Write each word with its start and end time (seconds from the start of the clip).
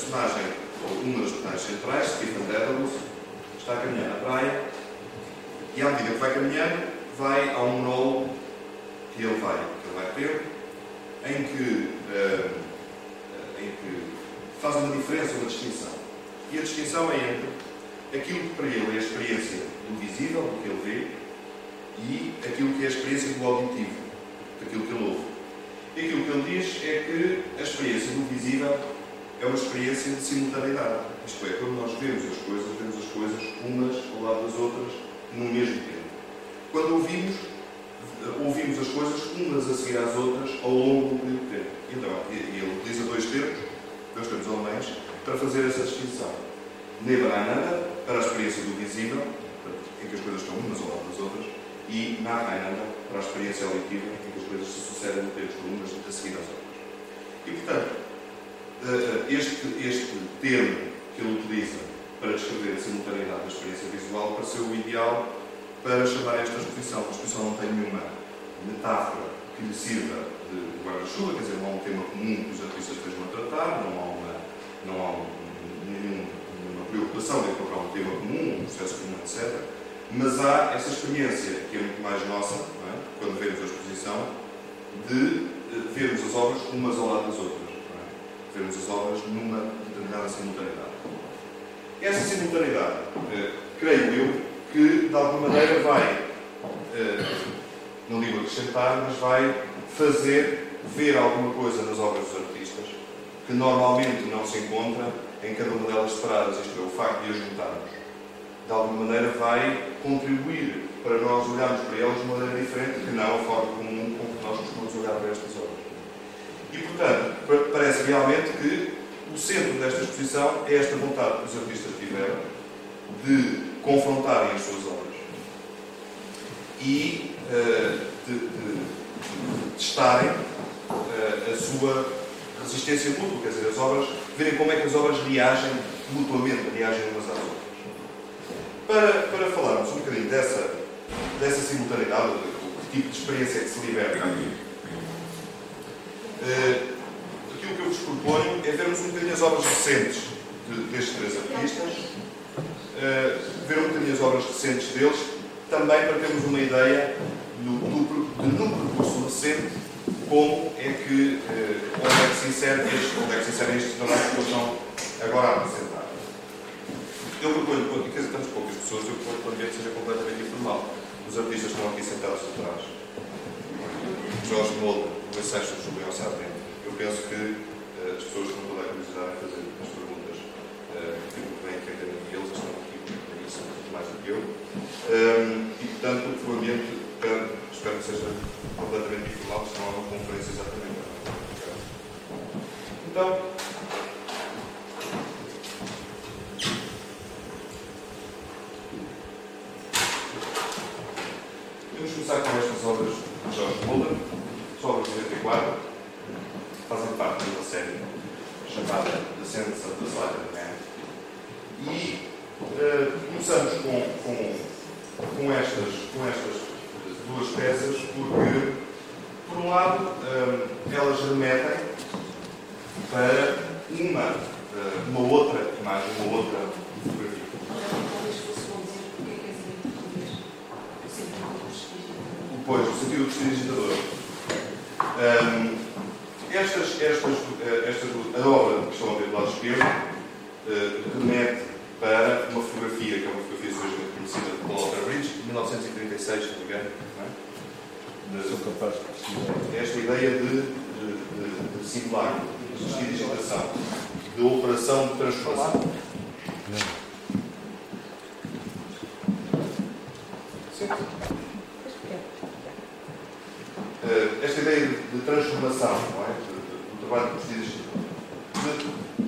personagem, 0.00 0.42
ou 0.82 1.02
uma 1.02 1.22
das 1.22 1.32
personagens 1.32 1.62
centrais, 1.62 2.08
Stephen 2.08 2.46
Dedalus, 2.46 2.90
está 3.58 3.74
a 3.74 3.76
caminhar 3.76 4.08
na 4.08 4.14
praia 4.16 4.64
e, 5.76 5.82
à 5.82 5.90
medida 5.90 6.10
que 6.10 6.18
vai 6.18 6.34
caminhando, 6.34 6.92
vai 7.18 7.50
a 7.50 7.62
um 7.62 7.78
monólogo 7.78 8.30
que 9.14 9.22
ele 9.22 9.40
vai, 9.40 9.56
que 9.58 9.88
ele 9.88 9.94
vai 9.94 10.12
ter, 10.14 10.42
em 11.26 11.44
que, 11.44 11.90
uh, 12.12 12.50
em 13.60 13.70
que 13.70 14.02
faz 14.60 14.76
uma 14.76 14.96
diferença, 14.96 15.34
uma 15.34 15.46
distinção. 15.46 15.92
E 16.52 16.58
a 16.58 16.62
distinção 16.62 17.12
é 17.12 17.16
entre 17.16 18.18
aquilo 18.18 18.40
que 18.40 18.54
para 18.54 18.66
ele 18.66 18.86
é 18.90 18.94
a 18.94 19.02
experiência 19.02 19.58
do 19.88 20.00
visível, 20.00 20.42
do 20.42 20.62
que 20.62 20.68
ele 20.68 20.80
vê, 20.84 21.06
e 22.02 22.34
aquilo 22.46 22.72
que 22.74 22.84
é 22.84 22.86
a 22.86 22.90
experiência 22.90 23.34
do 23.34 23.44
auditivo, 23.44 24.00
daquilo 24.60 24.86
que 24.86 24.94
ele 24.94 25.04
ouve. 25.04 25.24
E 25.96 26.00
aquilo 26.00 26.24
que 26.24 26.30
ele 26.30 26.58
diz 26.58 26.82
é 26.84 27.04
que 27.04 27.60
a 27.60 27.62
experiência 27.62 28.12
do 28.12 28.28
visível 28.30 28.78
é 29.40 29.46
uma 29.46 29.54
experiência 29.54 30.12
de 30.12 30.20
simultaneidade. 30.20 31.00
Isto 31.26 31.46
é, 31.46 31.50
quando 31.54 31.76
nós 31.80 31.98
vemos 31.98 32.24
as 32.30 32.36
coisas, 32.44 32.66
vemos 32.78 32.96
as 32.98 33.10
coisas 33.12 33.42
umas 33.64 33.96
ao 34.14 34.22
lado 34.22 34.46
das 34.46 34.54
outras 34.60 34.92
no 35.34 35.44
mesmo 35.46 35.76
tempo. 35.76 36.10
Quando 36.72 36.92
ouvimos, 36.94 37.36
ouvimos 38.44 38.78
as 38.78 38.88
coisas 38.88 39.32
umas 39.36 39.70
a 39.70 39.74
seguir 39.74 39.98
às 39.98 40.14
outras 40.14 40.50
ao 40.62 40.70
longo 40.70 41.14
do 41.16 41.50
tempo. 41.50 41.70
Então, 41.90 42.10
ele 42.30 42.78
utiliza 42.80 43.04
dois 43.04 43.24
termos, 43.26 43.58
dois 44.14 44.28
termos 44.28 44.46
alemães, 44.46 44.86
para 45.24 45.36
fazer 45.36 45.66
essa 45.66 45.84
distinção. 45.84 46.32
Neberananda, 47.00 47.88
para 48.06 48.18
a 48.18 48.20
experiência 48.20 48.62
do 48.62 48.76
visível, 48.76 49.22
em 50.02 50.06
que 50.06 50.14
as 50.14 50.20
coisas 50.20 50.42
estão 50.42 50.54
umas 50.56 50.80
ao 50.82 50.88
lado 50.88 51.08
das 51.08 51.18
outras, 51.18 51.46
e 51.88 52.18
Narayananda, 52.20 52.84
para 53.08 53.18
a 53.18 53.22
experiência 53.22 53.66
auditiva, 53.66 54.04
em 54.04 54.32
que 54.32 54.38
as 54.38 54.48
coisas 54.48 54.68
se 54.68 54.80
sucedem 54.80 55.24
no 55.24 55.30
tempo, 55.30 55.52
umas 55.66 55.90
a 55.90 56.12
seguir 56.12 56.36
às 56.36 56.44
outras. 56.44 56.76
E, 57.46 57.50
portanto, 57.52 58.09
este, 59.28 59.66
este 59.86 60.12
termo 60.40 60.90
que 61.14 61.22
ele 61.22 61.38
utiliza 61.38 61.78
para 62.20 62.32
descrever 62.32 62.76
a 62.76 62.80
simultaneidade 62.80 63.40
da 63.40 63.48
experiência 63.48 63.88
visual 63.92 64.32
pareceu 64.32 64.64
o 64.64 64.74
ideal 64.74 65.28
para 65.82 66.06
chamar 66.06 66.36
esta 66.36 66.56
exposição. 66.58 67.04
A 67.06 67.10
exposição 67.10 67.44
não 67.44 67.56
tem 67.56 67.72
nenhuma 67.72 68.02
metáfora 68.66 69.24
que 69.56 69.64
lhe 69.64 69.74
sirva 69.74 70.24
de 70.52 70.84
guarda-chuva, 70.84 71.34
quer 71.34 71.40
dizer, 71.40 71.56
não 71.62 71.70
há 71.70 71.74
um 71.74 71.78
tema 71.78 72.02
comum 72.04 72.44
que 72.44 72.50
os 72.52 72.64
artistas 72.64 72.96
estejam 72.96 73.24
a 73.24 73.28
tratar, 73.28 73.84
não 73.84 73.98
há, 74.00 74.04
uma, 74.04 74.36
não 74.86 74.94
há 75.00 75.10
um, 75.12 75.26
nenhum, 75.86 76.26
nenhuma 76.64 76.84
preocupação 76.90 77.42
de 77.42 77.50
encontrar 77.50 77.78
um 77.78 77.88
tema 77.88 78.10
comum, 78.16 78.60
um 78.60 78.64
processo 78.64 79.00
comum, 79.00 79.16
etc. 79.24 79.60
Mas 80.12 80.40
há 80.40 80.72
essa 80.74 80.90
experiência, 80.90 81.60
que 81.70 81.76
é 81.76 81.80
muito 81.80 82.02
mais 82.02 82.26
nossa, 82.28 82.54
é? 82.54 82.92
quando 83.18 83.38
vemos 83.38 83.60
a 83.60 83.64
exposição, 83.64 84.26
de 85.08 85.46
eh, 85.72 85.94
vermos 85.94 86.24
as 86.24 86.34
obras 86.34 86.62
umas 86.72 86.98
ao 86.98 87.06
lado 87.06 87.26
das 87.28 87.38
outras. 87.38 87.69
Vermos 88.54 88.76
as 88.76 88.88
obras 88.90 89.20
numa 89.28 89.70
determinada 89.86 90.28
simultaneidade. 90.28 90.90
Essa 92.02 92.20
simultaneidade, 92.24 92.96
eh, 93.32 93.52
creio 93.78 94.14
eu, 94.14 94.40
que 94.72 95.08
de 95.08 95.14
alguma 95.14 95.48
maneira 95.48 95.80
vai, 95.80 96.24
eh, 96.94 97.24
não 98.08 98.20
digo 98.20 98.40
acrescentar, 98.40 99.04
mas 99.06 99.18
vai 99.18 99.54
fazer 99.96 100.78
ver 100.96 101.16
alguma 101.16 101.52
coisa 101.54 101.82
nas 101.82 101.98
obras 101.98 102.24
dos 102.24 102.36
artistas 102.36 102.86
que 103.46 103.52
normalmente 103.52 104.24
não 104.30 104.46
se 104.46 104.58
encontra 104.58 105.06
em 105.42 105.54
cada 105.54 105.70
uma 105.70 105.86
delas 105.86 106.12
separadas, 106.12 106.58
isto 106.64 106.80
é, 106.80 106.84
o 106.84 106.90
facto 106.90 107.24
de 107.24 107.30
as 107.30 107.36
juntarmos. 107.36 107.90
De 108.66 108.72
alguma 108.72 109.04
maneira 109.04 109.28
vai 109.32 109.90
contribuir 110.02 110.88
para 111.02 111.18
nós 111.18 111.48
olharmos 111.48 111.80
para 111.82 111.98
elas 111.98 112.16
de 112.16 112.22
uma 112.22 112.36
maneira 112.38 112.60
diferente 112.60 113.00
que 113.00 113.10
não 113.10 113.34
a 113.34 113.38
forma 113.38 113.72
comum 113.76 114.16
com 114.16 114.38
que 114.38 114.46
nós 114.46 114.58
costumamos 114.58 114.94
olhar 114.96 115.18
para 115.18 115.30
estas 115.30 115.56
obras. 115.56 115.79
E, 116.72 116.78
portanto, 116.78 117.70
parece 117.72 118.02
realmente 118.04 118.50
que 118.58 118.94
o 119.34 119.38
centro 119.38 119.72
desta 119.74 120.02
exposição 120.02 120.64
é 120.68 120.74
esta 120.74 120.96
vontade 120.96 121.38
que 121.38 121.56
os 121.56 121.62
artistas 121.62 121.92
tiveram 121.98 122.36
de 123.24 123.70
confrontarem 123.82 124.52
as 124.52 124.62
suas 124.62 124.86
obras 124.86 125.14
e 126.80 127.34
uh, 127.50 127.98
de, 128.26 128.38
de, 128.38 128.48
de 128.48 129.70
testarem 129.76 130.30
uh, 130.30 131.52
a 131.52 131.56
sua 131.56 132.06
resistência 132.62 133.10
mútua, 133.18 133.42
quer 133.42 133.48
dizer, 133.48 133.68
as 133.68 133.78
obras, 133.78 134.08
verem 134.36 134.56
como 134.56 134.72
é 134.72 134.76
que 134.76 134.86
as 134.86 134.94
obras 134.94 135.18
reagem 135.26 135.72
mutuamente, 136.12 136.70
reagem 136.76 137.02
umas 137.10 137.24
às 137.24 137.36
outras. 137.36 137.60
Para, 138.86 139.12
para 139.28 139.50
falarmos 139.50 139.90
um 139.90 139.98
bocadinho 140.00 140.28
dessa, 140.28 140.74
dessa 141.40 141.60
simultaneidade, 141.60 142.28
o 142.28 142.90
tipo 142.92 143.08
de 143.08 143.18
experiência 143.18 143.60
que 143.60 143.68
se 143.68 143.86
liberta 143.86 144.18
uh, 146.42 146.94
aquilo 147.54 147.74
que 147.74 147.80
eu 147.80 147.86
vos 147.86 147.98
proponho 147.98 148.62
é 148.64 148.70
vermos 148.72 149.00
um 149.00 149.08
bocadinho 149.08 149.32
as 149.32 149.42
obras 149.42 149.64
recentes 149.64 150.22
de, 150.68 150.80
destes 150.90 151.16
três 151.16 151.36
artistas, 151.36 151.98
uh, 152.58 153.66
ver 153.68 153.78
um 153.78 153.88
bocadinho 153.88 154.12
as 154.14 154.20
obras 154.20 154.44
recentes 154.46 154.88
deles, 154.88 155.18
também 155.68 156.00
para 156.06 156.18
termos 156.18 156.44
uma 156.44 156.60
ideia 156.60 157.16
do, 157.60 157.78
do, 157.78 158.42
de, 158.42 158.56
num 158.56 158.70
percurso 158.70 159.24
recente, 159.24 159.72
como 160.28 160.72
é 160.78 160.92
que, 160.92 161.38
uh, 161.38 162.04
onde 162.04 162.24
é 162.24 162.28
que 162.28 162.36
se 162.36 162.48
insere 162.48 162.82
estes, 162.82 163.12
onde 163.22 163.34
é 163.34 163.40
que 163.40 163.50
inserem 163.50 163.78
trabalhos 163.96 164.34
que 164.34 164.40
estão 164.40 164.76
agora 165.22 165.46
a 165.48 165.56
apresentar. 165.56 166.06
Eu 167.42 167.50
proponho, 167.54 167.84
porque 167.88 168.20
estamos 168.20 168.48
poucas 168.48 168.76
pessoas, 168.76 169.04
eu 169.04 169.14
proponho 169.14 169.38
que 169.42 169.48
o 169.48 169.52
ambiente 169.52 169.76
seja 169.76 169.90
completamente 169.90 170.42
informal. 170.42 170.84
Os 171.28 171.38
artistas 171.38 171.70
estão 171.70 171.88
aqui 171.88 172.02
sentados 172.02 172.40
atrás. 172.52 172.82
Jorge 174.48 174.74
Molde, 174.80 175.19
Luís 175.32 175.46
Seixas, 175.46 175.78
Sargento. 176.12 176.60
Eu 176.84 176.92
penso 176.98 177.22
que 177.28 177.34
uh, 177.34 178.16
as 178.16 178.24
pessoas 178.24 178.50
com 178.50 178.66
toda 178.66 178.82
a 178.82 178.90
curiosidade 178.90 179.30
em 179.30 179.40
fazer 179.40 179.62
as 179.80 179.88
perguntas 179.88 180.36
uh, 180.36 181.18
que 181.30 181.40
bem 181.62 181.76
entendem 181.78 182.10
eles 182.32 182.50
estão 182.50 182.70
aqui 182.82 182.98
para 183.06 183.46
isso 183.46 183.62
mais 183.92 184.06
do 184.06 184.22
que 184.22 184.30
eu. 184.30 184.38
Um, 184.38 185.70
e, 185.80 185.86
portanto, 185.86 186.24
o 186.46 186.52
ambiente, 186.52 186.98
espero, 187.14 187.48
espero 187.72 187.96
que 187.98 188.04
seja 188.04 188.26
completamente 188.76 189.30
informal, 189.30 189.66
senão 189.66 189.86
é 189.86 189.90
uma 189.90 190.08
conferência 190.08 190.50
exatamente. 190.50 191.00
Então, 193.10 193.50
Vamos 202.00 202.14
começar 202.14 202.40
com 202.40 202.58
estas 202.58 202.84
obras 202.84 203.14
de 203.14 203.56
George 203.56 203.84
Muller, 203.84 204.29
de 204.80 204.86
94, 204.86 205.74
fazem 206.88 207.12
parte 207.18 207.44
de 207.44 207.50
uma 207.50 207.62
série 207.62 208.00
chamada 208.66 209.10
The 209.10 209.44
Sense 209.44 209.86
of 209.86 209.94
the 210.00 210.06
Slighted 210.08 210.48
Man. 210.54 210.72
E 211.92 212.28
uh, 212.62 213.12
começamos 213.26 213.74
com, 213.82 214.00
com, 214.24 214.56
com, 215.36 215.52
estas, 215.52 215.94
com 216.14 216.26
estas 216.26 216.62
duas 217.28 217.48
peças 217.54 217.96
porque, 218.16 218.72
por 219.50 219.58
um 219.58 219.68
lado, 219.68 220.02
uh, 220.02 220.68
elas 220.90 221.20
remetem 221.28 221.84
para 223.10 223.58
uma, 223.90 224.30
uh, 224.30 225.10
uma 225.10 225.20
outra 225.20 225.60
imagem, 225.78 226.08
uma 226.20 226.38
outra 226.38 226.58
fotografia. 227.04 227.40
Pois, 232.64 232.88
o 232.88 232.92
sentido 232.92 233.18
do 233.18 233.24
prestidigitador. 233.26 234.19
Um, 235.20 235.76
estas, 236.50 236.98
estas, 236.98 237.36
estas, 237.84 238.10
a 238.42 238.48
obra 238.48 238.86
que 238.86 238.94
estão 238.94 239.14
a 239.14 239.18
ver 239.18 239.26
do 239.26 239.34
lado 239.34 239.52
esquerdo 239.52 239.82
uh, 239.82 241.18
remete 241.18 241.62
para 242.00 242.48
uma 242.50 242.62
fotografia, 242.62 243.18
que 243.18 243.26
é 243.26 243.28
uma 243.28 243.42
fotografia 243.42 243.70
suavemente 243.70 244.12
conhecida 244.16 244.50
de 244.50 244.56
Paul 244.66 245.04
Bridge, 245.04 245.28
de 245.28 245.42
1936, 245.44 246.42
se 246.42 246.50
não 246.52 246.58
me 246.58 246.64
engano. 246.64 246.90
Não 248.32 248.40
é? 248.40 248.44
Sou 248.44 248.58
capaz 248.60 248.94
de 248.94 249.76
Esta 249.76 249.98
ideia 249.98 250.30
de, 250.30 250.62
de, 250.62 251.78
de, 251.78 251.86
simulacro, 251.86 252.40
de 252.78 252.84
prestidigitação, 252.84 253.70
de 254.36 254.42
operação 254.42 255.08
de 255.08 255.14
transformação. 255.18 255.92
Sim. 260.78 260.88
Uh, 264.02 264.42
esta 264.42 264.62
ideia 264.62 264.86
de, 264.86 264.96
de 264.96 265.20
transformação, 265.26 265.92
não 265.92 266.24
é? 266.24 266.32
De, 266.32 266.56
de, 266.56 266.72
do 266.88 267.06
trabalho 267.06 267.30
de 267.30 267.36
prestidigitação. 267.36 267.80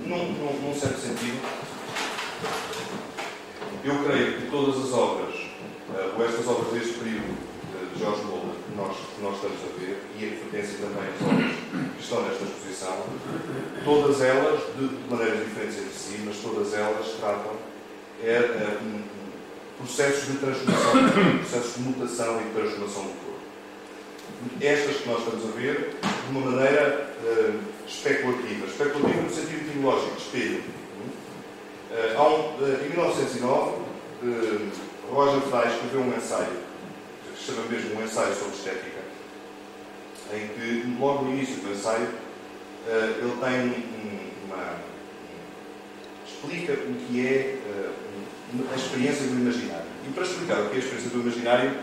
Num, 0.07 0.33
num, 0.33 0.63
num 0.63 0.75
certo 0.75 0.99
sentido, 0.99 1.41
eu 3.85 4.03
creio 4.05 4.39
que 4.39 4.51
todas 4.51 4.83
as 4.83 4.93
obras, 4.93 5.35
uh, 5.35 6.19
ou 6.19 6.25
estas 6.25 6.47
obras 6.49 6.73
deste 6.73 6.95
período 6.95 7.31
uh, 7.31 7.95
de 7.95 8.01
Jorge 8.01 8.23
Moura, 8.23 8.55
que 8.67 8.77
nós, 8.77 8.97
que 8.97 9.23
nós 9.23 9.35
estamos 9.35 9.59
a 9.61 9.79
ver, 9.79 10.03
e 10.19 10.25
em 10.25 10.31
pertencem 10.31 10.72
também 10.83 11.95
que 11.97 12.03
estão 12.03 12.23
nesta 12.23 12.45
exposição, 12.45 13.05
todas 13.85 14.21
elas, 14.21 14.61
de, 14.77 14.91
maneiras 15.09 15.39
diferentes 15.47 15.79
entre 15.79 15.95
si, 15.95 16.21
mas 16.25 16.37
todas 16.39 16.75
elas 16.75 17.07
tratam 17.21 17.53
é, 18.23 18.79
um, 18.83 19.03
processos 19.79 20.27
de 20.27 20.39
transformação, 20.39 21.39
processos 21.39 21.75
de 21.75 21.81
mutação 21.81 22.41
e 22.41 22.45
de 22.45 22.51
transformação 22.51 23.03
do 23.05 23.09
corpo. 23.09 23.33
Estas 24.61 24.97
que 24.97 25.09
nós 25.09 25.19
estamos 25.19 25.45
a 25.45 25.59
ver, 25.59 25.97
de 26.01 26.37
uma 26.37 26.51
maneira 26.51 27.15
uh, 27.23 27.61
especulativa. 27.87 28.67
Especulativa 28.67 29.23
no 29.23 29.31
sentido 29.31 29.73
tipológico 29.73 30.17
de 30.17 30.23
espelho. 30.23 30.63
Um, 31.91 32.23
uh, 32.23 32.85
em 32.85 32.89
1909, 32.91 33.83
Roger 35.11 35.41
Fry 35.43 35.73
escreveu 35.73 36.01
um 36.01 36.17
ensaio, 36.17 36.57
que 37.35 37.39
se 37.39 37.53
chama 37.53 37.69
mesmo 37.69 38.01
um 38.01 38.05
ensaio 38.05 38.35
sobre 38.35 38.57
estética, 38.57 38.92
em 40.33 40.49
que, 40.49 40.97
logo 40.99 41.25
no 41.25 41.33
início 41.33 41.57
do 41.57 41.73
ensaio, 41.73 42.09
ele 42.87 43.37
tem 43.41 43.85
uma. 44.47 44.77
explica 46.27 46.73
o 46.73 46.95
que 47.07 47.27
é 47.27 47.59
a 48.73 48.77
experiência 48.77 49.27
do 49.27 49.35
imaginário. 49.35 49.87
E 50.09 50.13
para 50.13 50.25
explicar 50.25 50.61
o 50.61 50.69
que 50.69 50.75
é 50.75 50.77
a 50.77 50.79
experiência 50.79 51.11
do 51.11 51.21
imaginário, 51.21 51.77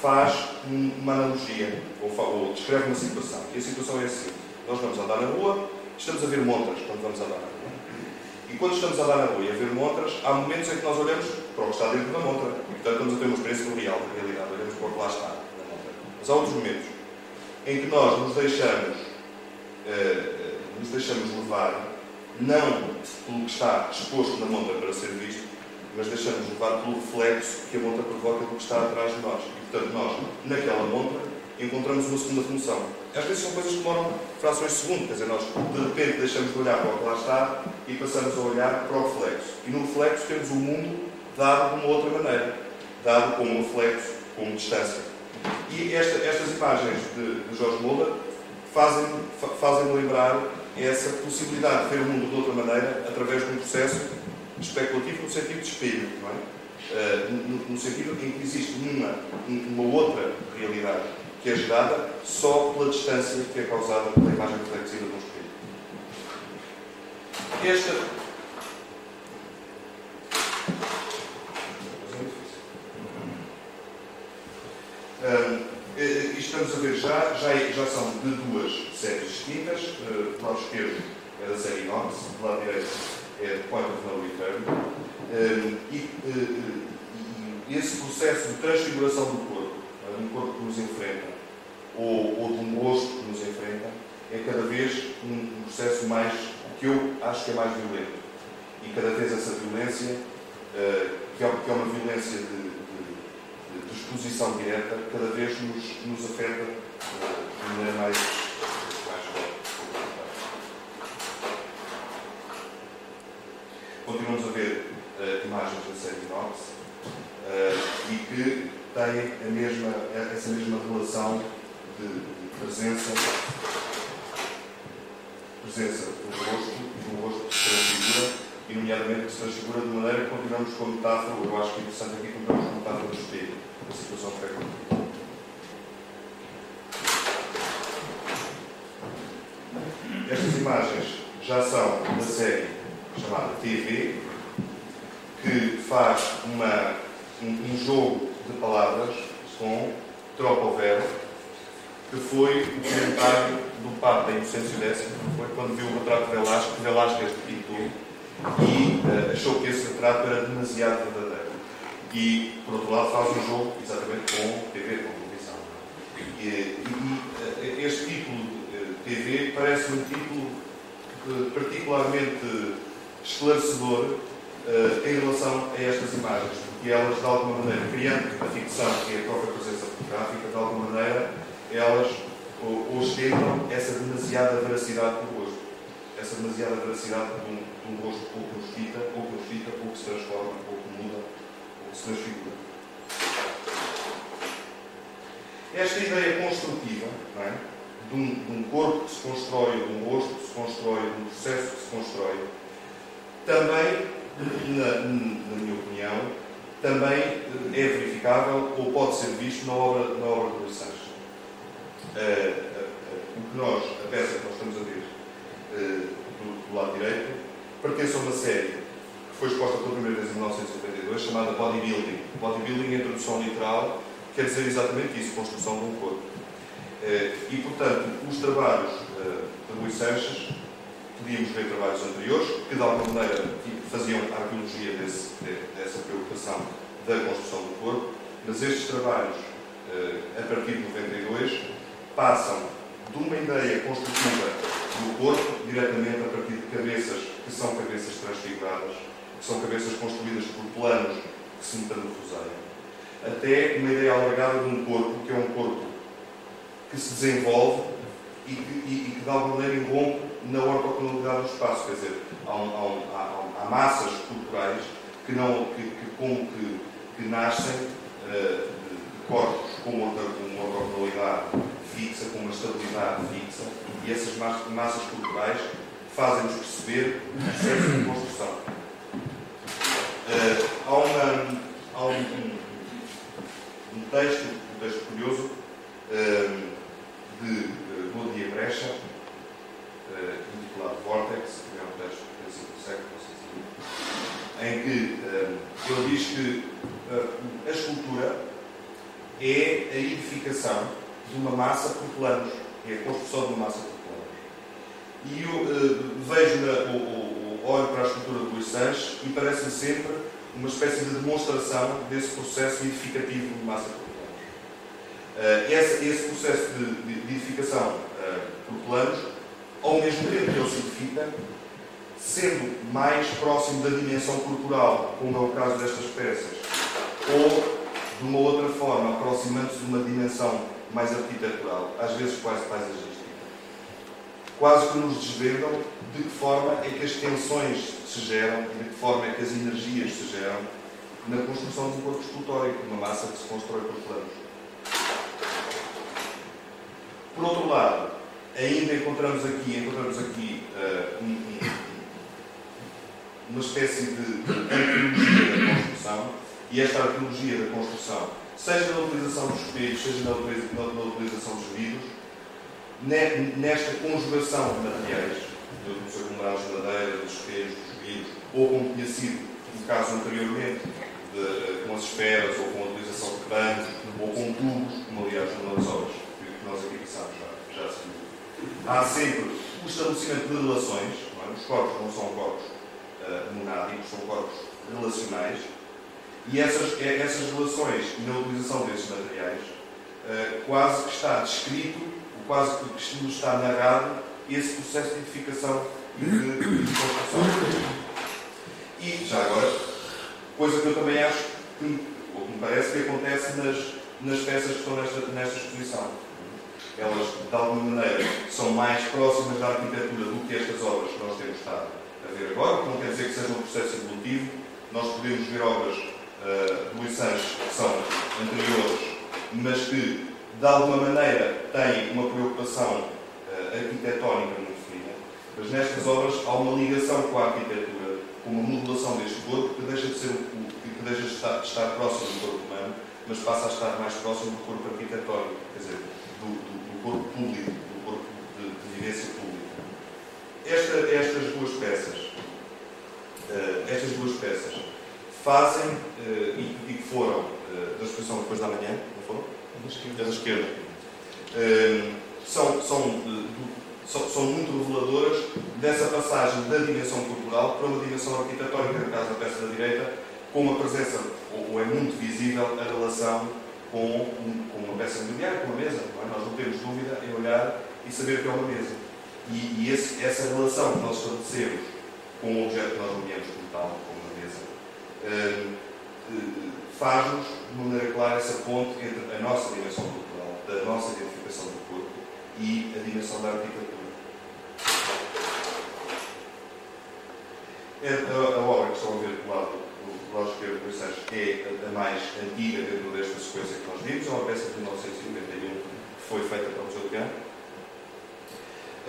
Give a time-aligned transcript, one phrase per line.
[0.00, 3.40] faz uma analogia, ou, descreve uma situação.
[3.54, 4.30] E a situação é assim:
[4.68, 7.52] nós vamos andar na rua, estamos a ver montras quando vamos andar na rua.
[8.50, 10.82] E quando estamos a andar na rua e a ver montras, há momentos em que
[10.82, 11.24] nós olhamos
[11.54, 12.48] para o que está dentro da montra.
[12.48, 14.52] E, portanto, estamos a ter uma experiência real, da realidade.
[14.52, 15.92] Olhamos para o que lá está na montra.
[16.20, 16.91] Mas há outros momentos
[17.66, 18.96] em que nós nos deixamos,
[19.86, 21.88] uh, nos deixamos levar,
[22.40, 22.92] não
[23.26, 25.44] pelo que está exposto na montra para ser visto,
[25.96, 29.42] mas deixamos levar pelo reflexo que a montra provoca do que está atrás de nós.
[29.42, 30.16] E, portanto, nós,
[30.46, 31.20] naquela montra,
[31.60, 32.82] encontramos uma segunda função.
[33.14, 36.52] Às vezes são coisas que demoram frações de segundo, quer dizer, nós de repente deixamos
[36.52, 39.52] de olhar para o que lá está e passamos a olhar para o reflexo.
[39.66, 42.56] E no reflexo temos o mundo dado de uma outra maneira,
[43.04, 45.11] dado como reflexo, como distância.
[45.70, 48.12] E esta, estas imagens de, de Jorge Moura
[48.72, 49.06] fazem,
[49.60, 50.42] fazem lembrar
[50.78, 54.10] essa possibilidade de ver o mundo de outra maneira através de um processo
[54.60, 56.32] especulativo no sentido de espelho, não é?
[56.90, 59.14] Uh, no, no, sentido em que existe uma,
[59.48, 61.04] uma outra realidade
[61.42, 65.42] que é gerada só pela distância que é causada pela imagem reflexiva de um espelho.
[67.64, 68.21] Esta.
[75.22, 75.62] Uh,
[76.36, 79.80] estamos a ver já, já, já são de duas séries distintas.
[79.80, 81.00] Uh, do lado esquerdo
[81.40, 82.88] é da série Inox, do lado direito
[83.40, 84.64] é de Point of No Return,
[85.32, 85.96] ehm, e,
[87.68, 89.76] e, esse processo de transfiguração do corpo,
[90.16, 91.26] de um corpo que nos enfrenta,
[91.96, 93.90] ou, ou de um rosto que nos enfrenta,
[94.32, 96.32] é cada vez um, processo mais,
[96.80, 98.18] que eu acho que é mais violento.
[98.84, 100.16] E cada vez essa violência,
[100.74, 102.81] eh, que, é, que é uma violência de,
[103.92, 106.76] exposição direta, cada vez nos, nos afeta eh,
[107.60, 108.16] de maneira mais
[114.04, 116.58] continuamos a ver uh, imagens da série Inox
[117.46, 119.94] uh, e que têm a mesma,
[120.32, 121.42] essa mesma relação
[121.98, 123.12] de, de presença,
[125.62, 128.32] presença do rosto e do rosto que transfigura,
[128.72, 131.80] e nomeadamente que se transfigura de maneira que continuamos com a metáfora, eu acho que
[131.80, 133.54] é interessante aqui continuamos com a metáfora do espelho,
[133.86, 134.48] da situação que é
[140.32, 141.06] Estas imagens
[141.42, 142.68] já são da série
[143.20, 144.14] chamada TV,
[145.42, 146.94] que faz uma,
[147.42, 149.14] um, um jogo de palavras
[149.58, 149.92] com
[150.38, 151.02] Tropovero,
[152.10, 156.74] que foi o comentário do Papa Inocêncio X, foi quando viu o retrato de Velázquez,
[156.74, 157.90] que Velázquez pintou,
[158.60, 161.52] e uh, achou que esse retrato era demasiado verdadeiro.
[162.14, 165.54] E, por outro lado, faz um jogo exatamente com TV, com televisão.
[166.38, 170.50] E, e, e este título de TV parece um título
[171.28, 172.74] eh, particularmente
[173.24, 174.18] esclarecedor
[174.66, 179.14] uh, em relação a estas imagens, porque elas, de alguma maneira, criando a ficção, que
[179.14, 181.30] é a própria presença fotográfica, de alguma maneira,
[181.70, 182.10] elas
[182.98, 185.62] ostentam essa demasiada veracidade do rosto.
[186.20, 187.61] Essa demasiada veracidade de um,
[187.92, 191.18] um rosto pouco nos fita, pouco nos fita, pouco se transforma, pouco muda,
[191.78, 192.56] pouco se transfigura.
[195.74, 197.06] Esta ideia construtiva,
[197.38, 197.52] é?
[198.10, 201.22] de, um, de um corpo que se constrói, de um rosto que se constrói, de
[201.22, 202.44] um processo que se constrói,
[203.46, 204.06] também,
[204.76, 206.42] na, na minha opinião,
[206.80, 210.82] também é verificável ou pode ser visto na obra, na obra de Luís.
[210.82, 215.02] Uh, uh, uh, o que nós, a peça que nós estamos a ver
[215.72, 217.51] do, do, lado direito,
[217.82, 222.18] pertence a uma série que foi exposta pela primeira vez em 1992, chamada Bodybuilding.
[222.40, 224.02] Bodybuilding, em tradução literal,
[224.36, 226.22] quer dizer exatamente isso, construção de um corpo.
[227.50, 230.50] e, portanto, os trabalhos de Luís Sanches
[231.18, 233.44] podíamos ver trabalhos anteriores que, de alguma maneira,
[233.90, 235.30] faziam arqueologia desse,
[235.76, 236.60] dessa preocupação
[237.06, 238.14] da construção do corpo,
[238.46, 239.36] mas estes trabalhos,
[239.92, 241.60] eh, a partir de 92,
[242.14, 242.62] passam
[243.10, 244.46] de uma ideia construtiva
[245.00, 248.96] do corpo diretamente a partir de cabeças que são cabeças transfiguradas,
[249.38, 251.16] que são cabeças construídas por planos
[251.58, 252.62] que se metamorfoseiam,
[253.24, 255.84] até uma ideia alargada de um corpo que é um corpo
[256.90, 257.82] que se desenvolve
[258.46, 260.20] e que, e, e que de alguma maneira irrompe
[260.50, 264.82] na ortogonalidade do espaço, quer dizer, há, um, há, um, há, há massas corporais
[265.24, 266.80] que, não, que, que, com, que,
[267.16, 271.44] que nascem uh, de corpos com uma, uma ortogonalidade
[271.94, 273.64] fixa, com uma estabilidade fixa,
[274.04, 275.60] e essas massas corporais
[276.14, 278.48] fazem-nos perceber o processo de construção.
[280.28, 281.60] Uh, há uma,
[281.94, 282.20] há um,
[283.96, 285.50] um, texto, um texto curioso,
[286.10, 286.72] uh,
[287.40, 287.68] de
[288.12, 293.12] Godia Brecha, uh, intitulado Vortex, que é um texto do princípio do século,
[294.60, 294.92] em que
[295.90, 296.64] ele diz que
[297.66, 298.44] a escultura
[299.40, 300.86] é a edificação
[301.28, 302.52] de uma massa por planos,
[302.88, 303.91] é a construção de uma massa por.
[305.24, 309.28] E eu uh, vejo, na, o, o, olho para a escultura de Luís Sanches e
[309.28, 310.12] parece-me sempre
[310.56, 315.68] uma espécie de demonstração desse processo edificativo de massa por planos.
[315.68, 319.18] Uh, esse, esse, processo de, de, de edificação uh, por planos,
[319.82, 321.28] ao mesmo tempo que ele se edifica,
[322.18, 326.50] sendo mais próximo da dimensão corporal, como é o caso destas peças,
[327.28, 327.82] ou
[328.18, 330.60] de uma outra forma, aproximando-se de uma dimensão
[330.92, 333.21] mais arquitetural, às vezes quase paisagística.
[334.58, 335.70] Quase que nos desvendam
[336.14, 339.42] de que forma é que as tensões se geram e de que forma é que
[339.42, 340.60] as energias se geram
[341.28, 344.32] na construção de um corpo escultórico, uma massa que se constrói por planos.
[347.34, 348.12] Por outro lado,
[348.56, 351.58] ainda encontramos aqui, encontramos aqui uh, um,
[353.50, 356.30] uma espécie de arqueologia da construção,
[356.70, 362.02] e esta arqueologia da construção, seja na utilização dos espelhos, seja na utilização dos vidros,
[363.04, 365.38] nesta conjugação de materiais,
[365.84, 370.80] dos aglomerados de madeira, dos espelhos, dos vidros, ou como tinha sido no caso anteriormente,
[371.32, 373.88] de, eh, com as esferas, ou com a utilização de panos,
[374.20, 378.72] ou com tubos, como aliás das obras que nós aqui passamos já, já se viu.
[378.86, 379.50] Há sempre
[379.84, 381.52] o estabelecimento de relações, é?
[381.52, 384.54] os corpos não são corpos uh, monádicos, são corpos
[384.94, 385.58] relacionais,
[386.52, 392.76] e essas, é, essas relações na utilização desses materiais, uh, quase que está descrito, quase
[392.78, 394.16] que nos está narrado,
[394.50, 395.86] esse processo de edificação
[396.20, 397.42] e de, de construção.
[399.00, 399.72] E, já agora,
[400.56, 401.44] coisa que eu também acho,
[401.78, 401.98] que,
[402.34, 403.76] ou que me parece que acontece nas,
[404.20, 406.10] nas peças que estão nesta, nesta exposição.
[406.98, 411.38] Elas, de alguma maneira, são mais próximas da arquitetura do que estas obras que nós
[411.38, 411.86] temos estado
[412.28, 414.50] a ver agora, que não quer dizer que seja um processo evolutivo.
[414.92, 417.88] Nós podemos ver obras uh, Luís Sanches que são
[418.42, 419.00] anteriores,
[419.54, 420.31] mas que,
[420.62, 425.12] de alguma maneira, têm uma preocupação uh, arquitetónica muito fina.
[425.58, 429.82] Mas nestas obras há uma ligação com a arquitetura, com uma modulação deste corpo que
[429.82, 432.94] deixa de ser que deixa de estar, de estar próximo do corpo humano,
[433.26, 435.98] mas passa a estar mais próximo do corpo arquitetónico, quer dizer,
[436.38, 438.24] do, do, do corpo público, do corpo
[438.56, 439.82] de, de vivência pública.
[440.64, 442.18] Esta, estas duas peças,
[443.50, 444.74] uh, estas duas peças
[445.42, 447.50] fazem, uh, e, que foram
[447.98, 449.61] da exposição depois da manhã, não foram?
[449.86, 450.24] Esquerda.
[450.24, 450.68] Da esquerda.
[451.54, 452.12] Uh,
[452.46, 453.22] são, são,
[454.06, 455.44] são, são, muito reveladoras
[455.80, 460.12] dessa passagem da dimensão cultural para uma dimensão arquitetónica, no caso da peça da direita,
[460.52, 461.20] com uma presença,
[461.52, 463.48] ou, ou é muito visível, a relação
[463.90, 464.30] com,
[464.72, 466.00] com uma peça imobiliária, com uma mesa.
[466.16, 466.38] Não é?
[466.38, 468.94] Nós não temos dúvida em olhar e saber que é uma mesa.
[469.50, 471.80] E, e esse, essa relação que nós estabelecemos
[472.40, 473.98] com o objeto que nós nomeamos como tal,
[475.24, 475.66] eh,
[476.98, 481.88] faz-nos, de maneira clara, essa ponte entre a nossa dimensão cultural, da nossa identificação do
[481.88, 482.10] corpo
[482.58, 483.92] e a dimensão da arquitetura.
[488.02, 489.82] É a, a, obra que estão a ver do lado
[490.32, 494.00] do lado esquerdo do Sanches é a, a mais antiga dentro desta sequência que nós
[494.02, 497.30] vimos, é uma peça de 1991 que foi feita pelo Museu de Gama.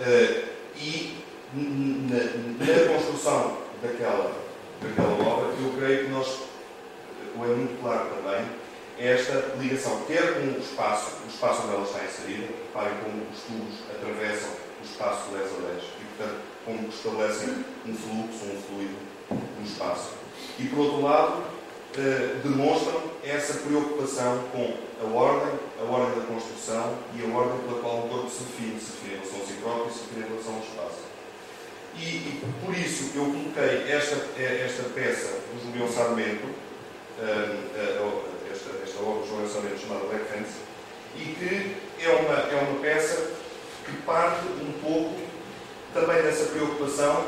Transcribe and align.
Uh, 0.00 0.54
e 0.76 1.24
na, 1.54 2.18
na 2.66 2.94
construção 2.94 3.58
daquela 3.82 4.44
daquela 4.84 5.14
obra, 5.28 5.54
eu 5.60 5.72
creio 5.76 6.04
que 6.04 6.10
nós, 6.10 6.38
ou 7.36 7.44
é 7.44 7.54
muito 7.54 7.80
claro 7.80 8.08
também, 8.10 8.44
esta 8.98 9.56
ligação, 9.58 10.04
quer 10.06 10.34
com 10.34 10.46
o 10.46 10.58
espaço, 10.58 11.16
o 11.24 11.28
espaço 11.28 11.62
onde 11.64 11.74
ela 11.74 11.84
está 11.84 12.04
inserida, 12.04 12.46
reparem 12.46 12.94
como 13.02 13.22
os 13.32 13.40
tubos 13.42 13.74
atravessam 13.90 14.50
o 14.50 14.84
espaço 14.84 15.30
de 15.30 15.36
10 15.36 15.50
a 15.50 15.72
10 15.72 15.82
e, 15.82 16.16
portanto, 16.16 16.40
como 16.64 16.88
estabelecem 16.88 17.64
um 17.86 17.94
fluxo, 17.94 18.44
um 18.44 18.62
fluido 18.62 18.96
no 19.30 19.66
espaço. 19.66 20.10
E, 20.58 20.64
por 20.66 20.78
outro 20.78 21.02
lado, 21.02 21.42
eh, 21.96 22.40
demonstram 22.42 23.02
essa 23.24 23.54
preocupação 23.54 24.44
com 24.52 24.76
a 25.00 25.16
ordem, 25.16 25.58
a 25.80 25.84
ordem 25.84 26.20
da 26.20 26.26
construção 26.26 26.98
e 27.16 27.22
a 27.22 27.36
ordem 27.36 27.58
pela 27.66 27.80
qual 27.80 27.98
o 27.98 28.08
corpo 28.08 28.30
se 28.30 28.44
define, 28.44 28.80
se 28.80 28.92
define 28.92 29.14
em 29.14 29.18
relação 29.18 29.42
a 29.42 29.46
si 29.46 29.52
próprio 29.54 29.86
e 29.86 29.92
se 29.92 29.98
define 30.04 30.24
em 30.24 30.28
relação 30.28 30.54
ao 30.54 30.60
espaço. 30.60 31.14
E, 31.96 32.04
e, 32.04 32.42
por 32.64 32.76
isso 32.76 33.10
eu 33.14 33.24
coloquei 33.26 33.92
esta, 33.92 34.16
esta 34.40 34.82
peça 34.94 35.38
do 35.52 35.62
Julião 35.62 35.88
Sarmento, 35.88 36.48
esta, 38.50 38.70
esta 38.82 39.02
obra 39.02 39.22
do 39.22 39.28
Julião 39.28 39.48
Sarmento 39.48 39.78
chamada 39.78 40.04
Black 40.06 40.24
Fence, 40.24 40.58
e 41.16 41.24
que 41.34 42.04
é 42.04 42.08
uma, 42.10 42.34
é 42.34 42.68
uma 42.68 42.80
peça 42.80 43.30
que 43.84 43.92
parte 44.02 44.46
um 44.46 44.72
pouco 44.82 45.20
também 45.92 46.22
dessa 46.22 46.46
preocupação 46.46 47.26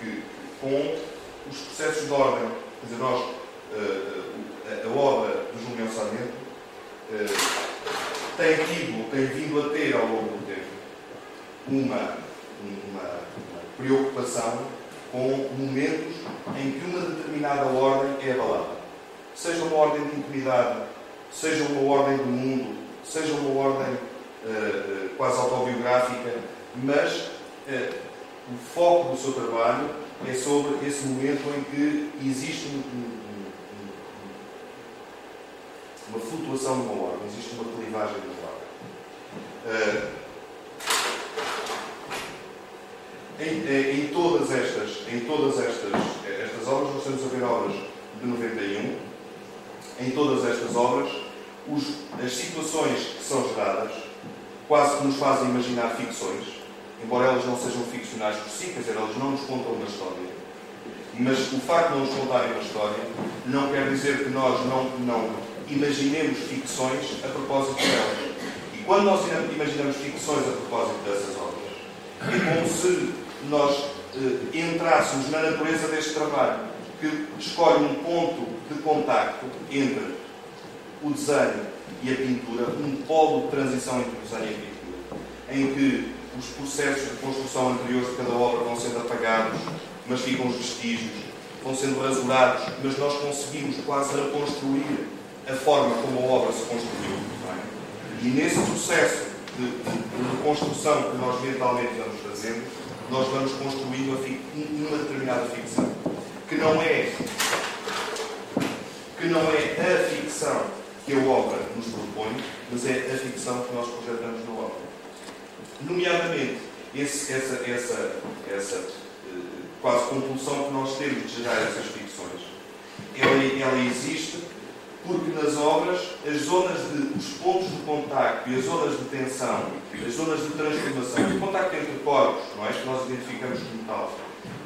que, 0.00 0.22
com 0.60 0.98
os 1.50 1.58
processos 1.58 2.06
de 2.06 2.12
ordem. 2.12 2.48
Quer 2.80 2.86
dizer, 2.86 2.98
nós, 2.98 3.34
a, 3.72 4.86
a, 4.86 4.90
obra 4.90 5.30
do 5.52 5.68
Julião 5.68 5.90
Sarmento 5.90 6.34
tem 8.36 8.56
tido, 8.56 9.10
tem 9.10 9.26
vindo 9.26 9.60
a 9.60 9.70
ter 9.70 9.96
ao 9.96 10.06
longo 10.06 10.38
do 10.38 10.46
tempo 10.46 10.66
uma 11.68 12.26
uma, 12.62 13.02
uma 13.02 13.60
preocupação 13.76 14.66
com 15.16 15.48
momentos 15.58 16.14
em 16.58 16.72
que 16.72 16.84
uma 16.84 17.00
determinada 17.00 17.64
ordem 17.64 18.28
é 18.28 18.32
abalada. 18.32 18.76
Seja 19.34 19.64
uma 19.64 19.76
ordem 19.76 20.04
de 20.04 20.16
intimidade, 20.16 20.82
seja 21.32 21.64
uma 21.64 21.90
ordem 21.90 22.18
do 22.18 22.26
mundo, 22.26 22.76
seja 23.02 23.32
uma 23.32 23.58
ordem 23.58 23.94
uh, 23.94 25.08
quase 25.16 25.38
autobiográfica, 25.38 26.34
mas 26.74 27.12
uh, 27.16 27.94
o 28.52 28.58
foco 28.74 29.12
do 29.12 29.16
seu 29.16 29.32
trabalho 29.32 29.88
é 30.28 30.34
sobre 30.34 30.86
esse 30.86 31.06
momento 31.06 31.48
em 31.56 31.64
que 31.64 32.12
existe 32.22 32.68
um, 32.68 32.78
um, 32.78 33.16
uma 36.10 36.20
flutuação 36.20 36.82
de 36.82 36.88
uma 36.88 37.04
ordem, 37.04 37.26
existe 37.26 37.54
uma 37.54 37.64
clivagem 37.64 38.16
de 38.20 38.26
uma 38.26 38.50
ordem. 38.50 38.68
Uh, 39.64 40.26
em, 43.38 44.00
em, 44.00 44.08
todas 44.08 44.50
estas, 44.50 44.75
em 45.08 45.20
todas 45.20 45.58
estas, 45.58 45.92
estas 46.24 46.68
obras, 46.68 46.94
nós 46.94 46.98
estamos 46.98 47.24
a 47.24 47.36
ver 47.36 47.44
obras 47.44 47.76
de 48.20 48.26
91, 48.26 48.96
em 50.00 50.10
todas 50.10 50.44
estas 50.50 50.74
obras, 50.74 51.10
os, 51.68 51.84
as 52.24 52.32
situações 52.32 52.98
que 53.18 53.24
são 53.24 53.48
geradas 53.48 53.92
quase 54.68 54.98
que 54.98 55.06
nos 55.06 55.16
fazem 55.16 55.48
imaginar 55.48 55.90
ficções, 55.96 56.44
embora 57.02 57.26
elas 57.26 57.44
não 57.44 57.56
sejam 57.56 57.82
ficcionais 57.84 58.36
por 58.36 58.50
si, 58.50 58.72
quer 58.72 58.80
dizer, 58.80 58.96
elas 58.96 59.16
não 59.16 59.32
nos 59.32 59.42
contam 59.42 59.72
uma 59.72 59.86
história. 59.86 60.36
Mas 61.18 61.52
o 61.52 61.60
facto 61.60 61.92
de 61.92 61.98
não 61.98 62.06
nos 62.06 62.14
contarem 62.14 62.52
uma 62.52 62.62
história 62.62 63.04
não 63.46 63.68
quer 63.68 63.88
dizer 63.88 64.24
que 64.24 64.30
nós 64.30 64.66
não, 64.66 64.84
não 65.00 65.30
imaginemos 65.68 66.38
ficções 66.40 67.24
a 67.24 67.28
propósito 67.28 67.76
delas. 67.76 68.36
E 68.74 68.78
quando 68.84 69.04
nós 69.04 69.20
imaginamos 69.52 69.96
ficções 69.96 70.46
a 70.46 70.52
propósito 70.52 70.98
dessas 71.04 71.36
obras, 71.36 71.66
é 72.20 72.54
como 72.54 72.68
se 72.68 73.14
nós 73.48 73.95
entrássemos 74.54 75.30
na 75.30 75.42
natureza 75.42 75.88
deste 75.88 76.14
trabalho, 76.14 76.60
que 77.00 77.26
escolhe 77.38 77.84
um 77.84 77.94
ponto 77.96 78.46
de 78.68 78.80
contacto 78.82 79.46
entre 79.70 80.16
o 81.02 81.10
desenho 81.10 81.66
e 82.02 82.12
a 82.12 82.16
pintura, 82.16 82.64
um 82.70 82.96
polo 83.06 83.42
de 83.42 83.48
transição 83.48 84.00
entre 84.00 84.10
o 84.10 84.20
desenho 84.22 84.50
e 84.50 84.54
a 84.54 84.58
pintura, 84.58 85.60
em 85.60 85.74
que 85.74 86.14
os 86.38 86.46
processos 86.48 87.10
de 87.10 87.16
construção 87.16 87.72
anteriores 87.72 88.10
de 88.10 88.16
cada 88.16 88.32
obra 88.32 88.64
vão 88.64 88.78
sendo 88.78 88.98
apagados, 88.98 89.58
mas 90.06 90.20
ficam 90.20 90.48
os 90.48 90.56
vestígios, 90.56 91.12
vão 91.62 91.74
sendo 91.74 92.00
rasurados, 92.00 92.62
mas 92.82 92.98
nós 92.98 93.14
conseguimos 93.20 93.76
quase 93.84 94.14
reconstruir 94.14 95.08
a 95.48 95.52
forma 95.54 95.94
como 95.96 96.20
a 96.20 96.32
obra 96.32 96.52
se 96.52 96.64
construiu. 96.64 97.16
É? 97.48 98.24
E 98.24 98.28
nesse 98.28 98.60
processo 98.60 99.26
de, 99.56 99.66
de, 99.66 100.36
reconstrução 100.36 101.10
que 101.10 101.16
nós 101.16 101.40
mentalmente 101.40 101.94
vamos 101.98 102.20
fazendo, 102.20 102.62
nós 103.10 103.28
vamos 103.28 103.52
construindo 103.52 104.18
uma 104.88 104.98
determinada 104.98 105.46
ficção, 105.46 105.92
que 106.48 106.56
não 106.56 106.80
é 106.82 107.12
que 109.18 109.26
não 109.28 109.40
é 109.40 110.04
a 110.04 110.08
ficção 110.08 110.66
que 111.04 111.14
a 111.14 111.18
obra 111.18 111.58
nos 111.76 111.86
propõe, 111.86 112.36
mas 112.70 112.84
é 112.86 113.12
a 113.14 113.18
ficção 113.18 113.62
que 113.62 113.74
nós 113.74 113.88
projetamos 113.88 114.44
na 114.44 114.52
obra. 114.52 114.76
Nomeadamente, 115.82 116.58
esse, 116.94 117.32
essa, 117.32 117.54
essa, 117.70 118.16
essa 118.52 118.76
eh, 118.76 119.40
quase 119.80 120.08
compulsão 120.08 120.64
que 120.64 120.72
nós 120.72 120.98
temos 120.98 121.30
de 121.30 121.42
gerar 121.42 121.62
essas 121.62 121.86
ficções, 121.86 122.42
ela, 123.16 123.32
ela 123.32 123.78
existe 123.84 124.38
porque 125.06 125.30
nas 125.32 125.56
obras 125.56 126.00
as 126.26 126.42
zonas 126.42 126.78
de, 126.90 127.18
os 127.18 127.26
pontos 127.38 127.70
de 127.70 127.82
contacto 127.84 128.50
e 128.50 128.56
as 128.56 128.64
zonas 128.64 128.98
de 128.98 129.04
tensão, 129.06 129.66
as 130.06 130.14
zonas 130.14 130.40
de 130.40 130.50
transformação, 130.50 131.24
de 131.24 131.38
contacto 131.38 131.76
entre 131.76 131.98
corpos, 132.04 132.44
não 132.56 132.66
é? 132.66 132.72
que 132.72 132.86
nós 132.86 133.06
identificamos 133.06 133.60
como 133.60 133.84
tal, 133.86 134.12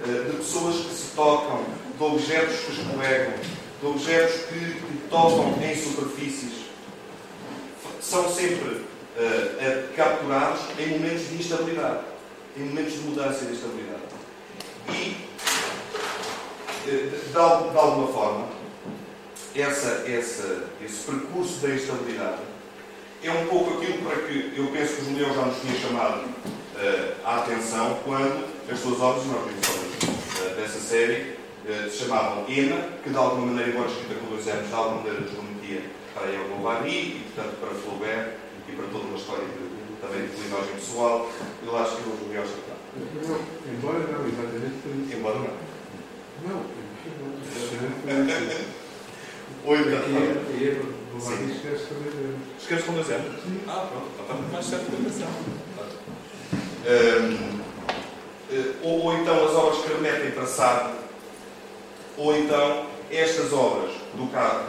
eh, 0.04 0.30
de 0.30 0.36
pessoas 0.36 0.76
que 0.76 0.94
se 0.94 1.14
tocam, 1.14 1.64
de 1.96 2.04
objetos 2.04 2.56
que 2.60 2.72
escorregam, 2.72 3.34
de 3.80 3.86
objetos 3.86 4.40
que, 4.46 4.58
que 4.58 5.08
tocam 5.10 5.54
em 5.62 5.76
superfícies, 5.76 6.70
são 8.00 8.28
sempre 8.30 8.68
uh, 8.70 9.94
capturados 9.94 10.60
em 10.78 10.98
momentos 10.98 11.28
de 11.28 11.36
instabilidade, 11.36 12.00
em 12.56 12.64
momentos 12.64 12.94
de 12.94 12.98
mudança 13.00 13.44
e 13.44 13.46
de 13.46 13.52
instabilidade. 13.52 14.02
E, 14.88 15.16
uh, 16.86 17.10
de, 17.10 17.30
de, 17.30 17.38
alguma 17.38 18.08
forma, 18.08 18.59
essa, 19.54 20.04
essa, 20.08 20.64
esse 20.84 21.04
percurso 21.04 21.60
da 21.60 21.74
instabilidade 21.74 22.38
é 23.22 23.30
um 23.30 23.46
pouco 23.46 23.74
aquilo 23.74 23.98
para 23.98 24.16
que 24.22 24.52
eu 24.56 24.66
penso 24.68 24.96
que 24.96 25.02
o 25.02 25.04
Julião 25.06 25.34
já 25.34 25.42
nos 25.42 25.60
tinha 25.60 25.74
chamado 25.74 26.20
uh, 26.24 27.14
a 27.24 27.36
atenção 27.40 27.98
quando 28.04 28.48
as 28.70 28.78
suas 28.78 29.00
obras, 29.00 29.26
nós 29.26 29.44
vimos 29.46 29.68
uh, 29.68 30.54
dessa 30.56 30.80
série, 30.80 31.36
uh, 31.66 31.90
se 31.90 31.98
chamavam 31.98 32.46
EMA, 32.48 32.78
que 33.02 33.10
de 33.10 33.16
alguma 33.16 33.46
maneira, 33.46 33.70
embora 33.70 33.90
escrita 33.90 34.14
com 34.14 34.26
dois 34.34 34.48
anos, 34.48 34.68
de 34.68 34.74
alguma 34.74 34.96
maneira 35.02 35.20
nos 35.20 35.32
remetia 35.32 35.82
para 36.14 36.28
El 36.28 36.48
Bovary 36.48 36.90
e, 36.90 37.26
portanto, 37.34 37.56
para 37.60 37.74
Flaubert 37.74 38.28
e 38.68 38.72
para 38.72 38.86
toda 38.86 39.04
uma 39.04 39.18
história 39.18 39.44
de, 39.44 40.00
também 40.00 40.26
de 40.26 40.46
imagem 40.46 40.74
pessoal. 40.76 41.30
Eu 41.66 41.76
acho 41.76 41.96
que 41.96 42.08
o 42.08 42.16
Julião 42.24 42.44
está. 42.44 42.74
Embora 43.70 43.98
não, 43.98 44.26
exatamente. 44.26 45.14
Embora 45.14 45.36
não. 45.36 45.70
Não, 46.42 46.64
Oi, 49.62 49.78
E 49.78 50.68
é 50.68 50.80
Bovary 51.12 51.52
escreve 51.52 51.84
com 51.84 51.94
dois 52.02 52.14
anos. 52.16 52.40
Escreves 52.58 52.84
com 52.86 52.92
dois 52.94 53.10
anos? 53.10 53.42
Sim. 53.42 53.60
Ah, 53.68 53.86
pronto, 53.90 54.06
então 54.14 54.24
está 54.24 54.34
muito 54.34 54.52
mais 54.52 54.64
certo 54.64 54.90
da 54.90 54.96
educação. 54.96 55.28
Um, 56.86 57.60
ou, 58.82 59.04
ou 59.04 59.14
então 59.18 59.44
as 59.44 59.50
obras 59.52 59.82
que 59.82 59.92
remetem 59.92 60.30
para 60.30 60.46
Sade, 60.46 60.94
ou 62.16 62.34
então 62.36 62.86
estas 63.10 63.52
obras, 63.52 63.92
do 64.14 64.32
caso 64.32 64.64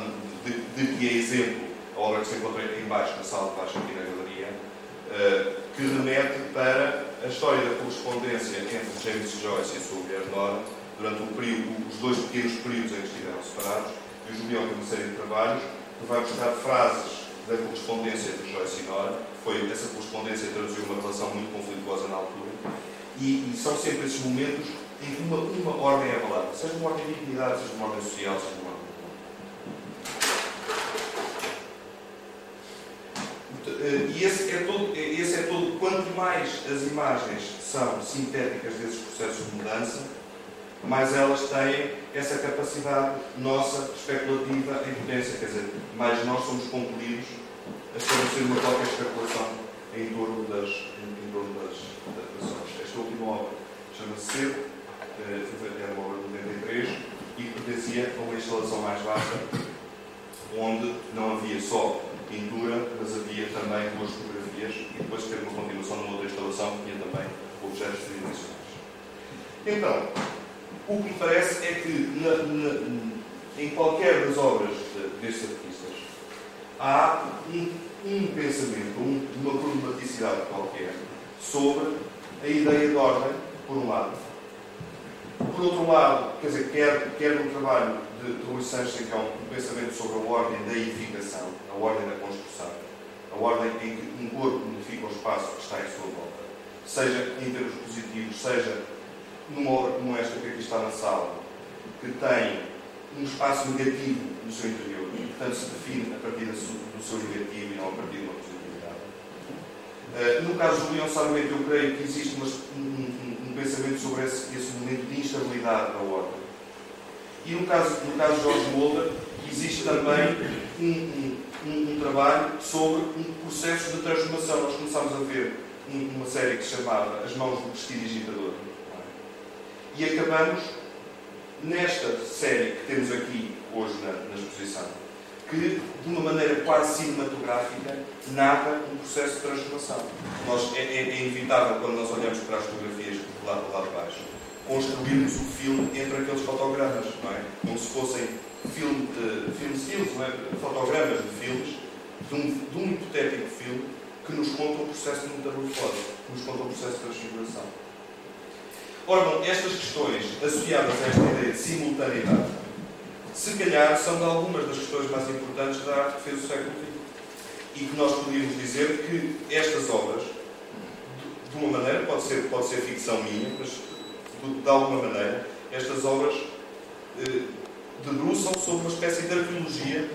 de, 0.46 0.52
de, 0.52 0.98
que 0.98 1.08
é 1.08 1.14
exemplo, 1.14 1.68
a 1.96 2.00
obra 2.00 2.20
que 2.20 2.28
se 2.28 2.36
encontra 2.36 2.64
em 2.64 2.86
baixo, 2.86 3.16
na 3.16 3.24
sala 3.24 3.52
de 3.52 3.62
baixo 3.62 3.78
aqui 3.78 3.94
na 3.94 4.04
galeria, 4.04 4.50
uh, 4.50 5.62
que 5.74 5.84
remete 5.84 6.38
para 6.54 7.06
a 7.24 7.28
história 7.28 7.64
da 7.64 7.76
correspondência 7.76 8.58
entre 8.60 9.04
James 9.04 9.40
Joyce 9.42 9.76
e 9.76 9.78
a 9.78 9.82
sua 9.82 10.00
mulher 10.00 10.22
Nora, 10.36 10.60
durante 11.00 11.24
o 11.24 11.28
período, 11.28 11.88
os 11.90 11.98
dois 11.98 12.18
pequenos 12.18 12.60
períodos 12.60 12.92
em 12.92 13.02
que 13.02 13.08
estiveram 13.08 13.42
separados, 13.42 13.92
e 14.32 14.34
o 14.34 14.38
Julião 14.38 14.68
tem 14.68 14.76
uma 14.76 14.86
série 14.86 15.10
de 15.10 15.16
trabalhos 15.16 15.64
que 16.00 16.06
vai 16.08 16.22
buscar 16.22 16.52
frases 16.54 17.22
da 17.48 17.58
correspondência 17.58 18.32
entre 18.32 18.52
Joyce 18.52 18.82
e 18.82 18.84
Nora, 18.84 19.20
foi 19.44 19.70
essa 19.70 19.90
correspondência 19.90 20.50
traduziu 20.54 20.86
uma 20.86 21.02
relação 21.02 21.30
muito 21.32 21.52
conflituosa 21.52 22.08
na 22.08 22.16
altura, 22.16 22.52
e, 23.20 23.52
e, 23.52 23.58
são 23.58 23.78
sempre 23.78 24.08
esses 24.08 24.22
momentos 24.22 24.68
em 25.02 25.16
que 25.16 25.22
uma, 25.24 25.38
uma 25.38 25.84
ordem 25.84 26.12
é 26.12 26.16
abalada, 26.16 26.56
seja 26.56 26.74
uma 26.76 26.92
ordem 26.92 27.06
de 27.06 27.14
dignidade, 27.14 27.62
seja 27.62 27.74
uma 27.74 27.88
ordem 27.88 28.02
social, 28.04 28.40
seja 28.40 28.62
uma 28.62 28.72
ordem 28.72 28.92
eh, 33.82 34.12
e 34.16 34.24
esse 34.24 34.52
é, 34.52 34.64
todo, 34.66 34.96
esse 34.96 35.34
é 35.34 35.44
todo, 35.44 35.80
quanto 35.80 36.16
mais 36.16 36.50
as 36.72 36.84
imagens 36.84 37.42
são 37.62 38.02
sintéticas 38.02 38.76
desses 38.76 39.02
processos 39.02 39.46
de 39.48 39.56
mudança, 39.56 40.04
mais 40.84 41.14
elas 41.16 41.42
têm 41.50 41.92
essa 42.14 42.40
capacidade 42.40 43.16
nossa 43.38 43.92
especulativa 43.94 44.84
em 44.88 44.94
potência, 44.94 45.38
quer 45.40 45.46
dizer, 45.46 45.70
mais 45.96 46.26
nós 46.26 46.44
somos 46.46 46.66
compelidos 46.66 47.26
a 47.94 47.98
estabelecer 47.98 48.44
uma 48.44 48.62
qualquer 48.62 48.88
especulação 48.88 49.48
em 49.96 50.06
torno 50.08 50.44
das, 50.46 50.70
em, 50.70 51.28
em 51.28 51.32
torno 51.32 51.54
das, 51.62 51.78
ações. 52.42 52.82
Esta 52.84 53.00
última 53.00 53.32
obra 53.32 53.50
chama-se 53.98 54.32
Cedo, 54.32 54.56
eh, 55.20 55.84
era 55.84 55.94
uma 55.94 56.08
obra 56.08 56.18
de 56.24 56.48
93 56.48 56.90
e 57.38 57.44
pertencia 57.44 58.14
a 58.18 58.22
uma 58.22 58.34
instalação 58.36 58.82
mais 58.82 59.02
vasta, 59.02 59.40
onde 60.58 60.96
não 61.14 61.38
havia 61.38 61.62
só 61.62 62.02
pintura, 62.30 62.88
mas 63.00 63.16
havia 63.16 63.48
também 63.48 63.90
duas 63.98 64.12
fotografias 64.12 64.74
e 64.76 64.98
depois 64.98 65.24
teve 65.26 65.44
uma 65.44 65.62
continuação 65.62 65.98
numa 65.98 66.12
outra 66.14 66.26
instalação 66.28 66.78
que 66.78 66.84
tinha 66.84 67.04
também 67.04 67.28
objetos 67.64 68.00
tridimensionais. 68.06 68.62
Então, 69.68 70.41
o 70.92 71.04
que 71.04 71.14
parece 71.14 71.66
é 71.66 71.74
que 71.76 71.90
na, 72.22 72.36
na, 72.44 73.12
em 73.58 73.70
qualquer 73.70 74.28
das 74.28 74.38
obras 74.38 74.76
destes 75.22 75.50
artistas 75.52 75.96
há 76.78 77.30
um, 77.54 77.72
um 78.06 78.28
pensamento, 78.28 79.00
um, 79.00 79.26
uma 79.42 79.58
problematicidade 79.58 80.42
qualquer 80.50 80.94
sobre 81.42 81.96
a 82.44 82.48
ideia 82.48 82.90
de 82.90 82.96
ordem, 82.96 83.32
por 83.68 83.78
um 83.78 83.88
lado. 83.88 84.18
Por 85.38 85.66
outro 85.66 85.88
lado, 85.88 86.40
quer 86.42 86.48
dizer, 86.48 86.72
quer, 86.72 87.16
quer 87.18 87.36
no 87.36 87.50
trabalho 87.52 87.98
de, 88.22 88.34
de 88.34 88.52
Rui 88.52 88.62
Sanches, 88.62 89.08
que 89.08 89.14
é 89.14 89.16
um, 89.16 89.22
um 89.22 89.56
pensamento 89.56 89.94
sobre 89.94 90.28
a 90.28 90.32
ordem 90.32 90.60
da 90.66 90.74
edificação, 90.74 91.48
a 91.74 91.78
ordem 91.78 92.10
da 92.10 92.16
construção, 92.16 92.70
a 93.32 93.36
ordem 93.42 93.72
em 93.82 93.96
que 93.96 94.26
um 94.26 94.30
corpo 94.30 94.60
modifica 94.66 95.08
o 95.08 95.10
espaço 95.10 95.56
que 95.56 95.62
está 95.62 95.80
em 95.80 95.90
sua 95.90 96.08
volta, 96.08 96.44
seja 96.86 97.34
em 97.42 97.52
termos 97.52 97.76
positivos, 97.76 98.36
seja 98.36 98.84
numa 99.56 99.72
obra 99.72 99.92
como 99.94 100.18
esta 100.18 100.40
que 100.40 100.48
aqui 100.48 100.60
está 100.60 100.80
na 100.80 100.92
sala, 100.92 101.36
que 102.00 102.12
tem 102.12 102.60
um 103.18 103.24
espaço 103.24 103.70
negativo 103.70 104.22
no 104.46 104.52
seu 104.52 104.70
interior 104.70 105.10
e, 105.14 105.28
portanto, 105.28 105.56
se 105.56 105.66
define 105.66 106.16
a 106.16 106.20
partir 106.20 106.46
do 106.46 107.04
seu 107.04 107.18
negativo 107.18 107.74
e 107.74 107.78
não 107.78 107.90
a 107.90 107.92
partir 107.92 108.18
de 108.18 108.24
uma 108.24 108.34
positividade. 108.34 109.02
Uh, 110.14 110.44
no 110.48 110.56
caso 110.56 110.86
do 110.86 110.94
Leão 110.94 111.10
Sarmento, 111.10 111.54
eu 111.54 111.64
creio 111.68 111.98
que 111.98 112.04
existe 112.04 112.36
um, 112.36 112.46
um, 112.46 113.50
um, 113.50 113.54
pensamento 113.54 114.00
sobre 114.00 114.26
esse, 114.26 114.56
esse, 114.56 114.72
momento 114.74 115.08
de 115.10 115.20
instabilidade 115.20 115.94
da 115.94 116.00
ordem. 116.00 116.42
E 117.46 117.52
no 117.52 117.68
caso, 117.68 118.06
no 118.06 118.18
caso 118.18 118.36
de 118.36 118.42
George 118.42 118.70
Mulder, 118.72 119.12
existe 119.50 119.84
também 119.84 120.38
um, 120.80 121.38
um, 121.66 122.00
trabalho 122.00 122.62
sobre 122.62 123.02
um 123.18 123.24
processo 123.44 123.98
de 123.98 124.04
transformação. 124.04 124.64
Nós 124.64 124.76
começámos 124.76 125.14
a 125.14 125.24
ver 125.26 125.60
uma 125.94 126.26
série 126.26 126.58
que 126.58 126.64
se 126.64 126.78
chamava 126.78 127.24
As 127.24 127.36
Mãos 127.36 127.60
do 127.60 127.72
Prestidigitador 127.72 128.54
E 129.98 130.06
acabamos 130.06 130.64
nesta 131.64 132.18
série 132.26 132.72
que 132.72 132.86
temos 132.88 133.12
aqui 133.12 133.56
hoje 133.74 133.94
na, 134.04 134.14
na 134.14 134.36
exposição, 134.36 134.86
que 135.50 135.58
de 135.58 136.10
uma 136.10 136.22
maneira 136.22 136.62
quase 136.62 137.04
cinematográfica 137.04 138.00
narra 138.32 138.82
um 138.92 138.98
processo 138.98 139.36
de 139.36 139.42
transformação. 139.42 140.06
Nós, 140.48 140.76
é, 140.76 140.82
é, 140.82 141.10
é 141.10 141.22
inevitável 141.22 141.80
quando 141.82 141.96
nós 141.96 142.12
olhamos 142.12 142.40
para 142.40 142.58
as 142.58 142.66
fotografias 142.66 143.18
lá, 143.46 143.56
lá 143.74 143.82
de 143.82 143.90
baixo 143.90 144.22
construirmos 144.68 145.36
o 145.36 145.46
filme 145.46 146.00
entre 146.00 146.18
aqueles 146.18 146.42
fotogramas, 146.42 147.06
não 147.24 147.32
é? 147.32 147.44
Como 147.62 147.78
se 147.78 147.88
fossem 147.88 148.28
filme, 148.74 149.10
uh, 149.18 149.52
film 149.52 149.76
stills, 149.76 150.14
não 150.16 150.26
é? 150.26 150.32
fotogramas 150.62 151.20
de 151.22 151.30
filmes, 151.40 151.76
de 152.30 152.36
um, 152.36 152.42
de 152.42 152.78
um 152.78 152.92
hipotético 152.94 153.48
filme 153.50 153.86
que 154.26 154.34
nos 154.34 154.50
conta 154.50 154.84
o 154.84 154.86
processo 154.86 155.28
de 155.28 155.38
metamorfose, 155.38 156.04
que 156.26 156.32
nos 156.32 156.46
conta 156.46 156.64
o 156.64 156.66
processo 156.68 156.94
de 156.94 157.00
transfiguração. 157.00 157.64
Ora 159.12 159.46
estas 159.46 159.74
questões 159.74 160.24
associadas 160.42 160.94
a 161.04 161.08
esta 161.08 161.20
ideia 161.20 161.52
de 161.52 161.58
simultaneidade, 161.58 162.50
se 163.34 163.58
calhar 163.58 163.98
são 163.98 164.16
de 164.16 164.24
algumas 164.24 164.66
das 164.66 164.78
questões 164.78 165.12
mais 165.12 165.30
importantes 165.30 165.86
da 165.86 165.96
arte 165.98 166.16
que 166.16 166.30
fez 166.30 166.46
o 166.46 166.48
século 166.48 166.72
XX. 166.72 167.02
E 167.76 167.80
que 167.88 167.98
nós 167.98 168.16
podíamos 168.24 168.56
dizer 168.56 169.06
que 169.06 169.54
estas 169.54 169.90
obras, 169.90 170.24
de 170.24 171.58
uma 171.58 171.78
maneira, 171.78 172.06
pode 172.06 172.22
ser, 172.22 172.48
pode 172.50 172.70
ser 172.70 172.78
ficção 172.78 173.22
minha, 173.22 173.54
mas 173.60 173.68
de, 173.70 174.62
de 174.62 174.70
alguma 174.70 175.02
maneira, 175.02 175.46
estas 175.74 176.06
obras 176.06 176.34
eh, 177.20 177.42
debruçam 178.06 178.54
sobre 178.54 178.88
uma 178.88 178.94
espécie 178.94 179.24
de 179.24 179.38
arqueologia 179.38 180.10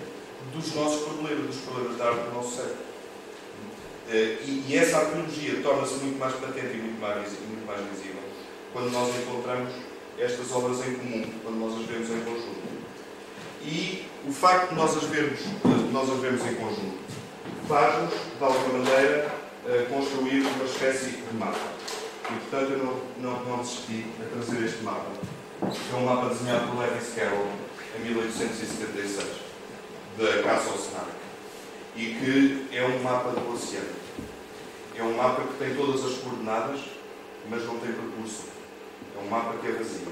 dos 0.55 0.75
nossos 0.75 1.03
problemas, 1.03 1.47
dos 1.49 1.57
problemas 1.57 1.99
da 1.99 2.07
arte 2.07 2.31
do 2.31 2.35
nosso 2.35 2.57
século. 2.57 2.77
Eh, 4.09 4.39
e, 4.41 4.65
e, 4.71 4.79
essa 4.79 4.97
arqueologia 4.97 5.61
torna-se 5.63 5.97
muito 5.97 6.19
mais 6.19 6.35
patente 6.37 6.79
e 6.79 6.81
muito 6.81 6.99
mais, 6.99 7.29
muito 7.29 7.67
mais 7.67 7.81
visível 7.91 8.16
quando 8.73 8.91
nós 8.93 9.09
encontramos 9.17 9.73
estas 10.19 10.51
obras 10.53 10.87
em 10.87 10.95
comum, 10.95 11.25
quando 11.43 11.57
nós 11.57 11.81
as 11.81 11.87
vemos 11.87 12.11
em 12.11 12.21
conjunto. 12.25 12.67
E 13.63 14.07
o 14.27 14.33
facto 14.33 14.71
de 14.71 14.75
nós 14.75 14.97
as 14.97 15.05
vermos, 15.05 15.41
nós 15.93 16.11
as 16.11 16.19
vermos 16.21 16.47
em 16.47 16.55
conjunto 16.55 17.07
faz-nos, 17.69 18.15
de 18.39 18.45
alguma 18.45 18.79
maneira, 18.79 19.35
eh, 19.67 19.87
construir 19.91 20.43
uma 20.43 20.65
espécie 20.65 21.11
de 21.11 21.37
mapa. 21.37 21.59
E, 22.31 22.35
portanto, 22.35 22.73
eu 22.73 22.79
não, 22.79 23.01
não, 23.19 23.45
não 23.45 23.59
desisti 23.59 24.07
a 24.21 24.35
trazer 24.35 24.65
este 24.65 24.83
mapa. 24.83 25.11
É 25.63 25.97
um 25.97 26.05
mapa 26.05 26.29
desenhado 26.29 26.69
por 26.69 26.79
Lewis 26.79 27.13
Carroll 27.15 27.49
em 27.99 28.05
1876, 28.05 29.27
da 30.19 30.43
Caça 30.43 30.71
ao 30.71 30.77
Snark. 30.77 31.11
E 31.97 32.15
que 32.15 32.77
é 32.77 32.85
um 32.85 33.03
mapa 33.03 33.31
do 33.31 33.53
oceano. 33.53 33.97
É 34.97 35.03
um 35.03 35.17
mapa 35.17 35.43
que 35.43 35.55
tem 35.59 35.75
todas 35.75 36.05
as 36.05 36.19
coordenadas, 36.19 36.81
mas 37.51 37.65
não 37.65 37.79
tem 37.79 37.93
percurso. 37.93 38.56
É 39.17 39.25
um 39.25 39.29
mapa 39.29 39.57
que 39.59 39.67
é 39.67 39.73
vazio. 39.73 40.09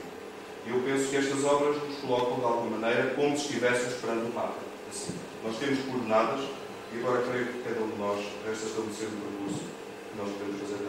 E 0.67 0.71
eu 0.71 0.81
penso 0.81 1.11
que 1.11 1.17
estas 1.17 1.45
obras 1.45 1.77
nos 1.83 1.99
colocam, 1.99 2.39
de 2.39 2.45
alguma 2.45 2.79
maneira, 2.79 3.15
como 3.15 3.37
se 3.37 3.47
estivéssemos 3.47 3.95
esperando 3.95 4.31
um 4.31 4.35
mapa. 4.35 4.57
Assim, 4.91 5.15
nós 5.45 5.59
temos 5.59 5.79
coordenadas 5.85 6.41
e 6.93 6.99
agora 6.99 7.23
creio 7.23 7.47
que 7.47 7.63
cada 7.63 7.81
um 7.81 7.89
de 7.89 7.99
nós 7.99 8.25
resta 8.47 8.67
estabelecer 8.67 9.09
o 9.09 9.11
percurso 9.11 9.61
que 9.61 10.17
nós 10.17 10.31
podemos 10.31 10.61
fazer 10.61 10.85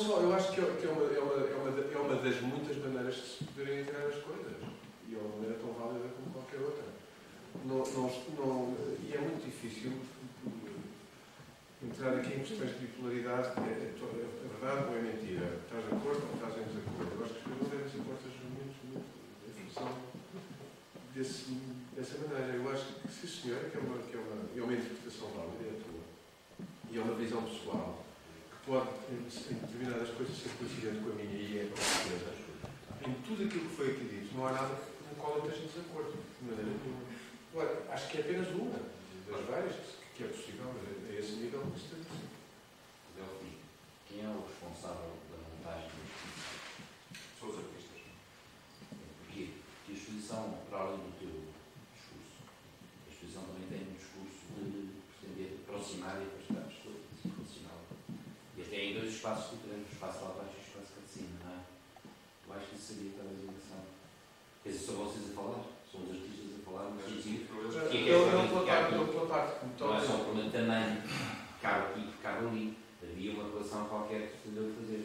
só, 0.00 0.20
eu 0.20 0.32
acho 0.34 0.52
que 0.52 0.60
é, 0.60 0.64
que 0.64 0.86
é, 0.86 0.90
uma, 0.90 1.04
é, 1.04 1.20
uma, 1.20 1.34
é, 1.34 1.54
uma, 1.54 1.70
é 1.92 1.98
uma 1.98 2.22
das 2.22 2.40
muitas 2.40 2.76
maneiras 2.78 3.14
de 3.14 3.20
se 3.20 3.44
poderem 3.44 3.82
encarar 3.82 4.08
as 4.08 4.22
coisas. 4.24 4.56
E 5.08 5.14
é 5.14 5.18
uma 5.18 5.36
maneira 5.36 5.58
tão 5.60 5.72
válida 5.72 6.08
como 6.16 6.32
qualquer 6.32 6.60
outra. 6.60 6.84
Não, 7.64 7.84
não, 7.84 8.08
não, 8.38 8.76
e 9.04 9.12
é 9.12 9.18
muito 9.18 9.44
difícil 9.44 9.92
entrar 11.82 12.14
aqui 12.16 12.34
em 12.34 12.40
questões 12.40 12.70
de 12.72 12.86
bipolaridade, 12.86 13.48
é, 13.60 13.72
é, 13.72 13.92
é 13.92 14.48
verdade 14.48 14.88
ou 14.88 14.96
é 14.96 15.02
mentira? 15.02 15.60
Estás 15.64 15.84
de 15.84 15.92
acordo 15.92 16.22
ou 16.24 16.34
estás 16.34 16.54
em 16.56 16.64
desacordo? 16.64 17.12
Eu 17.12 17.24
acho 17.24 17.34
que 17.34 17.40
as 17.40 17.44
pessoas 17.44 17.70
devem 17.70 17.88
ser 17.90 18.00
postas 18.08 18.32
muito, 18.40 18.76
muito 18.88 19.08
em 19.44 19.52
função 19.52 19.90
desse, 21.12 21.44
dessa 21.92 22.16
maneira. 22.24 22.56
Eu 22.56 22.70
acho 22.72 22.84
que, 22.96 23.08
sim 23.12 23.28
senhor, 23.28 23.60
que 23.68 23.76
é 23.76 23.80
uma, 23.80 23.98
que 24.00 24.16
é 24.16 24.20
uma, 24.20 24.36
é 24.56 24.62
uma 24.64 24.72
interpretação 24.72 25.28
válida, 25.36 25.60
é 25.60 25.72
a 25.76 25.82
tua. 25.84 26.04
E 26.88 26.96
é 26.96 27.00
uma 27.02 27.14
visão 27.14 27.42
pessoal 27.42 28.09
pode, 28.70 28.86
em, 29.10 29.18
em 29.26 29.58
determinadas 29.58 30.10
coisas, 30.14 30.38
ser 30.38 30.50
coincidente 30.54 31.02
com 31.02 31.10
a 31.10 31.14
minha 31.18 31.34
e 31.34 31.58
é 31.58 31.64
com 31.66 31.74
certeza. 31.74 32.30
Em 33.02 33.14
tudo 33.26 33.42
aquilo 33.42 33.68
que 33.68 33.74
foi 33.74 33.90
aqui 33.90 34.04
dito, 34.06 34.36
não 34.36 34.46
há 34.46 34.52
nada 34.52 34.76
com 34.78 35.10
o 35.10 35.18
qual 35.18 35.38
eu 35.38 35.50
esteja 35.50 35.66
desacordo, 35.66 36.14
de 36.14 36.46
maneira 36.46 36.70
nenhuma. 36.70 37.02
Agora, 37.50 37.82
acho 37.90 38.08
que 38.08 38.18
é 38.18 38.20
apenas 38.20 38.46
uma 38.54 38.78
das 39.26 39.44
várias 39.50 39.74
que 40.14 40.22
é 40.22 40.28
possível, 40.28 40.70
mas 40.70 40.86
a 40.86 41.18
esse 41.18 41.32
nível 41.42 41.66
que 41.74 41.80
se 41.80 41.88
tem 41.90 41.98
Delfim, 43.18 43.58
quem 44.06 44.22
é 44.22 44.28
o 44.30 44.46
responsável 44.46 45.18
da 45.34 45.38
montagem 45.50 45.90
exposição? 45.90 46.54
São 47.40 47.48
os 47.50 47.58
artistas. 47.58 48.06
Porquê? 49.18 49.50
Porque 49.82 49.90
a 49.90 49.94
exposição, 49.98 50.62
para 50.70 50.78
além 50.78 51.10
do 51.10 51.18
teu 51.18 51.34
discurso, 51.90 52.38
a 52.46 53.10
exposição 53.10 53.42
também 53.50 53.66
tem 53.66 53.82
um 53.82 53.98
discurso 53.98 54.46
de 54.54 54.94
pretender 55.18 55.58
aproximar 55.58 56.22
e 56.22 56.30
afastar 56.30 56.70
as 56.70 56.74
pessoas, 56.78 57.02
funcional. 57.34 57.80
E 58.90 58.92
até 58.92 58.98
em 58.98 59.00
dois 59.06 59.14
espaços 59.14 59.54
diferentes, 59.54 59.86
o 59.86 59.94
espaço 59.94 60.18
lá 60.24 60.30
abaixo 60.34 60.50
e 60.50 60.58
o 60.58 60.66
espaço 60.66 60.90
cá 60.98 61.00
de 61.06 61.12
cima, 61.14 61.38
não 61.46 61.54
é? 61.54 61.58
Eu 62.42 62.50
acho 62.58 62.66
que 62.66 62.74
isso 62.74 62.86
seria 62.90 63.12
talvez 63.14 63.38
engraçado. 63.38 63.86
Quer 64.64 64.70
dizer, 64.70 64.82
são 64.82 64.94
vocês 64.98 65.30
a 65.30 65.34
falar, 65.38 65.62
são 65.86 65.98
os 66.02 66.10
artistas 66.10 66.50
a 66.58 66.60
falar, 66.66 66.86
mas 66.90 67.06
sim, 67.06 67.46
que 67.46 67.54
é 67.54 68.02
que 68.02 68.10
é 68.10 68.10
Eu, 68.10 68.26
exatamente 68.26 68.50
pela 68.50 68.66
parte, 68.66 68.94
eu, 68.94 69.06
pela 69.06 69.26
parte 69.30 69.50
que 69.60 69.66
me 69.66 69.72
não 69.78 69.94
é 69.94 70.00
só 70.02 70.12
um 70.12 70.24
problema 70.26 70.50
de 70.50 70.56
tamanho, 70.58 71.02
cabe 71.62 71.80
aqui, 71.86 72.02
cabe 72.18 72.46
ali. 72.50 72.66
Havia 73.00 73.32
uma 73.32 73.48
relação 73.48 73.86
qualquer 73.86 74.22
que 74.26 74.36
se 74.42 74.48
deu 74.58 74.66
a 74.66 74.74
fazer. 74.74 75.02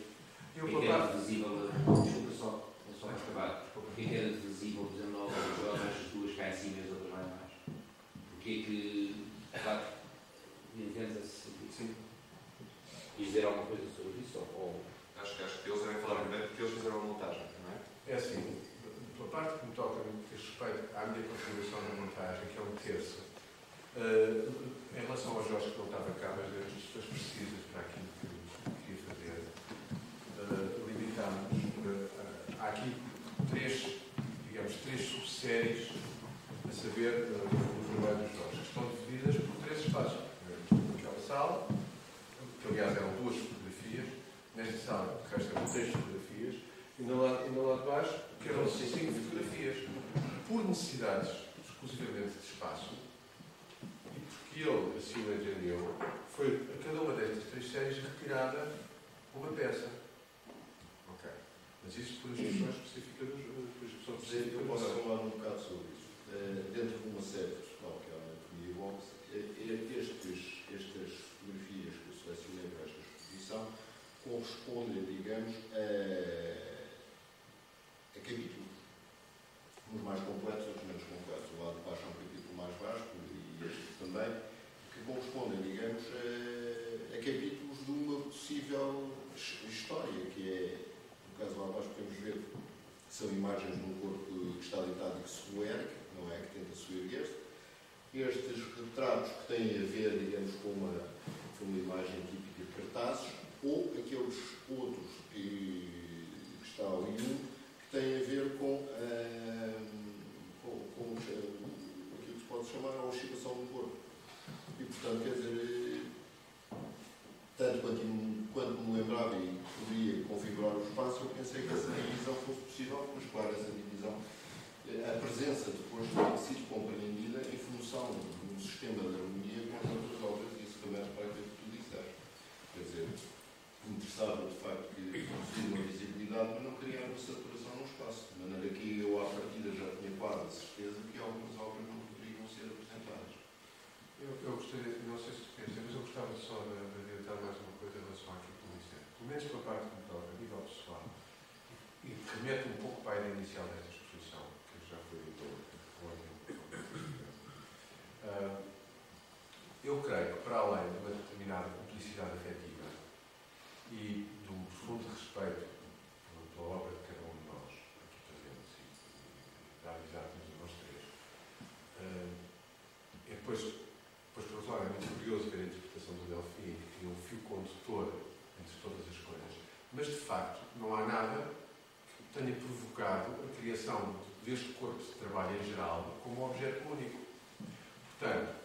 eu, 0.58 0.66
O 0.66 0.82
que 0.82 0.88
era 0.88 1.08
visível, 1.14 1.70
desculpa 1.70 2.32
só, 2.34 2.50
é 2.90 2.94
só 3.00 3.08
para 3.08 3.22
acabar. 3.22 3.66
O 3.78 3.94
que 3.94 4.02
é 4.02 4.18
era 4.18 4.34
visível, 4.34 4.90
por 4.90 4.98
exemplo, 4.98 5.22
ao 5.22 5.30
jovens, 5.30 5.94
as 5.94 6.12
duas 6.12 6.36
cá 6.36 6.50
em 6.50 6.58
cima 6.58 6.78
e 6.78 6.82
as 6.82 6.90
outras 6.90 7.12
lá 7.14 7.22
em 7.22 7.30
baixo? 7.38 7.58
Porquê 8.34 8.54
que, 8.66 9.26
claro, 9.62 9.82
sentido? 10.76 11.72
sim, 11.72 12.05
dizer 13.18 13.46
alguma 13.46 13.66
coisa 13.66 13.84
sobre 13.96 14.20
isso? 14.22 14.38
Ou, 14.56 14.82
acho, 15.22 15.36
que- 15.36 15.44
acho 15.44 15.58
que 15.64 15.70
eles 15.70 15.82
devem 15.84 16.02
falar 16.02 16.22
primeiro 16.22 16.48
porque 16.50 16.62
eles 16.64 16.74
fizeram 16.76 17.00
a 17.00 17.04
montagem, 17.04 17.46
não 17.64 17.72
é? 17.72 17.78
é 18.12 18.16
assim, 18.16 18.62
pela 19.18 19.30
parte 19.30 19.60
que 19.60 19.66
me 19.68 19.72
toca 19.74 19.96
no 20.04 20.24
que 20.24 20.36
diz 20.36 20.46
respeito 20.46 20.96
à 20.96 21.06
minha 21.08 21.24
contribuição 21.28 21.80
na 21.82 22.02
montagem, 22.02 22.48
que 22.50 22.58
é 22.58 22.62
um 22.62 22.76
terço, 22.76 23.20
eh, 23.98 24.50
em 24.96 25.02
relação 25.06 25.32
ao 25.38 25.44
Jorge 25.48 25.72
que 25.72 25.78
não 25.78 25.86
estava 25.86 26.12
cá, 26.20 26.36
mas 26.38 26.52
das 26.52 26.84
pessoas 26.84 27.06
precisas 27.06 27.64
para 27.72 27.82
aquilo 27.82 28.08
que 28.20 28.28
eu 28.28 28.74
queria 28.84 29.02
fazer, 29.08 29.38
eh, 30.40 30.68
limitámos, 30.88 31.52
eh, 31.56 32.56
há 32.60 32.68
aqui 32.70 32.96
três, 33.50 34.02
digamos, 34.48 34.74
três 34.84 35.02
subséries 35.02 35.88
a 36.68 36.72
saber 36.72 37.32
eh, 37.32 37.40
o 37.40 38.02
trabalho 38.02 38.28
dos 38.28 38.38
Jorge, 38.38 38.60
que 38.60 38.68
estão 38.68 38.84
divididas 38.90 39.36
por 39.46 39.56
três 39.66 39.80
espaços. 39.86 40.20
Aquela 41.00 41.20
sala, 41.28 41.68
que 42.66 42.72
aliás 42.72 42.98
eram 42.98 43.14
duas 43.22 43.36
fotografias, 43.36 44.06
nesta 44.56 44.78
sala 44.78 45.24
restam 45.32 45.66
três 45.66 45.92
fotografias, 45.92 46.56
e 46.98 47.04
no 47.04 47.22
lado, 47.22 47.46
e 47.46 47.50
no 47.52 47.68
lado 47.68 47.82
de 47.82 47.88
baixo, 47.88 48.22
que 48.42 48.50
eram 48.50 48.68
cinco 48.68 49.14
fotografias, 49.14 49.88
por 50.48 50.66
necessidades 50.66 51.30
exclusivamente 51.64 52.40
de 52.40 52.46
espaço, 52.46 52.94
e 54.16 54.20
porque 54.20 54.62
ele 54.62 54.98
assim 54.98 55.26
o 55.26 55.34
entendeu, 55.34 55.96
foi 56.30 56.68
a 56.74 56.84
cada 56.84 57.02
uma 57.02 57.14
destas 57.14 57.44
três 57.52 57.72
séries 57.72 57.98
retirada 57.98 58.72
uma 59.36 59.52
peça. 59.52 59.90
Ok. 61.10 61.30
Mas 61.84 61.98
isso 61.98 62.22
por 62.22 62.32
instruções 62.32 62.76
específicas 62.76 63.30
dos 63.30 63.94
instruções 63.94 64.54
Eu 64.54 64.66
posso 64.66 64.86
falar 64.86 65.22
um 65.22 65.30
bocado 65.30 65.60
sobre 65.60 65.86
isso. 65.94 66.08
Eh, 66.32 66.64
dentro 66.74 66.98
de 67.00 67.10
uma 67.10 67.22
série 67.22 67.56
pessoal 67.56 68.02
que 68.04 68.12
é 68.12 68.16
a 68.16 68.22
Anatomia 68.22 68.74
Box, 68.76 69.04
eh, 69.34 69.44
eh, 69.60 70.00
estes, 70.00 70.64
estas 70.74 71.12
fotografias 71.40 71.94
que 71.96 72.08
eu 72.10 72.16
selecionei 72.16 72.68
para 72.72 72.86
esta 72.86 73.00
exposição 73.00 73.68
correspondem, 74.46 75.04
digamos, 75.06 75.56
a, 75.74 75.78
a 78.16 78.20
capítulos. 78.20 78.76
Uns 79.94 80.02
mais 80.04 80.20
completos, 80.22 80.68
outros 80.68 80.86
menos 80.86 81.04
completos. 81.04 81.50
O 81.58 81.64
lado 81.64 81.78
de 81.80 81.90
baixo 81.90 82.04
é 82.04 82.08
um 82.08 82.14
capítulo 82.14 82.54
mais 82.58 82.76
vasto 82.82 83.10
e 83.16 83.66
este 83.66 83.94
também, 84.00 84.42
que 84.94 85.00
correspondem, 85.06 85.62
digamos, 85.62 86.04
a, 86.14 87.16
a 87.16 87.18
capítulos 87.18 87.86
de 87.86 87.92
uma 87.92 88.20
possível 88.22 89.14
his- 89.36 89.70
história, 89.74 90.26
que 90.34 90.50
é, 90.52 90.78
no 91.32 91.46
caso 91.46 91.60
lá 91.60 91.68
abaixo 91.70 91.90
podemos 91.90 92.20
ver 92.20 92.42
são 93.10 93.30
imagens 93.30 93.76
de 93.78 93.82
um 93.84 93.94
corpo 94.00 94.26
que 94.26 94.60
está 94.66 94.82
deitado 94.82 95.20
e 95.20 95.24
que 95.24 95.30
se 95.30 95.58
ergue, 95.62 95.96
não 96.20 96.30
é? 96.34 96.38
Que 96.38 96.60
tenta 96.60 96.76
se 96.76 96.94
erguer-se. 96.98 97.46
Estes 98.14 98.58
retratos 98.76 99.32
que 99.32 99.48
têm 99.48 99.70
a 99.76 99.86
ver, 99.88 100.20
digamos, 100.20 100.56
com 100.62 100.70
uma, 100.70 101.00
com 101.58 101.66
uma 101.66 101.78
imagem 101.78 102.22
típica 102.30 102.64
de 102.66 102.92
cartazes, 102.92 103.32
ou 103.64 103.94
aqueles 103.98 104.36
outros 104.70 105.08
que, 105.32 106.28
que 106.62 106.70
está 106.70 106.84
ali 106.84 107.12
um, 107.22 107.38
que 107.40 107.92
têm 107.92 108.16
a 108.18 108.24
ver 108.26 108.58
com, 108.58 108.86
ah, 108.92 109.82
com, 110.64 110.72
com 110.96 111.14
os, 111.14 111.24
ah, 111.24 112.20
aquilo 112.20 112.34
que 112.34 112.40
se 112.40 112.46
pode 112.50 112.68
chamar 112.70 112.98
a 113.00 113.06
oscilação 113.06 113.54
do 113.54 113.72
corpo. 113.72 113.96
E, 114.80 114.84
portanto, 114.84 115.24
quer 115.24 115.34
dizer, 115.36 116.06
tanto 117.58 117.80
quanto, 117.82 118.54
quanto 118.54 118.82
me 118.82 119.02
lembrava 119.02 119.36
e 119.38 119.60
podia 119.80 120.24
configurar 120.24 120.76
o 120.76 120.84
espaço, 120.88 121.20
eu 121.22 121.30
pensei 121.36 121.62
que 121.64 121.74
essa 121.74 121.92
divisão 121.92 122.34
fosse 122.46 122.62
possível, 122.62 123.10
mas 123.16 123.30
claro, 123.32 123.52
essa 123.52 123.72
divisão, 123.72 124.16
eh, 124.88 125.08
a 125.08 125.20
presença 125.20 125.72
depois 125.72 126.04
tem 126.12 126.38
sido 126.38 126.68
compreendida 126.70 127.40
em 127.48 127.58
função 127.58 128.12
de 128.12 128.54
um 128.54 128.60
sistema 128.60 129.02
de 129.08 129.16
harmonia 129.16 129.64
com 129.72 129.78
as 129.80 129.88
outras 129.96 130.20
obras, 130.24 130.52
e 130.60 130.64
isso 130.68 130.80
também 130.84 131.00
repara 131.02 131.32
aquilo 131.32 131.48
que 131.48 131.60
tu 131.64 131.68
disseste. 131.72 132.16
Quer 132.76 132.84
dizer, 132.84 133.08
interessava 133.88 134.44
de 134.52 134.58
facto 134.60 134.86
que 134.92 135.02
produzir 135.32 135.66
uma 135.72 135.84
visibilidade, 135.88 136.50
mas 136.60 136.64
não 136.64 136.76
criar 136.76 137.08
uma 137.08 137.16
saturação 137.18 137.72
no 137.80 137.88
espaço, 137.88 138.36
de 138.36 138.44
maneira 138.44 138.68
que 138.76 139.00
eu 139.00 139.16
à 139.24 139.26
partida 139.32 139.72
já 139.72 139.88
tinha 139.96 140.12
quase 140.20 140.44
a 140.44 140.52
certeza 140.52 141.00
que 141.08 141.18
algumas 141.24 141.56
obras 141.56 141.88
não 141.88 142.04
poderiam 142.12 142.44
ser 142.52 142.68
apresentadas. 142.68 143.32
Eu, 144.20 144.32
eu 144.44 144.54
gostaria, 144.60 145.00
não 145.08 145.18
sei 145.20 145.32
se 145.34 145.42
tu 145.48 145.50
queres 145.56 145.70
dizer, 145.72 145.84
mas 145.88 145.96
eu 145.96 146.04
gostava 146.06 146.34
só 146.36 146.58
de, 146.68 146.78
de 146.78 146.98
adiantar 147.04 147.38
mais 147.46 147.58
uma 147.62 147.74
coisa 147.78 147.96
em 148.00 148.04
relação 148.06 148.32
àquilo 148.38 148.54
que 148.58 148.62
tu 148.64 148.70
disseste. 148.80 149.10
Pelo 149.18 149.28
menos 149.30 149.44
pela 149.46 149.64
parte 149.66 149.86
que 149.86 149.96
me 149.96 150.06
toca, 150.10 150.30
a 150.34 150.38
nível 150.42 150.62
pessoal, 150.66 151.04
e 152.06 152.10
remete 152.16 152.64
ideia 153.26 153.34
inicial 153.34 153.66
desta 153.66 153.90
exposição, 153.90 154.46
que 154.70 154.90
já 154.90 154.98
foi 155.10 155.18
dito 155.20 155.44
ontem. 156.06 156.30
Ah, 158.24 158.62
eu 159.84 160.02
creio 160.02 160.34
que, 160.34 160.42
para 160.44 160.58
além 160.58 160.92
de 160.92 160.98
uma 161.00 161.10
determinada 161.10 161.70
cumplicidade 161.70 162.38
afetiva 162.38 162.86
e 163.92 164.28
de 164.44 164.50
um 164.52 164.66
profundo 164.66 165.08
respeito 165.10 165.66
pela 166.54 166.68
obra 166.68 166.92
de 166.92 167.08
cada 167.08 167.22
um 167.22 167.36
de 167.38 167.46
nós, 167.48 167.72
aqui 168.02 168.18
presentes, 168.30 168.74
e 168.82 169.86
da 169.86 169.92
amizade 169.92 170.34
de 170.42 170.58
nós 170.62 170.72
três, 170.82 171.06
e 173.28 173.30
depois 173.30 173.86
Pois, 174.36 174.48
por 174.48 174.58
outro 174.58 174.72
lado, 174.74 174.84
é 174.84 174.90
muito 174.90 175.18
curioso 175.18 175.50
ver 175.50 175.64
a 175.64 175.64
interpretação 175.64 176.14
do 176.14 176.28
Delfim, 176.28 176.76
que 176.76 177.00
cria 177.00 177.08
um 177.08 177.16
fio 177.16 177.40
condutor 177.48 178.12
entre 178.60 178.76
todas 178.84 179.08
as 179.08 179.18
coisas. 179.24 179.54
Mas, 179.94 180.08
de 180.08 180.20
facto, 180.28 180.60
não 180.76 180.94
há 180.94 181.08
nada 181.08 181.54
que 182.18 182.38
tenha 182.38 182.54
provocado 182.54 183.32
a 183.32 183.48
criação 183.86 184.16
deste 184.44 184.74
corpo 184.74 184.98
de 184.98 185.12
trabalho 185.20 185.56
em 185.62 185.70
geral 185.70 186.18
como 186.24 186.46
objeto 186.46 186.90
único. 186.90 187.20
Portanto, 188.20 188.56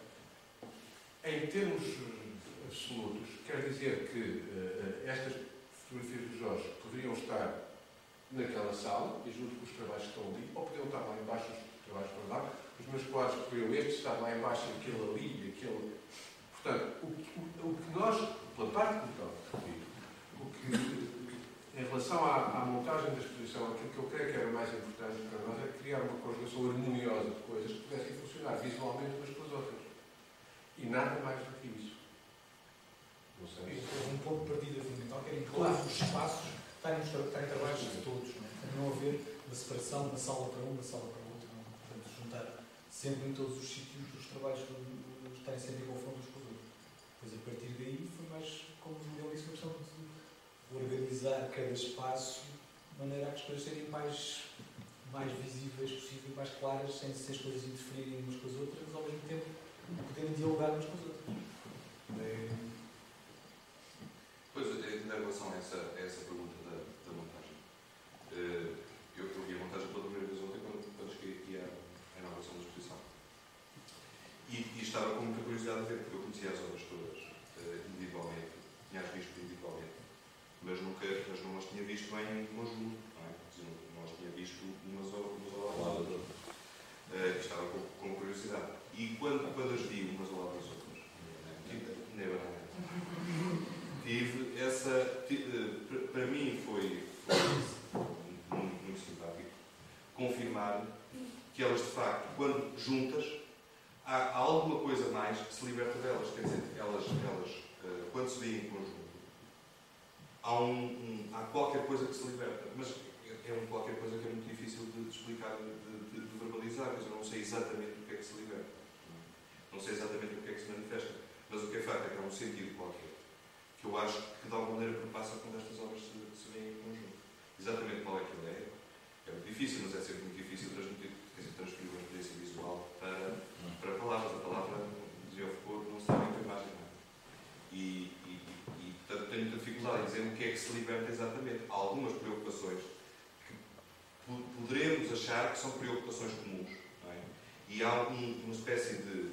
em 1.25 1.47
termos 1.47 1.83
eh, 1.83 2.67
absolutos, 2.67 3.29
quer 3.47 3.69
dizer 3.69 4.09
que 4.11 4.45
eh, 4.51 5.05
estas 5.07 5.35
fotografias 5.75 6.31
do 6.31 6.39
Jorge 6.39 6.71
poderiam 6.83 7.13
estar 7.13 7.71
naquela 8.33 8.73
sala, 8.73 9.21
e 9.27 9.31
junto 9.31 9.57
com 9.57 9.65
os 9.65 9.73
trabalhos 9.73 10.05
que 10.05 10.09
estão 10.09 10.25
ali, 10.33 10.51
ou 10.55 10.67
podiam 10.67 10.87
estar 10.87 11.01
lá 11.01 11.19
embaixo 11.21 11.47
os 11.51 11.85
trabalhos 11.85 12.11
estão 12.11 12.29
lá, 12.29 12.53
os 12.79 12.87
meus 12.87 13.07
quadros 13.09 13.45
poderiam 13.45 13.75
este 13.75 13.99
estar 13.99 14.13
lá 14.21 14.37
embaixo, 14.37 14.63
aquele 14.81 15.11
ali, 15.11 15.55
aquele... 15.55 16.01
Portanto, 16.63 16.97
o, 17.03 17.07
o, 17.07 17.71
o 17.71 17.75
que 17.75 17.99
nós, 17.99 18.37
pela 18.57 18.71
parte 18.71 19.01
que 19.01 19.07
me 19.07 19.13
toca, 19.17 19.67
repito, 19.67 19.87
o 20.41 20.47
que, 20.51 21.81
em 21.81 21.85
relação 22.01 22.25
à, 22.25 22.63
à 22.63 22.65
montagem 22.65 23.13
da 23.13 23.21
exposição, 23.21 23.77
aquilo 23.77 23.93
que 23.93 23.99
eu 23.99 24.09
creio 24.09 24.33
que 24.33 24.39
era 24.41 24.51
mais 24.51 24.73
importante 24.73 25.21
para 25.29 25.45
nós 25.45 25.61
é 25.61 25.69
criar 25.77 26.01
uma 26.01 26.17
conjugação 26.25 26.73
harmoniosa 26.73 27.29
de 27.29 27.43
coisas 27.45 27.71
que 27.77 27.85
pudessem 27.85 28.17
funcionar 28.17 28.57
visualmente 28.57 29.17
umas 29.21 29.37
com 29.37 29.43
as 29.45 29.53
outras. 29.53 29.81
E 30.79 30.87
nada 30.87 31.21
mais 31.21 31.45
do 31.45 31.61
que 31.61 31.69
isso. 31.69 32.01
Não 33.37 33.49
sei. 33.49 33.85
Houve 33.85 34.17
um 34.17 34.19
ponto 34.25 34.45
de 34.45 34.51
partida 34.51 34.81
fundamental 34.81 35.21
que 35.21 35.29
terem 35.29 35.45
todos 35.45 35.77
os 35.85 36.01
espaços, 36.01 36.49
estarem, 36.81 37.05
estarem 37.05 37.49
trabalhos 37.53 37.81
de 37.85 38.01
todos, 38.01 38.29
não, 38.33 38.49
é? 38.49 38.65
não 38.81 38.85
haver 38.97 39.21
uma 39.45 39.55
separação, 39.55 40.09
uma 40.09 40.17
sala 40.17 40.49
para 40.49 40.65
um, 40.65 40.73
uma 40.73 40.83
sala 40.83 41.05
para 41.05 41.21
outro, 41.29 41.49
não. 41.53 41.61
portanto, 41.69 42.09
juntar 42.17 42.65
sempre 42.89 43.29
em 43.29 43.35
todos 43.37 43.61
os 43.61 43.69
sítios 43.69 44.09
os 44.17 44.25
trabalhos 44.33 44.65
estarem 45.37 45.61
sempre 45.61 45.85
em 45.85 45.93
confronto 45.93 46.17
uns 46.17 46.33
com 46.33 46.41
os 46.41 46.49
outros. 46.49 46.69
Depois, 47.21 47.37
a 47.37 47.41
partir 47.45 47.77
daí, 47.77 48.09
foi 48.17 48.25
mais, 48.33 48.49
como 48.81 48.97
ele 48.97 49.37
disse, 49.37 49.45
uma 49.45 49.53
questão 49.53 49.73
de 49.77 50.00
organizar 50.75 51.51
cada 51.55 51.73
espaço 51.73 52.43
de 52.93 52.99
maneira 53.01 53.29
a 53.29 53.33
que 53.33 53.41
as 53.41 53.47
coisas 53.47 53.65
serem 53.65 53.89
mais, 53.89 54.43
mais 55.13 55.33
visíveis 55.39 55.93
possível, 55.93 56.37
mais 56.37 56.51
claras, 56.61 56.95
sem, 56.95 57.15
sem 57.15 57.35
as 57.35 57.41
coisas 57.43 57.65
interferirem 57.65 58.21
umas 58.21 58.41
com 58.41 58.49
as 58.49 58.55
outras, 58.57 58.83
mas 58.87 58.95
ao 58.97 59.03
mesmo 59.03 59.29
tempo 59.29 59.47
poderem 60.09 60.35
dialogar 60.35 60.71
umas 60.71 60.85
com 60.85 60.95
as 60.95 61.01
outras. 61.01 61.37
É, 62.21 62.71
Pois, 64.53 64.67
na 65.07 65.15
relação 65.15 65.53
a 65.53 65.57
essa, 65.57 65.95
a 65.97 66.01
essa 66.01 66.27
pergunta 66.27 66.53
da, 66.67 66.75
da 66.75 67.13
montagem, 67.15 67.55
eh, 68.33 68.75
eu, 69.17 69.25
eu 69.25 69.43
vi 69.47 69.55
a 69.55 69.59
montagem 69.63 69.89
pela 69.89 70.05
primeira 70.05 70.27
vez 70.27 70.43
ontem 70.43 70.59
quando, 70.59 70.85
quando 70.99 71.15
cheguei 71.15 71.39
aqui 71.39 71.57
à, 71.57 72.19
inauguração 72.19 72.59
da 72.59 72.67
exposição. 72.67 72.99
E, 74.51 74.67
e 74.77 74.83
estava 74.83 75.15
com 75.15 75.23
muita 75.23 75.41
curiosidade 75.45 75.81
a 75.81 75.89
ver, 75.89 75.99
porque 76.03 76.17
eu 76.17 76.23
conhecia 76.27 76.51
as 76.51 76.59
obras 76.67 76.83
todas 76.83 77.19
eh, 77.63 77.79
individualmente, 77.95 78.53
tinha 78.91 79.01
as 79.01 79.11
visto 79.15 79.39
individualmente, 79.39 79.90
mas 80.63 80.81
nunca 80.83 81.07
mas 81.29 81.43
não 81.45 81.59
as 81.59 81.65
tinha 81.65 81.83
visto 81.85 82.15
em 82.17 82.47
conjunto, 82.55 82.99
não 83.17 83.23
é? 83.25 83.33
Quer 83.33 83.51
dizer, 83.51 83.77
não 83.97 84.05
as 84.05 84.11
tinha 84.19 84.31
visto 84.31 84.63
umas 84.87 85.13
ao 85.15 85.21
umas 85.21 85.53
ao 85.55 85.81
lado 85.81 86.05
das 86.05 86.13
outras. 86.13 86.37
Eh, 87.13 87.35
e 87.37 87.41
estava 87.41 87.67
com, 87.67 87.79
com 88.01 88.15
curiosidade. 88.15 88.73
E 88.95 89.17
quando, 89.19 89.55
quando 89.55 89.75
as 89.75 89.81
vi 89.83 90.15
umas 90.17 90.29
ao 90.31 90.45
lado 90.45 90.57
das 90.57 90.67
outras, 90.67 90.99
tive, 91.69 91.97
never, 92.15 92.41
tive 94.05 94.61
essa. 94.61 95.25
tive, 95.29 95.87
para- 95.89 96.09
para 96.09 96.27
mim 96.27 96.61
foi, 96.65 97.05
foi 97.27 97.37
muito, 98.51 98.85
muito 98.85 99.01
simpático 99.01 99.51
confirmar 100.15 100.87
que 101.55 101.63
elas, 101.63 101.81
de 101.81 101.87
facto, 101.93 102.29
quando 102.37 102.79
juntas, 102.79 103.25
há, 104.05 104.17
há 104.17 104.37
alguma 104.37 104.81
coisa 104.81 105.11
mais 105.11 105.39
que 105.39 105.55
se 105.55 105.65
liberta 105.67 105.99
delas. 105.99 106.29
Quer 106.35 106.43
dizer, 106.43 106.63
elas, 106.79 107.05
elas 107.07 107.51
eh, 107.85 108.09
quando 108.13 108.29
se 108.29 108.41
veem 108.41 108.57
em 108.67 108.69
conjunto, 108.71 109.01
há, 110.43 110.55
um, 110.61 110.85
um- 110.85 111.29
há 111.33 111.43
qualquer 111.45 111.87
coisa 111.87 112.00
que 112.11 112.17
se 112.17 112.27
liberta. 112.29 112.67
Mas 112.77 112.89
é 113.47 113.53
um 113.55 113.67
qualquer 113.67 113.97
coisa 113.99 114.19
que 114.19 114.27
é 114.29 114.31
muito 114.31 114.49
difícil 114.51 114.85
de, 114.93 115.05
de 115.05 115.11
explicar, 115.11 115.57
de, 115.57 116.11
de- 116.11 116.27
de 116.27 116.39
verbalizar. 116.39 116.95
Dizer, 116.95 117.09
eu 117.11 117.17
não 117.17 117.25
sei 117.25 117.41
exatamente 117.41 117.95
o 118.01 118.07
que 118.07 118.15
é 118.15 118.17
que 118.19 118.25
se 118.25 118.35
liberta. 118.35 118.71
Não 119.73 119.81
sei 119.81 119.93
exatamente 119.95 120.35
o 120.35 120.43
que 120.43 120.51
é 120.51 120.55
que 120.55 120.61
se 120.61 120.71
manifesta. 120.71 121.15
Mas 121.49 121.63
o 121.63 121.67
que 121.71 121.77
é 121.79 121.83
facto 121.83 122.07
é 122.07 122.09
que 122.11 122.19
há 122.19 122.27
um 122.27 122.31
sentido 122.31 122.77
qualquer 122.77 123.11
que 123.81 123.87
eu 123.87 123.97
acho 123.97 124.21
que 124.43 124.49
de 124.49 124.53
alguma 124.55 124.77
maneira 124.77 125.01
perpassa 125.01 125.41
quando 125.41 125.57
estas 125.57 125.79
obras 125.81 125.99
se, 126.05 126.13
se 126.37 126.53
veem 126.53 126.77
em 126.77 126.83
conjunto. 126.85 127.17
Exatamente 127.59 128.03
qual 128.05 128.21
é 128.21 128.25
que 128.29 128.33
ele 128.37 128.47
é, 128.53 128.69
é 129.27 129.33
muito 129.33 129.47
difícil, 129.49 129.81
mas 129.89 129.97
é 129.97 130.01
sempre 130.05 130.23
muito 130.29 130.37
difícil 130.37 130.69
transmitir, 130.77 131.11
quer 131.35 131.41
dizer, 131.41 131.55
transferir 131.57 131.89
uma 131.89 132.01
experiência 132.05 132.35
visual 132.45 132.77
para, 133.01 133.41
para 133.81 133.93
palavras. 133.97 134.33
A 134.37 134.41
palavra, 134.45 134.85
dizia 135.31 135.49
Foucault, 135.65 135.89
não 135.91 135.97
está 135.97 136.13
bem 136.13 136.29
com 136.29 136.39
a 136.39 136.43
imagem. 136.45 136.69
É? 136.77 136.87
E, 137.73 137.81
e, 138.29 138.33
e, 138.37 138.85
e, 138.85 138.95
portanto, 139.09 139.20
tenho 139.31 139.51
dificuldade 139.51 140.03
em 140.03 140.07
dizer 140.07 140.21
o 140.27 140.37
que 140.37 140.45
é 140.45 140.51
que 140.53 140.59
se 140.59 140.73
liberta 140.73 141.11
exatamente. 141.11 141.61
Há 141.71 141.75
algumas 141.75 142.13
preocupações 142.15 142.81
que 143.47 143.55
po- 144.27 144.43
poderemos 144.59 145.13
achar 145.13 145.53
que 145.53 145.59
são 145.59 145.71
preocupações 145.73 146.33
comuns. 146.35 146.71
É? 147.09 147.19
E 147.69 147.83
há 147.83 148.03
um- 148.09 148.41
uma 148.45 148.55
espécie 148.55 148.97
de, 149.03 149.31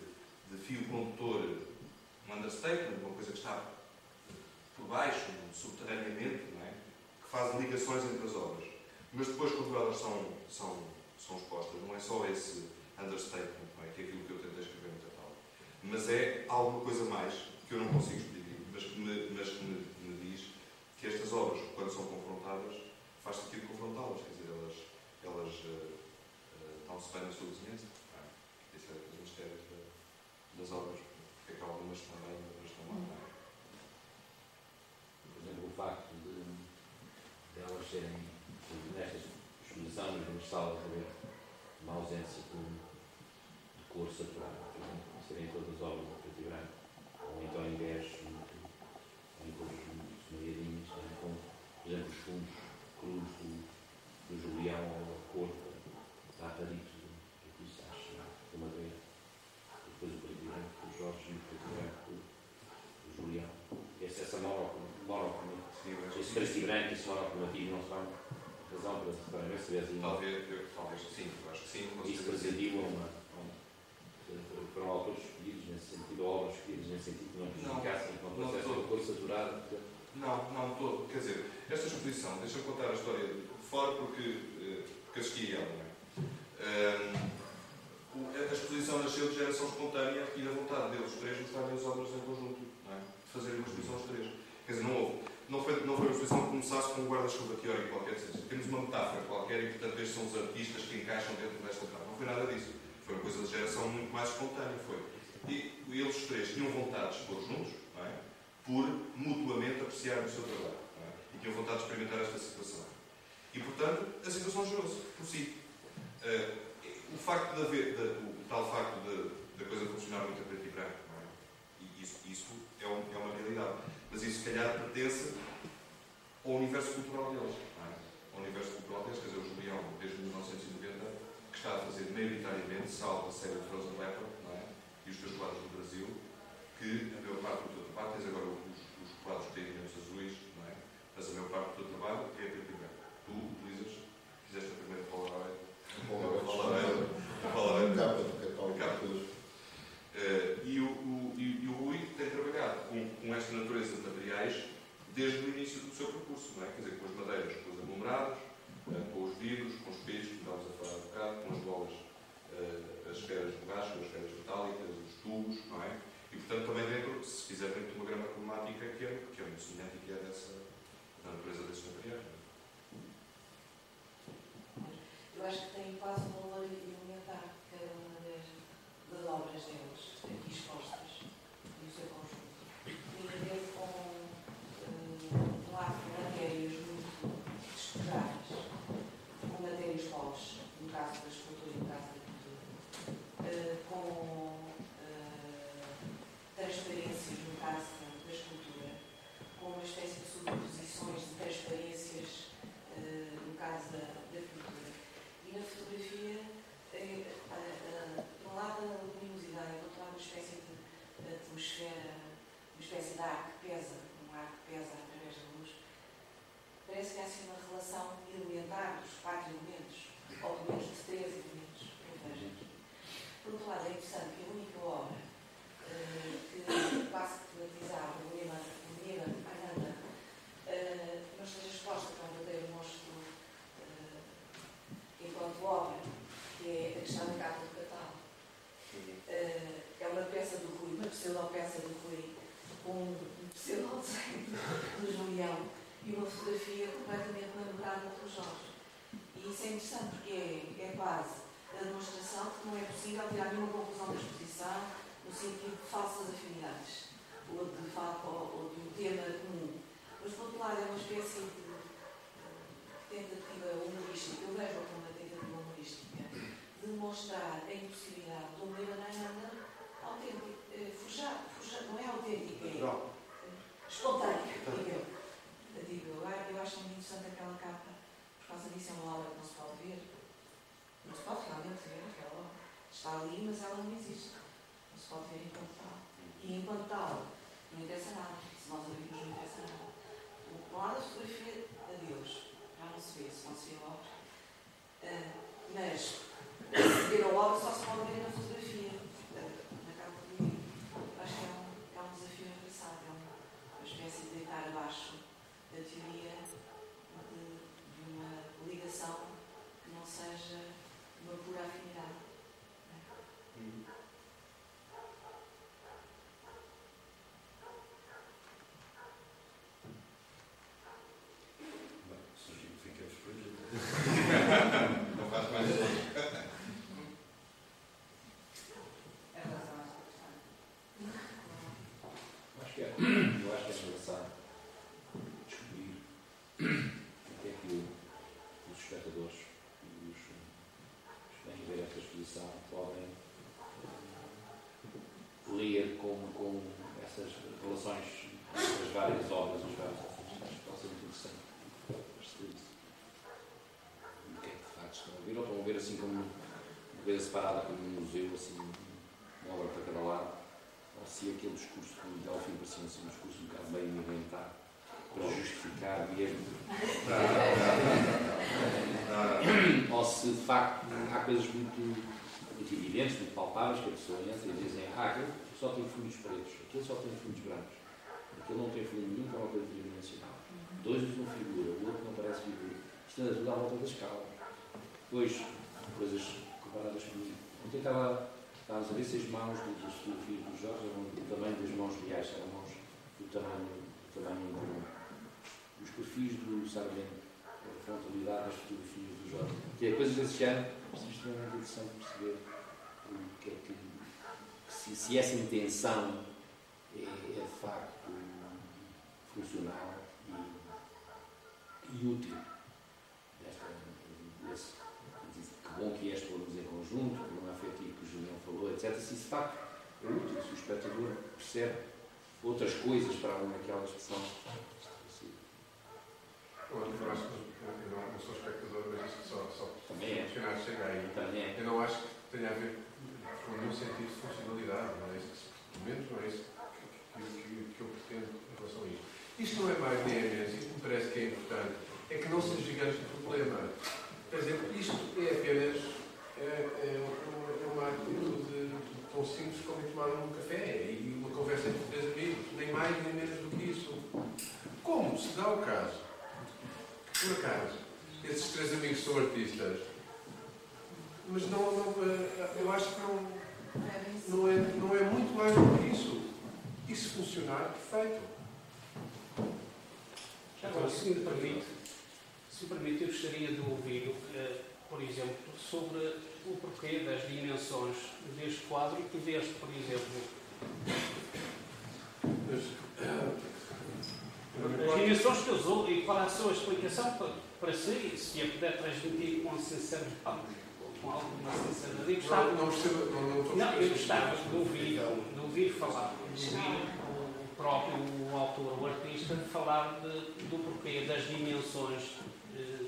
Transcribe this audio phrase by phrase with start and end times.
[0.52, 1.58] de fio condutor,
[2.30, 3.64] um understatement, uma coisa que está
[4.78, 6.74] por baixo, subterraneamente, é?
[7.24, 8.68] que faz ligações entre as obras.
[9.14, 10.84] Mas depois, quando elas são, são,
[11.20, 12.66] são expostas, não é só esse
[13.00, 13.88] understatement, é?
[13.96, 15.36] que é aquilo que eu tentei escrever no catálogo,
[15.84, 17.34] mas é alguma coisa mais
[17.68, 18.38] que eu não consigo explicar,
[18.74, 19.87] mas que me, mas que me,
[21.00, 22.76] que estas obras, quando são confrontadas,
[23.24, 24.76] faz sentido confrontá-las, quer dizer, elas,
[25.24, 25.94] elas eh,
[26.58, 27.86] eh, dão-se bem na sua vizinhança.
[28.18, 28.76] é?
[28.78, 32.72] Esse é um dos mistérios da- das obras, porque é que algumas estão bem outras
[32.72, 33.02] estão mal.
[33.14, 33.28] é?
[35.28, 36.34] Por exemplo, o facto de,
[37.54, 38.18] de elas serem,
[38.96, 39.18] nesta
[39.62, 41.06] exposição, nas salas, haver
[41.84, 42.62] uma ausência de,
[43.78, 46.74] de cor saturada, por exemplo, serem todas obras a preto e branco,
[47.22, 48.56] ou então em bege, muito,
[49.46, 51.10] em cores muito esmagadinhas, não é?
[51.22, 51.30] com,
[51.84, 52.56] por exemplo, os fundos
[53.00, 53.50] cruz do,
[54.28, 58.28] do Julião ou a cor da Raparitos, do, do Pistache, não é?
[58.52, 58.98] do Madeira.
[58.98, 63.10] E depois o preto e branco do Jorge e o preto e branco do, do
[63.16, 63.50] Julião.
[64.02, 66.24] Essa, essa monocronia, Sim, eu
[66.68, 68.18] esse que branco, esse monocromativo não será uma
[68.72, 71.90] razão para se se tivesse Talvez, eu, talvez sim, eu acho que sim.
[72.06, 73.58] isso presidiu uma, uma-
[74.74, 77.48] foram autores escolhidos nesse sentido, ou obras escolhidas nesse sentido, que não
[77.80, 79.64] prejudicassem, que não não trouxessem uma cor saturada.
[80.16, 81.08] Não, não todo.
[81.12, 83.30] Quer dizer, esta exposição, deixa-me contar a história
[83.70, 85.86] fora porque, eh, porque assisti a ela.
[88.16, 88.40] Não é?
[88.50, 92.20] A exposição nasceu de geração espontânea e da vontade deles três mostrarem as obras em
[92.22, 93.00] conjunto, não é?
[93.00, 94.28] de fazerem uma exposição os três.
[94.66, 95.20] Quer dizer, não houve.
[95.50, 98.16] Não foi, não foi uma exposição que começasse com um guarda-chuva teórico qualquer,
[98.50, 102.06] temos uma metáfora qualquer e, portanto, estes são os artistas que encaixam dentro desta metáfora.
[102.10, 102.72] Não foi nada disso.
[103.06, 104.76] Foi uma coisa de geração muito mais espontânea.
[104.86, 105.00] Foi.
[105.48, 108.12] E eles os três tinham vontade de expor juntos, é?
[108.66, 108.84] por
[109.16, 110.76] mutuamente apreciar o seu trabalho.
[111.00, 111.36] é?
[111.36, 112.86] E tinham vontade de experimentar esta situação.
[113.54, 115.56] E, portanto, a situação gerou-se por si.
[116.24, 116.56] Eh,
[117.14, 119.00] o facto de haver, de- o tal facto
[119.58, 121.24] da coisa funcionar muito a preto e branco, é?
[121.82, 122.46] E isso, isso
[122.82, 123.78] é, um- é uma realidade.
[124.12, 125.34] Mas isso, se calhar, pertence
[126.46, 127.56] ao universo cultural deles.
[127.56, 128.36] É?
[128.36, 131.06] Ao universo cultural deles, quer dizer, o Julião, desde 1990,
[131.52, 134.64] que está a fazer maioritariamente, salvo a série de Frozen Leopard, não é?
[135.06, 136.08] E os teus quadros do Brasil,
[136.80, 140.36] que a maior parte do teu trabalho, tens agora os, os quadros que têm azuis,
[140.56, 140.74] não é?
[141.16, 143.00] Mas a maior parte do teu trabalho é a preto e branco.
[143.26, 143.94] Tu utilizas,
[144.48, 145.58] fizeste a primeira Polaroid,
[146.08, 148.58] Polaroid, capa do catálogo
[150.64, 153.77] e, o, Rui tem trabalhado com, com esta natureza
[155.18, 156.70] desde o início do seu percurso, não é?
[156.70, 158.38] Quer dizer, com as madeiras, com os aglomerados,
[158.94, 161.60] eh, com os vidros, com os espelhos, que estávamos a falar há bocado, com as
[161.66, 161.94] bolas,
[162.54, 165.98] eh, as esferas de borracha, as esferas metálicas, os tubos, não é?
[166.32, 169.46] E, portanto, também dentro, se fizer dentro de uma grama cromática que é, que é
[169.46, 170.54] muito semelhante e que é dessa,
[171.26, 172.22] da natureza não é?
[175.36, 178.46] Eu acho que tem quase um valor elementar cada uma das,
[179.10, 180.97] das obras deles, aqui expostas,
[211.86, 213.57] uma espécie de arco.
[242.88, 244.48] Com um pseudo-desenho
[245.04, 245.68] do Julião
[246.06, 248.72] e uma fotografia completamente elaborada pelo Jorge.
[249.36, 251.44] E isso é interessante porque é, é quase
[251.76, 254.78] a demonstração de que não é possível tirar nenhuma conclusão da exposição
[255.28, 257.12] no sentido de falsas afinidades
[257.52, 259.74] ou de, fa- ou, de um tema comum.
[260.24, 261.68] Mas, por outro lado, é uma espécie de
[263.10, 269.58] tentativa humorística, eu vejo como uma tentativa humorística, de demonstrar a impossibilidade de um Leonardo
[270.04, 270.57] autêntico,
[271.18, 275.18] forjado, forjado, não é autêntico, é espontâneo, digo eu.
[275.88, 277.90] Digo eu, acho muito interessante aquela capa,
[278.40, 280.00] por causa disso é uma obra que não se pode ver.
[281.06, 282.52] Não se pode realmente ver aquela obra.
[282.92, 284.38] Está ali, mas ela não existe.
[284.94, 285.98] Não se pode ver enquanto tal.
[286.44, 287.26] E enquanto tal,
[287.74, 288.38] não interessa nada.
[288.62, 289.88] Se nós a vimos, não interessa nada.
[290.54, 292.32] O lado da fotografia, adeus.
[292.78, 294.06] Já não se vê, se não se vê a obra.
[295.04, 295.34] Ah,
[295.74, 298.92] mas, se ver a obra só se pode ver na fotografia.
[299.38, 299.50] ah,
[299.88, 300.60] Na capa do livro.
[301.24, 301.66] Acho que é um,
[301.96, 303.00] é um desafio engraçado.
[303.08, 303.32] É uma,
[304.12, 305.14] de deitar abaixo
[305.72, 307.36] da teoria de,
[307.96, 309.18] de uma ligação
[309.84, 310.60] que não seja
[311.24, 312.16] uma pura afinidade.
[322.10, 323.50] Bem, sugiro que fiquemos por aqui.
[325.18, 325.68] Não faz mais
[329.36, 330.32] É razão esta questão.
[332.56, 334.28] Eu acho que é, eu acho que é engraçado
[335.48, 335.94] descobrir
[336.60, 337.88] o que é que o-
[338.72, 339.38] os espectadores
[339.84, 343.04] e os, os que vêm ver esta exposição podem
[343.84, 344.68] eh,
[345.50, 346.62] ler com, com
[347.04, 347.32] essas
[347.64, 348.08] relações
[348.56, 350.44] entre as várias obras, os vários artistas.
[350.44, 351.36] Acho que pode ser muito interessante
[352.18, 352.68] perceber isso.
[354.28, 355.98] E o que é que de facto estão a ver, ou estão a ver assim
[355.98, 356.26] como
[357.20, 358.58] separada como um museu, assim,
[359.46, 360.38] uma obra para cada lado
[361.00, 364.56] ou se aquele discurso do Delfim parecia assim, um discurso um bocado bem inventado
[365.14, 366.38] para justificar mesmo,
[369.92, 374.50] ou se de facto há coisas muito, muito evidentes, muito palpáveis que a pessoa entra
[374.50, 377.78] e dizem ah, aquele só tem fundos pretos, aquele só tem fundos brancos,
[378.42, 380.38] aquele não tem fundo nenhum, que é uma coisa tridimensional.
[380.84, 382.78] Dois usam figura, o outro não parece figura.
[383.10, 384.26] Isto anda tudo à volta da escala.
[385.10, 385.42] Depois,
[385.98, 386.22] coisas
[386.78, 387.34] comparadas comigo.
[387.66, 388.30] Ontem estava
[388.62, 391.70] Estávamos a ver se as mãos do- das fotografias do Jorge eram do tamanho das
[391.72, 392.70] mãos reais, eram mãos
[393.18, 393.66] do tamanho,
[394.14, 394.82] do tamanho comum.
[395.82, 399.56] Os perfis do Sargento, a frontalidade das fotografias do Jorge.
[399.80, 402.38] Que é coisas desse género, é extremamente interessante perceber
[403.10, 403.76] o que é que
[404.70, 406.26] se, se essa intenção
[406.94, 408.12] é, é de facto
[409.34, 409.94] funcional
[410.28, 412.36] e, e útil.
[413.42, 413.64] Desta,
[414.50, 414.74] desse,
[415.64, 416.18] que bom que é
[416.90, 418.96] conjunto, o problema afetivo que o Julião falou, etc.
[418.96, 419.58] Se isso de facto
[420.04, 421.76] é útil, se o espectador percebe
[422.44, 425.38] outras coisas para além daquela expressão estabelecida.
[426.72, 430.28] Eu acho que que eu não, não sou espectador, mas isto só, só Também é.
[430.30, 431.10] chega aí.
[431.16, 431.56] Também é.
[431.60, 432.78] Eu não acho que tenha a ver
[433.46, 436.44] com nenhum sentido de funcionalidade, não é isso que, pelo menos não é isso
[437.14, 439.06] que, que, que- que eu pretendo em relação a isto.
[439.40, 441.76] Isto não é mais nem é menos, isto me parece que é importante,
[442.10, 443.70] é que não seja gigante o problema.
[444.30, 445.78] Quer dizer, isto é apenas
[446.40, 447.18] é, é
[447.64, 448.72] é uma atitude
[449.12, 453.14] tão simples como tomar um café e uma conversa entre três amigos, nem mais nem
[453.14, 453.94] menos do que isso.
[454.84, 456.00] Como se dá o caso,
[457.20, 457.78] por acaso,
[458.24, 459.80] esses três amigos são artistas,
[461.30, 463.38] mas não, não, eh, eu acho que não,
[464.30, 466.22] Não é não, é, é muito mais do que isso.
[466.88, 468.22] E se funcionar, perfeito.
[470.62, 471.66] Já agora, se me permite,
[472.50, 476.00] se me permite, eu gostaria de ouvir, eh, por exemplo, sobre
[476.46, 477.96] o porquê das dimensões
[478.38, 480.22] deste quadro e deste, por exemplo,
[484.90, 488.46] as dimensões que usou e qual é a sua explicação para, para si, se a
[488.46, 490.40] puder transmitir com sinceridade,
[491.02, 492.16] com alguma sinceridade.
[492.16, 495.00] Gostava- não, não não, eu gostava de ouvir,
[495.34, 496.88] de ouvir falar, de ouvir
[497.52, 502.04] o próprio autor, o artista, falar de- do porquê das dimensões
[502.56, 502.84] eh,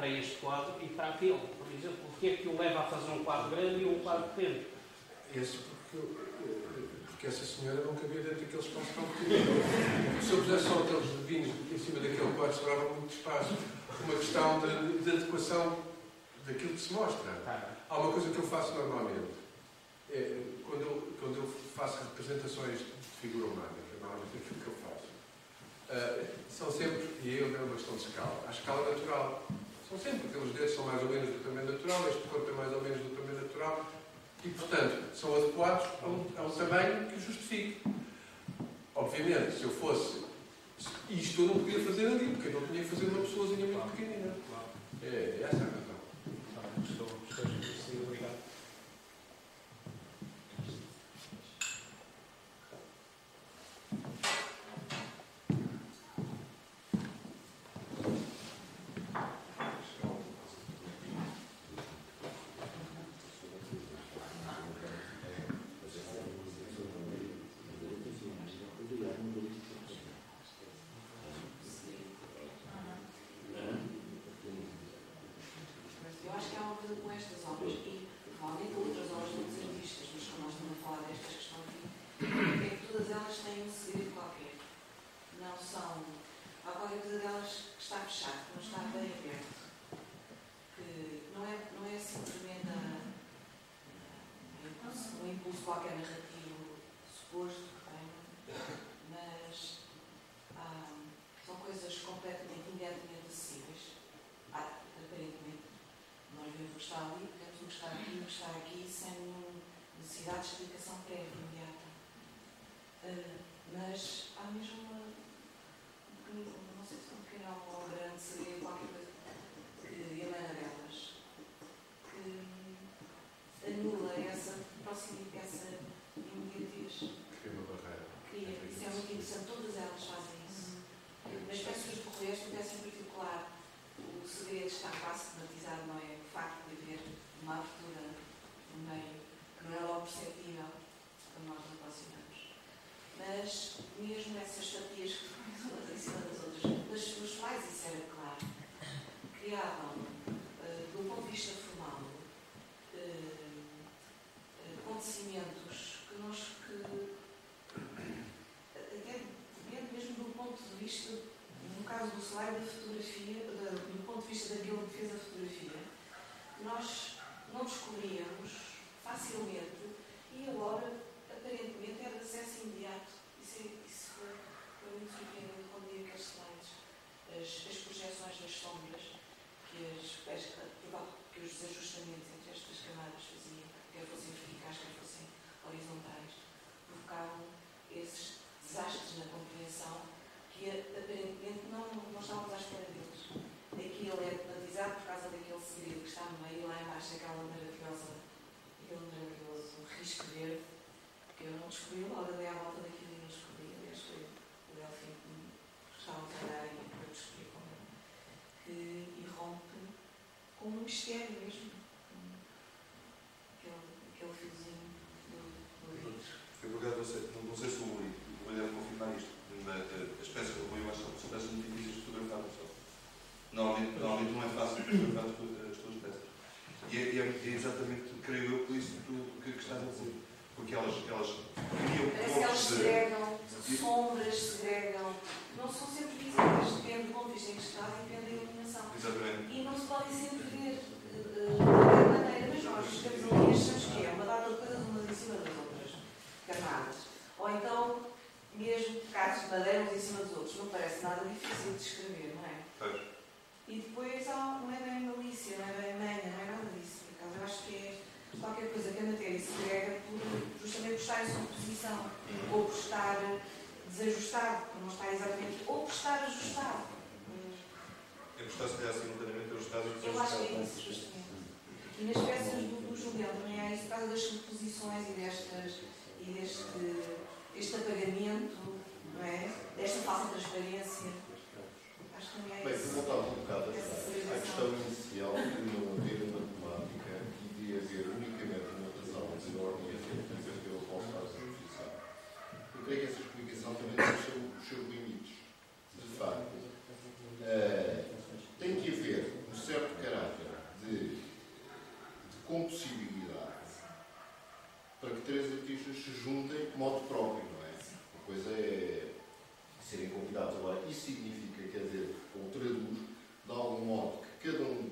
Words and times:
para 0.00 0.08
este 0.08 0.36
quadro 0.36 0.74
e 0.82 0.86
para 0.88 1.10
aquele. 1.10 1.38
Por 1.38 1.66
exemplo, 1.78 1.98
o 2.08 2.18
que 2.18 2.28
é 2.30 2.36
que 2.38 2.48
o 2.48 2.56
leva 2.58 2.80
a 2.80 2.82
fazer 2.84 3.10
um 3.12 3.22
quadro 3.22 3.50
grande 3.50 3.82
e 3.82 3.86
um 3.86 3.98
quadro 4.00 4.30
pequeno? 4.30 4.64
Esse 5.34 5.58
porque, 5.58 5.96
eu- 5.98 6.88
porque 7.06 7.26
essa 7.26 7.44
senhora 7.44 7.84
não 7.84 7.94
cabia 7.94 8.22
dentro 8.22 8.40
daquele 8.40 8.62
espaço 8.62 8.86
tão 8.94 9.04
pequeno. 9.04 10.22
Se 10.22 10.30
eu 10.32 10.38
pusesse 10.42 10.68
só 10.68 10.78
aqueles 10.80 11.10
vinhos 11.26 11.48
em 11.70 11.78
cima 11.78 12.00
daquele 12.00 12.32
quadro, 12.34 12.56
sobrava 12.56 12.88
muito 12.94 13.12
espaço. 13.14 13.54
Uma 14.04 14.14
questão 14.14 14.60
de, 14.60 14.98
de 15.04 15.10
adequação 15.10 15.76
daquilo 16.46 16.70
que 16.72 16.80
se 16.80 16.92
mostra. 16.94 17.30
Tá, 17.44 17.68
Há 17.90 17.98
uma 17.98 18.12
coisa 18.12 18.30
que 18.30 18.38
eu 18.38 18.44
faço 18.46 18.72
normalmente. 18.72 19.38
É, 20.10 20.40
faço 21.76 21.98
representações 21.98 22.78
de 22.78 22.84
figura 23.20 23.46
humana, 23.46 23.68
que 23.90 24.00
normalmente 24.02 24.36
é 24.36 24.38
aquilo 24.38 24.60
que 24.60 24.66
eu 24.66 24.74
faço, 24.84 25.06
uh, 25.90 26.26
são 26.50 26.70
sempre, 26.70 27.08
e 27.22 27.38
eu 27.38 27.48
dei 27.50 27.56
uma 27.62 27.74
questão 27.74 27.96
de 27.96 28.02
escala, 28.06 28.44
à 28.46 28.50
escala 28.50 28.90
natural. 28.90 29.46
São 29.90 29.98
sempre, 29.98 30.28
aqueles 30.28 30.54
dedos 30.54 30.74
são 30.76 30.86
mais 30.86 31.02
ou 31.02 31.08
menos 31.08 31.28
do 31.30 31.42
tamanho 31.44 31.72
natural, 31.72 32.08
este 32.08 32.28
corpo 32.28 32.48
é 32.48 32.52
mais 32.54 32.72
ou 32.72 32.80
menos 32.80 32.98
do 33.02 33.16
tamanho 33.16 33.42
natural, 33.42 33.86
e, 34.44 34.48
portanto, 34.50 35.16
são 35.16 35.34
adequados 35.36 35.86
a 36.02 36.06
um, 36.06 36.26
a 36.38 36.42
um 36.42 36.50
tamanho 36.50 37.10
que 37.10 37.18
justifique. 37.20 37.82
Obviamente, 38.94 39.58
se 39.58 39.64
eu 39.64 39.70
fosse. 39.70 40.24
Isto 41.10 41.42
eu 41.42 41.46
não 41.48 41.54
podia 41.64 41.84
fazer 41.84 42.06
ali, 42.06 42.34
porque 42.36 42.48
eu 42.48 42.60
não 42.60 42.66
tinha 42.68 42.84
que 42.84 42.88
fazer 42.90 43.06
uma 43.06 43.20
pessoazinha 43.22 43.66
muito 43.66 43.90
pequenina. 43.90 44.34
É, 45.02 45.40
essa 45.42 45.56
é 45.56 45.60
a 45.60 45.64
razão. 45.64 46.00
Estou, 46.88 47.06
estou 47.06 47.44
esclarecido, 47.44 48.02
obrigado. 48.04 48.38
Eu 76.24 76.32
acho 76.36 76.50
que 76.50 76.56
há 76.56 76.60
uma 76.60 76.76
coisa 76.76 77.00
com 77.00 77.10
estas 77.10 77.44
obras 77.46 77.72
e 77.72 78.08
provavelmente 78.36 78.74
outras 78.76 79.10
obras 79.10 79.30
não 79.32 79.48
ser 79.50 79.66
vistas, 79.80 80.08
mas 80.14 80.24
como 80.28 80.42
nós 80.44 80.52
estamos 80.52 80.76
a 80.76 80.82
falar 80.84 81.02
destas 81.08 81.32
que 81.32 81.42
estão 81.42 81.60
aqui, 81.64 81.82
é 82.66 82.76
que 82.76 82.86
todas 82.92 83.10
elas 83.10 83.36
têm 83.38 83.62
um 83.64 83.72
segredo 83.72 84.14
qualquer. 84.14 84.54
Não 85.40 85.56
são. 85.56 86.04
Há 86.66 86.70
qualquer 86.72 87.00
coisa 87.00 87.18
delas 87.18 87.48
que 87.76 87.82
está 87.82 87.96
fechado, 88.00 88.44
que 88.46 88.52
não 88.56 88.62
está 88.62 88.78
bem 88.92 89.08
aberto. 89.08 89.60
Que 90.76 91.22
não 91.34 91.44
é, 91.46 91.54
não 91.72 91.86
é 91.88 91.98
simplesmente 91.98 92.68
a- 92.68 93.00
a- 94.84 95.24
um 95.24 95.32
impulso 95.32 95.62
qualquer 95.64 95.92
narrativo 95.96 96.76
suposto 97.08 97.62
que 97.72 97.80
tem, 97.88 98.06
mas 99.10 99.78
ah, 100.56 100.90
são 101.46 101.56
coisas 101.56 101.94
completamente, 101.98 102.68
imediatamente 102.68 103.26
acessíveis. 103.28 103.96
Ah, 104.52 104.80
aparentemente. 104.98 105.70
Nós 106.36 106.46
vemos 106.56 106.72
o 106.72 106.74
que 106.76 106.82
está 106.84 106.98
ali, 107.00 107.26
podemos 107.28 107.60
o 107.60 107.66
que 107.66 107.72
está 108.30 108.46
aqui, 108.52 108.86
sem 108.88 109.34
necessidade 109.98 110.40
de 110.40 110.46
explicação 110.46 110.98
prévia 111.04 111.34
imediata. 111.34 111.86
Ah, 113.02 113.38
mas 113.72 114.30
há 114.36 114.50
mesmo 114.52 114.82
uma, 114.82 115.00
um 115.00 116.16
pequenino, 116.22 116.54
não 116.78 116.86
sei 116.86 116.98
se 116.98 117.10
é 117.10 117.18
um 117.18 117.22
pequeno 117.26 117.50
ou 117.66 117.84
um 117.84 117.90
grande, 117.90 118.20
seria 118.20 118.60
qualquer 118.60 118.86
coisa 118.86 119.10
que 119.82 120.20
emana 120.22 120.54
delas, 120.54 121.14
que 122.06 122.46
anula 123.66 124.14
essa 124.14 124.62
proximidade, 124.84 125.38
essa 125.44 125.80
imediatez. 126.16 127.10
Cria 127.42 127.52
uma 127.52 127.66
barreira. 127.66 128.06
Cria. 128.30 128.48
Isso 128.70 128.84
é 128.86 128.90
muito 128.90 129.12
interessante, 129.12 129.46
todas 129.46 129.76
elas 129.76 130.04
fazem 130.04 130.38
isso. 130.48 130.78
Nas 131.48 131.58
peças 131.58 131.98
do 131.98 132.10
Correio, 132.10 132.36
peça 132.36 132.74
em 132.74 132.90
particular, 132.90 133.58
o 133.98 134.28
segredo 134.28 134.66
está 134.66 134.90
quase 134.90 135.34
tematizado, 135.34 135.86
não 135.88 135.98
é? 135.98 136.14
O 136.14 136.30
facto 136.32 136.68
de 136.68 136.76
haver 136.78 137.00
uma 137.42 137.54
abertura 137.58 138.20
no 138.74 138.88
meio, 138.88 139.20
que 139.58 139.64
não 139.64 139.76
é 139.76 139.80
logo 139.80 140.02
perceptível 140.02 140.70
quando 141.34 141.48
nós 141.48 141.58
nos 141.58 141.74
aproximamos. 141.80 142.38
Mas, 143.18 143.80
mesmo 143.98 144.38
essas 144.38 144.70
fatias 144.70 145.12
que 145.12 145.26
ficam 145.26 145.70
umas 145.72 145.90
em 145.90 145.98
cima 145.98 146.20
das 146.20 146.38
outras, 146.44 146.90
nas 146.90 147.00
suas 147.00 147.32
quais 147.40 147.64
isso 147.64 147.88
era 147.88 148.06
claro, 148.14 148.46
criavam, 149.40 149.94
eh, 150.62 150.86
do 150.92 151.08
ponto 151.08 151.22
de 151.24 151.30
vista 151.30 151.54
formal, 151.54 152.00
eh, 152.94 152.98
eh, 154.64 154.74
acontecimentos 154.78 156.00
que 156.08 156.14
nós 156.22 156.38
que 156.66 156.74
até 158.74 159.24
depende 159.68 159.92
mesmo 159.92 160.24
do 160.24 160.32
ponto 160.36 160.62
de 160.62 160.84
vista, 160.84 161.12
slide 162.30 162.60
da 162.60 162.66
fotografia, 162.66 163.40
da- 163.58 163.70
do 163.74 164.06
ponto 164.06 164.22
de 164.22 164.28
vista 164.28 164.54
daquele 164.54 164.86
que 164.86 164.96
fez 164.98 165.14
a 165.14 165.18
fotografia, 165.18 165.80
nós 166.62 167.16
não 167.52 167.64
descobríamos 167.64 168.50
facilmente 169.02 169.82
e 170.32 170.48
agora, 170.48 170.92
aparentemente, 171.28 172.06
é 172.06 172.08
de 172.10 172.18
acesso 172.22 172.62
imediato. 172.62 173.10
Isso, 173.42 173.56
é- 173.66 173.74
isso 173.88 174.10
foi, 174.14 174.30
foi 174.78 174.90
muito 174.98 175.10
surpreendente 175.10 175.66
quando 175.72 175.90
vi 175.90 176.04
aqueles 176.06 176.22
slides. 176.22 176.70
As, 177.34 177.50
as 177.66 177.78
projeções 177.82 178.36
das 178.42 178.52
sombras 178.62 179.02
que, 179.66 179.78
as, 179.90 180.06
as, 180.30 180.42
que 181.34 181.40
os 181.40 181.50
desajustamentos 181.50 182.30
entre 182.30 182.50
estas 182.54 182.78
camadas 182.86 183.22
faziam, 183.26 183.66
quer 183.92 184.06
fossem 184.06 184.30
verticais, 184.38 184.76
quer 184.78 184.94
fossem 185.02 185.26
horizontais, 185.66 186.32
provocavam 186.86 187.42
esses 187.90 188.38
desastres 188.62 189.18
na 189.18 189.26
compreensão 189.34 190.02
que 190.52 190.68
aparentemente 190.68 191.72
não, 191.72 191.88
não 192.12 192.20
estávamos 192.20 192.52
à 192.52 192.56
espera 192.58 192.84
deles. 192.92 193.32
Aquilo 193.72 194.20
é 194.22 194.30
tematizado 194.36 194.94
por 195.00 195.06
causa 195.06 195.28
daquele 195.30 195.62
segredo 195.64 196.02
que 196.02 196.08
está 196.08 196.24
no 196.26 196.38
embaixo 197.00 197.16
aquela 197.16 197.44
maravilhosa, 197.48 198.12
aquele 198.84 199.08
maravilhoso 199.08 199.88
risco 199.96 200.24
verde 200.36 200.60
que 201.32 201.44
eu 201.44 201.52
não 201.52 201.68
descobri 201.68 202.04
logo, 202.04 202.28
andei 202.28 202.46
à 202.46 202.52
volta 202.52 202.84
daquilo 202.84 203.16
e 203.16 203.20
não 203.24 203.26
descobri. 203.26 203.72
Aliás, 203.72 204.00
foi 204.04 204.20
o 204.20 204.76
Delfim 204.76 205.16
que 205.16 205.28
me 205.32 205.48
estava 205.96 206.20
a 206.20 206.28
trabalhar 206.28 206.68
e 206.68 206.76
eu 206.76 207.08
descobri 207.08 207.48
como 207.56 207.64
é. 207.72 207.80
Que 208.60 208.76
irrompe 209.16 209.80
como 210.60 210.76
um 210.76 210.84
mistério 210.84 211.40
mesmo. 211.40 211.72
Aquele, 213.56 213.80
aquele 214.12 214.34
fiozinho 214.36 214.92
do, 215.32 215.40
do 215.40 215.96
vidro. 215.96 216.20
Eu, 216.20 216.68
por 216.68 216.84
acaso, 216.84 217.00
não 217.00 217.04
sei, 217.08 217.20
não, 217.32 217.56
sei 217.56 217.70
se 217.70 217.80
o 217.80 218.52
deve 218.52 218.76
confirmar 218.76 219.16
isto, 219.16 219.32
mas 219.64 219.80
eh, 219.88 220.20
as 220.20 220.28
peças 220.28 220.52
do 220.52 220.68
Rui 220.68 220.84
eu 220.84 220.90
acho 220.90 221.00
que 221.00 221.16
são 221.16 221.30
peças 221.32 221.48
muito 221.48 221.64
difíceis 221.64 221.96
de 221.96 222.02
fotografar, 222.02 222.44
não 222.44 222.52
são? 222.52 222.68
Normalmente, 223.56 223.96
normalmente 223.96 224.32
não 224.36 224.44
é 224.44 224.48
fácil 224.52 224.76
de 224.76 224.82
fotografar 224.84 225.24
as 225.24 225.36
tuas, 225.40 225.70
as 225.72 225.78
tuas 225.80 225.96
peças. 226.04 226.30
E 226.92 226.96
é, 226.96 227.00
e 227.14 227.18
é- 227.20 227.40
é 227.50 227.54
exatamente, 227.54 228.10
creio 228.24 228.52
eu, 228.52 228.66
por 228.66 228.76
isso 228.76 228.90
que, 228.92 229.02
tu, 229.06 229.42
que, 229.42 229.52
que 229.52 229.58
estás 229.58 229.82
a 229.82 229.86
dizer. 229.86 230.14
Porque 230.56 230.74
elas, 230.74 230.94
elas 231.08 231.28
criam 231.86 232.10
Parece 232.10 232.34
que 232.34 232.42
elas 232.42 232.58
pontos 232.58 232.68
de... 232.68 232.76
segregam, 232.76 233.38
sombras 233.78 234.34
segregam, 234.34 235.14
não 235.56 235.72
são 235.72 235.86
sempre 235.88 236.16
visíveis, 236.18 236.72
depende 236.82 237.02
do 237.08 237.12
ponto 237.14 237.26
de 237.28 237.32
vista 237.34 237.50
em 237.50 237.54
que 237.54 237.62
está 237.62 237.88
e 237.88 238.08
depende 238.10 238.26
da 238.26 238.42
iluminação. 238.42 238.82
Exatamente. 238.94 239.52
E 239.56 239.62
não 239.62 239.74
se 239.78 239.86
podem 239.86 240.12
sempre 240.12 240.42
ver 240.50 240.74
eh, 240.74 241.16
eh, 241.16 241.50
de 241.50 241.64
qualquer 241.64 242.08
maneira, 242.12 242.46
mas 242.52 242.64
nós 242.64 242.84
estamos 242.92 243.20
ali 243.32 243.46
e 243.46 243.54
achamos 243.56 243.84
que 243.86 244.04
é 244.04 244.10
uma 244.10 244.24
data 244.26 244.50
de 244.50 244.56
coisas 244.56 244.78
umas 244.84 245.10
em 245.10 245.14
cima 245.14 245.34
das 245.38 245.54
outras, 245.56 245.90
camadas. 246.46 246.96
Ou 247.38 247.50
então, 247.56 248.00
mesmo 248.54 249.00
casos 249.12 249.44
de 249.44 249.50
madeira 249.50 249.80
uns 249.84 249.96
em 249.96 250.00
cima 250.00 250.24
dos 250.24 250.36
outros, 250.36 250.56
não 250.58 250.66
parece 250.66 251.02
nada 251.02 251.24
difícil 251.24 251.72
de 251.72 251.80
escrever, 251.82 252.34
não 252.36 252.44
é? 252.44 252.54
Pois. 252.78 253.00
E 253.68 253.74
depois 253.80 254.28
há- 254.28 254.60
não 254.60 254.68
é 254.74 254.76
bem 254.82 255.00
malícia, 255.08 255.56
não 255.56 255.68
é 255.68 255.72
bem 255.80 255.94
manha, 255.96 256.26
não 256.36 256.40
é 256.42 256.44
nada 256.50 256.59
eu 257.40 257.44
acho 257.44 257.62
que 257.64 257.74
é 257.74 257.98
qualquer 258.38 258.68
coisa 258.70 258.92
que 258.92 258.98
a 258.98 259.02
matéria 259.02 259.40
segrega 259.40 259.98
por, 260.06 260.20
justamente 260.60 260.94
por 260.94 261.00
estar 261.00 261.24
em 261.24 261.26
sobreposição, 261.26 262.10
ou 262.52 262.64
por 262.66 262.78
estar 262.78 263.16
desajustado, 263.88 264.66
por 264.66 264.80
não 264.82 264.88
estar 264.88 265.12
exatamente, 265.12 265.64
ou 265.66 265.82
por 265.84 265.92
estar 265.92 266.22
ajustado. 266.24 266.84
É 268.38 268.42
por 268.42 268.46
estar, 268.52 268.68
se 268.68 268.76
calhar, 268.76 268.92
simultaneamente 268.94 269.54
ajustado 269.54 269.88
e 269.88 270.06
Eu 270.06 270.20
acho 270.20 270.36
que 270.36 270.42
é 270.42 270.46
desajustado. 270.48 270.62
isso, 270.64 270.80
justamente. 270.82 271.30
E 271.98 272.04
nas 272.04 272.16
peças 272.24 272.52
do, 272.64 272.76
do 272.88 272.96
Julião 272.96 273.28
também 273.28 273.60
há 273.60 273.72
isso 273.74 273.82
por 273.84 273.88
causa 273.90 274.06
das 274.08 274.20
sobreposições 274.22 275.08
e, 275.08 275.12
destas, 275.12 275.72
e 276.20 276.24
deste, 276.32 277.02
deste 277.54 277.74
apagamento, 277.76 278.56
não 279.14 279.24
é? 279.24 279.50
Desta 279.76 279.98
falsa 280.00 280.28
transparência. 280.28 281.12
Acho 282.16 282.32
que 282.32 282.42
também 282.42 282.60
é 282.60 282.64
Bem, 282.64 282.74
isso. 282.74 282.88
voltar 282.94 283.16
um 283.16 283.34
bocado. 283.34 283.70
À 283.70 284.40
questão 284.40 284.68
inicial 284.68 285.32
haver 285.36 285.48
matemática 285.60 286.19
e 287.70 287.78
de 287.78 287.78
haver 287.78 288.06
unicamente 288.08 288.66
uma 288.76 288.90
razão 288.90 289.28
de 289.38 289.56
ordem 289.56 289.90
efetiva 289.90 290.58
pelo 290.64 290.80
qual 290.80 291.00
faz 291.00 291.36
a 291.36 291.38
justiça. 291.38 291.84
Eu 292.74 292.82
creio 292.82 293.00
que 293.00 293.06
essa 293.06 293.20
explicação 293.20 293.74
também 293.74 293.94
tem 293.94 294.58
os 294.58 294.68
seus, 294.68 294.88
limites. 294.88 295.36
De 295.94 296.08
facto, 296.18 296.50
eh, 297.42 298.04
tem 298.58 298.80
que 298.80 298.88
haver 298.90 299.44
um 299.48 299.54
certo 299.54 300.02
caráter 300.02 300.50
de, 300.82 301.10
de 301.10 302.36
compossibilidade 302.44 303.30
para 305.00 305.10
que 305.10 305.20
três 305.20 305.52
artistas 305.52 305.96
se 305.96 306.10
juntem 306.10 306.70
de 306.70 306.76
modo 306.76 307.06
próprio, 307.06 307.44
não 307.44 307.66
é? 307.66 307.70
Uma 308.14 308.24
coisa 308.26 308.50
é 308.50 309.14
serem 309.80 310.10
convidados 310.10 310.56
agora. 310.56 310.82
Isso 310.88 311.06
significa, 311.06 311.68
quer 311.68 311.84
dizer, 311.84 312.16
ou 312.34 312.50
traduz, 312.50 312.98
de 313.46 313.52
algum 313.52 313.84
modo, 313.84 314.22
que 314.42 314.50
cada 314.50 314.64
um 314.64 314.89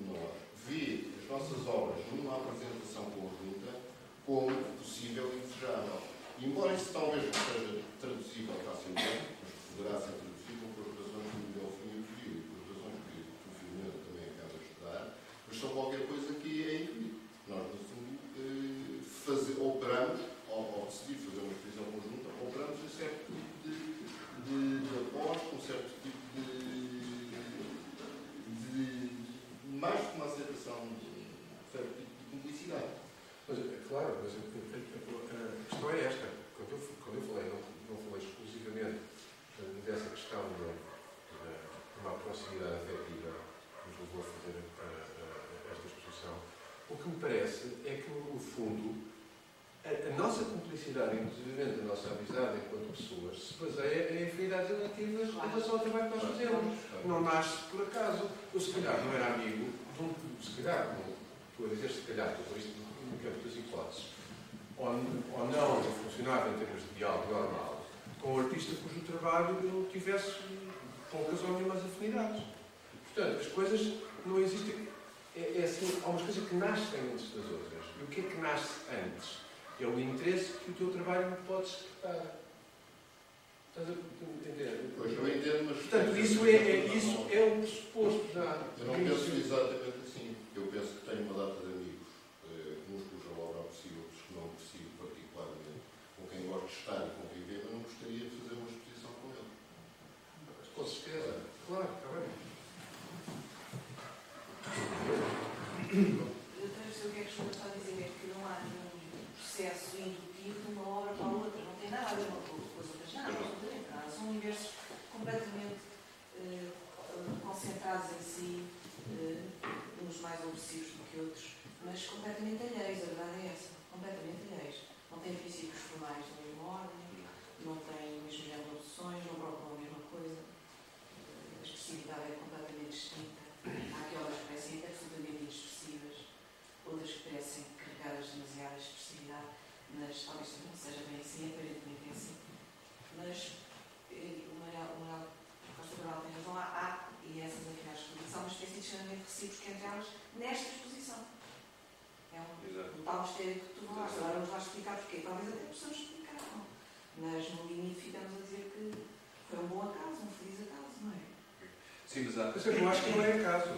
as 1.29 1.43
nossas 1.43 1.69
obras 1.69 2.01
numa 2.11 2.37
apresentação 2.37 3.05
conjunta 3.13 3.77
como 4.25 4.49
possível 4.81 5.29
e 5.37 5.45
desejável. 5.45 6.01
embora 6.41 6.73
isso 6.73 6.91
talvez 6.91 7.25
não 7.25 7.33
seja 7.33 7.85
traduzível 8.01 8.55
facilmente, 8.65 9.37
mas 9.45 9.53
poderá 9.77 10.01
ser 10.01 10.17
traduzível 10.17 10.73
por 10.73 10.89
razões 10.89 11.29
que 11.29 11.37
o 11.37 11.45
Miguel 11.45 11.73
Finho 11.77 12.01
e 12.01 12.49
por 12.49 12.57
razões 12.73 12.97
que 13.05 13.21
o 13.29 13.53
Filomeno 13.61 14.01
também 14.09 14.25
acaba 14.25 14.57
de 14.57 14.65
estudar, 14.73 15.05
mas 15.45 15.61
são 15.61 15.69
qualquer 15.69 16.09
coisa 16.09 16.18
parece 47.21 47.77
é 47.85 48.03
que, 48.03 48.11
no 48.11 48.39
fundo, 48.39 48.95
a, 49.85 49.89
a 49.89 50.17
nossa 50.17 50.45
cumplicidade, 50.45 51.17
inclusive 51.17 51.81
a 51.81 51.85
nossa 51.85 52.09
amizade 52.11 52.59
enquanto 52.59 52.97
pessoas, 52.97 53.39
se 53.39 53.55
baseia 53.55 54.13
em 54.13 54.27
afinidades 54.27 54.69
relativas 54.69 55.29
em 55.29 55.49
relação 55.49 55.73
ao 55.73 55.79
trabalho 55.79 56.11
que 56.11 56.17
nós 56.17 56.29
fazemos. 56.31 56.79
Não 57.05 57.21
nasce 57.23 57.59
por 57.71 57.83
acaso. 57.83 58.31
Eu, 58.53 58.61
se 58.61 58.73
calhar, 58.73 59.05
não 59.05 59.13
era 59.15 59.35
amigo, 59.35 59.73
um, 60.01 60.43
se 60.43 60.63
calhar, 60.63 60.87
como 60.89 61.17
tu 61.57 61.65
a 61.65 61.69
dizer, 61.75 61.91
se 61.91 62.03
calhar, 62.03 62.37
estou 62.39 62.57
isto 62.57 62.77
no 63.11 63.19
campo 63.19 63.45
das 63.45 63.57
hipóteses, 63.57 64.07
ou, 64.77 64.89
ou 64.89 65.49
não 65.49 65.83
funcionava 65.83 66.51
em 66.51 66.59
termos 66.59 66.83
de 66.83 66.95
diálogo 66.97 67.33
normal, 67.33 67.87
com 68.21 68.35
um 68.35 68.41
artista 68.41 68.77
cujo 68.83 69.01
trabalho 69.01 69.59
eu 69.63 69.89
tivesse 69.93 70.35
poucas 71.11 71.43
ou 71.43 71.55
nenhumas 71.55 71.85
afinidades. 71.85 72.43
Portanto, 73.15 73.41
as 73.41 73.47
coisas 73.49 73.95
não 74.27 74.39
existem. 74.39 74.88
É, 75.39 75.61
é 75.61 75.65
assim, 75.65 76.03
há 76.05 76.09
umas 76.09 76.23
coisas 76.23 76.49
que 76.49 76.55
nascem 76.57 77.01
antes 77.13 77.31
das 77.31 77.45
outras. 77.45 77.85
E 78.01 78.03
o 78.03 78.07
que 78.09 78.21
é 78.23 78.25
que 78.25 78.37
nasce 78.39 78.81
antes? 78.91 79.39
É 79.81 79.87
o 79.87 80.01
interesse 80.01 80.55
que 80.59 80.73
o 80.73 80.75
teu 80.75 80.91
trabalho 80.91 81.37
pode 81.47 81.67
despertar. 81.67 82.41
Estás 83.71 83.89
a 83.89 83.93
entender? 83.93 84.93
Pois 84.97 85.13
eu 85.13 85.29
entendo, 85.29 85.71
mas. 85.71 85.79
Portanto, 85.87 86.19
isso 86.19 86.45
é, 86.45 86.51
é, 86.51 86.87
isso 86.87 87.27
é 87.31 87.45
um 87.45 87.61
pressuposto 87.61 88.33
já. 88.35 88.67
Eu 88.81 88.87
não 88.87 88.95
penso 88.95 89.31
exatamente 89.37 89.99
assim. 90.05 90.37
Eu 90.57 90.67
penso 90.67 90.89
que 90.99 91.07
tenho 91.07 91.23
uma 91.31 91.47
data 91.47 91.61
de 91.65 91.73
amigos, 91.73 92.11
eh, 92.51 92.75
uns 92.91 93.03
cuja 93.07 93.31
obra 93.41 93.61
aprecio, 93.61 93.95
outros 94.03 94.19
que 94.27 94.35
não 94.35 94.45
aprecio 94.51 94.87
particularmente, 94.99 95.79
com 96.19 96.27
quem 96.27 96.51
gosto 96.51 96.67
de 96.67 96.73
estar 96.75 97.07
e 97.07 97.11
conviver, 97.15 97.63
mas 97.63 97.73
não 97.75 97.83
gostaria 97.87 98.25
de 98.27 98.35
fazer 98.43 98.55
uma 98.59 98.67
exposição 98.75 99.11
com 99.23 99.29
eles. 99.31 100.69
Com 100.75 100.85
certeza. 100.85 101.47
Claro, 101.69 101.91
está 101.95 102.09
bem. 102.19 102.27
Eu 105.89 106.69
percebo 106.69 107.09
o 107.09 107.13
que 107.15 107.21
é 107.21 107.25
que 107.25 107.31
o 107.31 107.37
senhor 107.37 107.51
está 107.51 107.67
a 107.67 107.79
dizer, 107.79 108.03
é 108.03 108.11
que 108.11 108.27
não 108.35 108.45
há 108.45 108.61
nenhum 108.67 108.91
processo 109.39 109.97
indutivo 109.97 110.61
de 110.67 110.73
uma 110.73 110.89
obra 110.89 111.13
para 111.15 111.27
a 111.27 111.31
outra. 111.31 111.61
Não 111.63 111.75
tem 111.81 111.91
nada 111.91 112.11
a 112.11 112.15
ver 112.15 112.27
uma 112.27 112.43
com 112.43 112.59
com 112.59 112.81
as 112.83 112.89
outras. 112.91 113.13
Nada, 113.15 113.31
absolutamente 113.31 113.91
nada. 113.91 114.11
São 114.11 114.29
universos 114.29 114.71
completamente 115.13 115.81
eh, 116.37 116.69
concentrados 117.43 118.11
em 118.19 118.23
si, 118.23 118.67
eh, 119.15 119.43
uns 120.05 120.21
mais 120.21 120.45
opressivos 120.45 120.93
do 120.93 121.05
que 121.11 121.21
outros, 121.21 121.45
mas 121.85 122.07
completamente 122.07 122.63
alheios, 122.63 123.03
a 123.03 123.07
verdade 123.07 123.41
é 123.43 123.47
essa. 123.53 123.71
Completamente 123.91 124.53
alheios. 124.53 124.79
Não 125.11 125.19
têm 125.21 125.35
princípios 125.35 125.81
formais 125.89 126.25
da 126.29 126.43
mesma 126.45 126.65
ordem, 126.69 127.25
não 127.65 127.77
têm 127.89 128.19
o 128.21 128.23
mesmo 128.29 128.45
género 128.45 128.69
de 128.71 128.77
opções, 128.77 129.25
não 129.25 129.35
procuram 129.41 129.75
a 129.77 129.81
mesma 129.81 130.01
coisa. 130.13 130.39
Eh, 130.45 131.59
A 131.59 131.65
expressividade 131.65 132.33
é 132.33 132.37
completamente 132.37 132.93
distinta. 132.93 133.49
Há 133.69 134.01
aquelas 134.07 134.33
que 134.39 134.47
parecem 134.49 134.81
absolutamente 134.87 135.43
inexpressivas, 135.45 136.17
outras 136.87 137.11
que 137.11 137.23
parecem 137.29 137.65
carregadas 137.77 138.25
de 138.25 138.33
demasiada 138.39 138.77
expressividade, 138.81 139.51
mas 139.99 140.15
talvez 140.25 140.49
também 140.49 140.71
não 140.73 140.79
seja 140.79 141.03
bem 141.05 141.21
assim, 141.21 141.43
aparentemente 141.53 142.05
é 142.09 142.13
assim. 142.17 142.37
Mas 143.19 143.39
eh, 144.15 144.47
o 144.49 144.55
Manuel, 144.57 144.89
o 144.95 145.01
Manuel 145.05 145.27
Costa 145.77 145.97
Cabral 146.01 146.23
tem 146.25 146.33
razão, 146.39 146.57
há, 146.57 146.65
há, 146.65 146.89
e 147.29 147.41
essas 147.45 147.67
afinidades 147.69 148.01
de 148.01 148.09
exposição, 148.09 148.41
uma 148.41 148.49
recíproca 149.29 149.71
entre 149.71 149.87
elas 149.87 150.07
nesta 150.39 150.69
exposição. 150.69 151.21
É 152.33 152.41
um, 152.41 152.71
Exato. 152.71 152.99
um 152.99 153.03
tal 153.05 153.23
mistério 153.23 153.55
que 153.61 153.75
tu 153.81 153.87
falaste. 153.87 154.17
Agora 154.17 154.33
vamos 154.35 154.51
lá 154.51 154.59
explicar 154.59 154.97
porquê. 154.97 155.21
Talvez 155.25 155.49
até 155.49 155.65
possamos 155.67 155.97
explicar, 155.99 156.35
não. 156.57 156.65
Mas 157.19 157.51
no 157.55 157.67
limite 157.67 158.01
ficamos 158.01 158.33
a 158.33 158.41
dizer 158.43 158.73
que 158.73 158.93
foi 159.51 159.59
um 159.65 159.69
bom 159.69 159.83
acaso, 159.83 160.23
um 160.25 160.31
feliz 160.31 160.61
acaso, 160.69 160.97
não 161.03 161.13
é? 161.13 161.19
Sim, 162.07 162.25
mas 162.25 162.39
há. 162.39 162.53
Mas 162.55 162.67
eu 162.67 162.81
não 162.81 162.89
acho 162.91 163.03
que 163.05 163.11
não 163.11 163.25
é 163.25 163.33
acaso. 163.33 163.71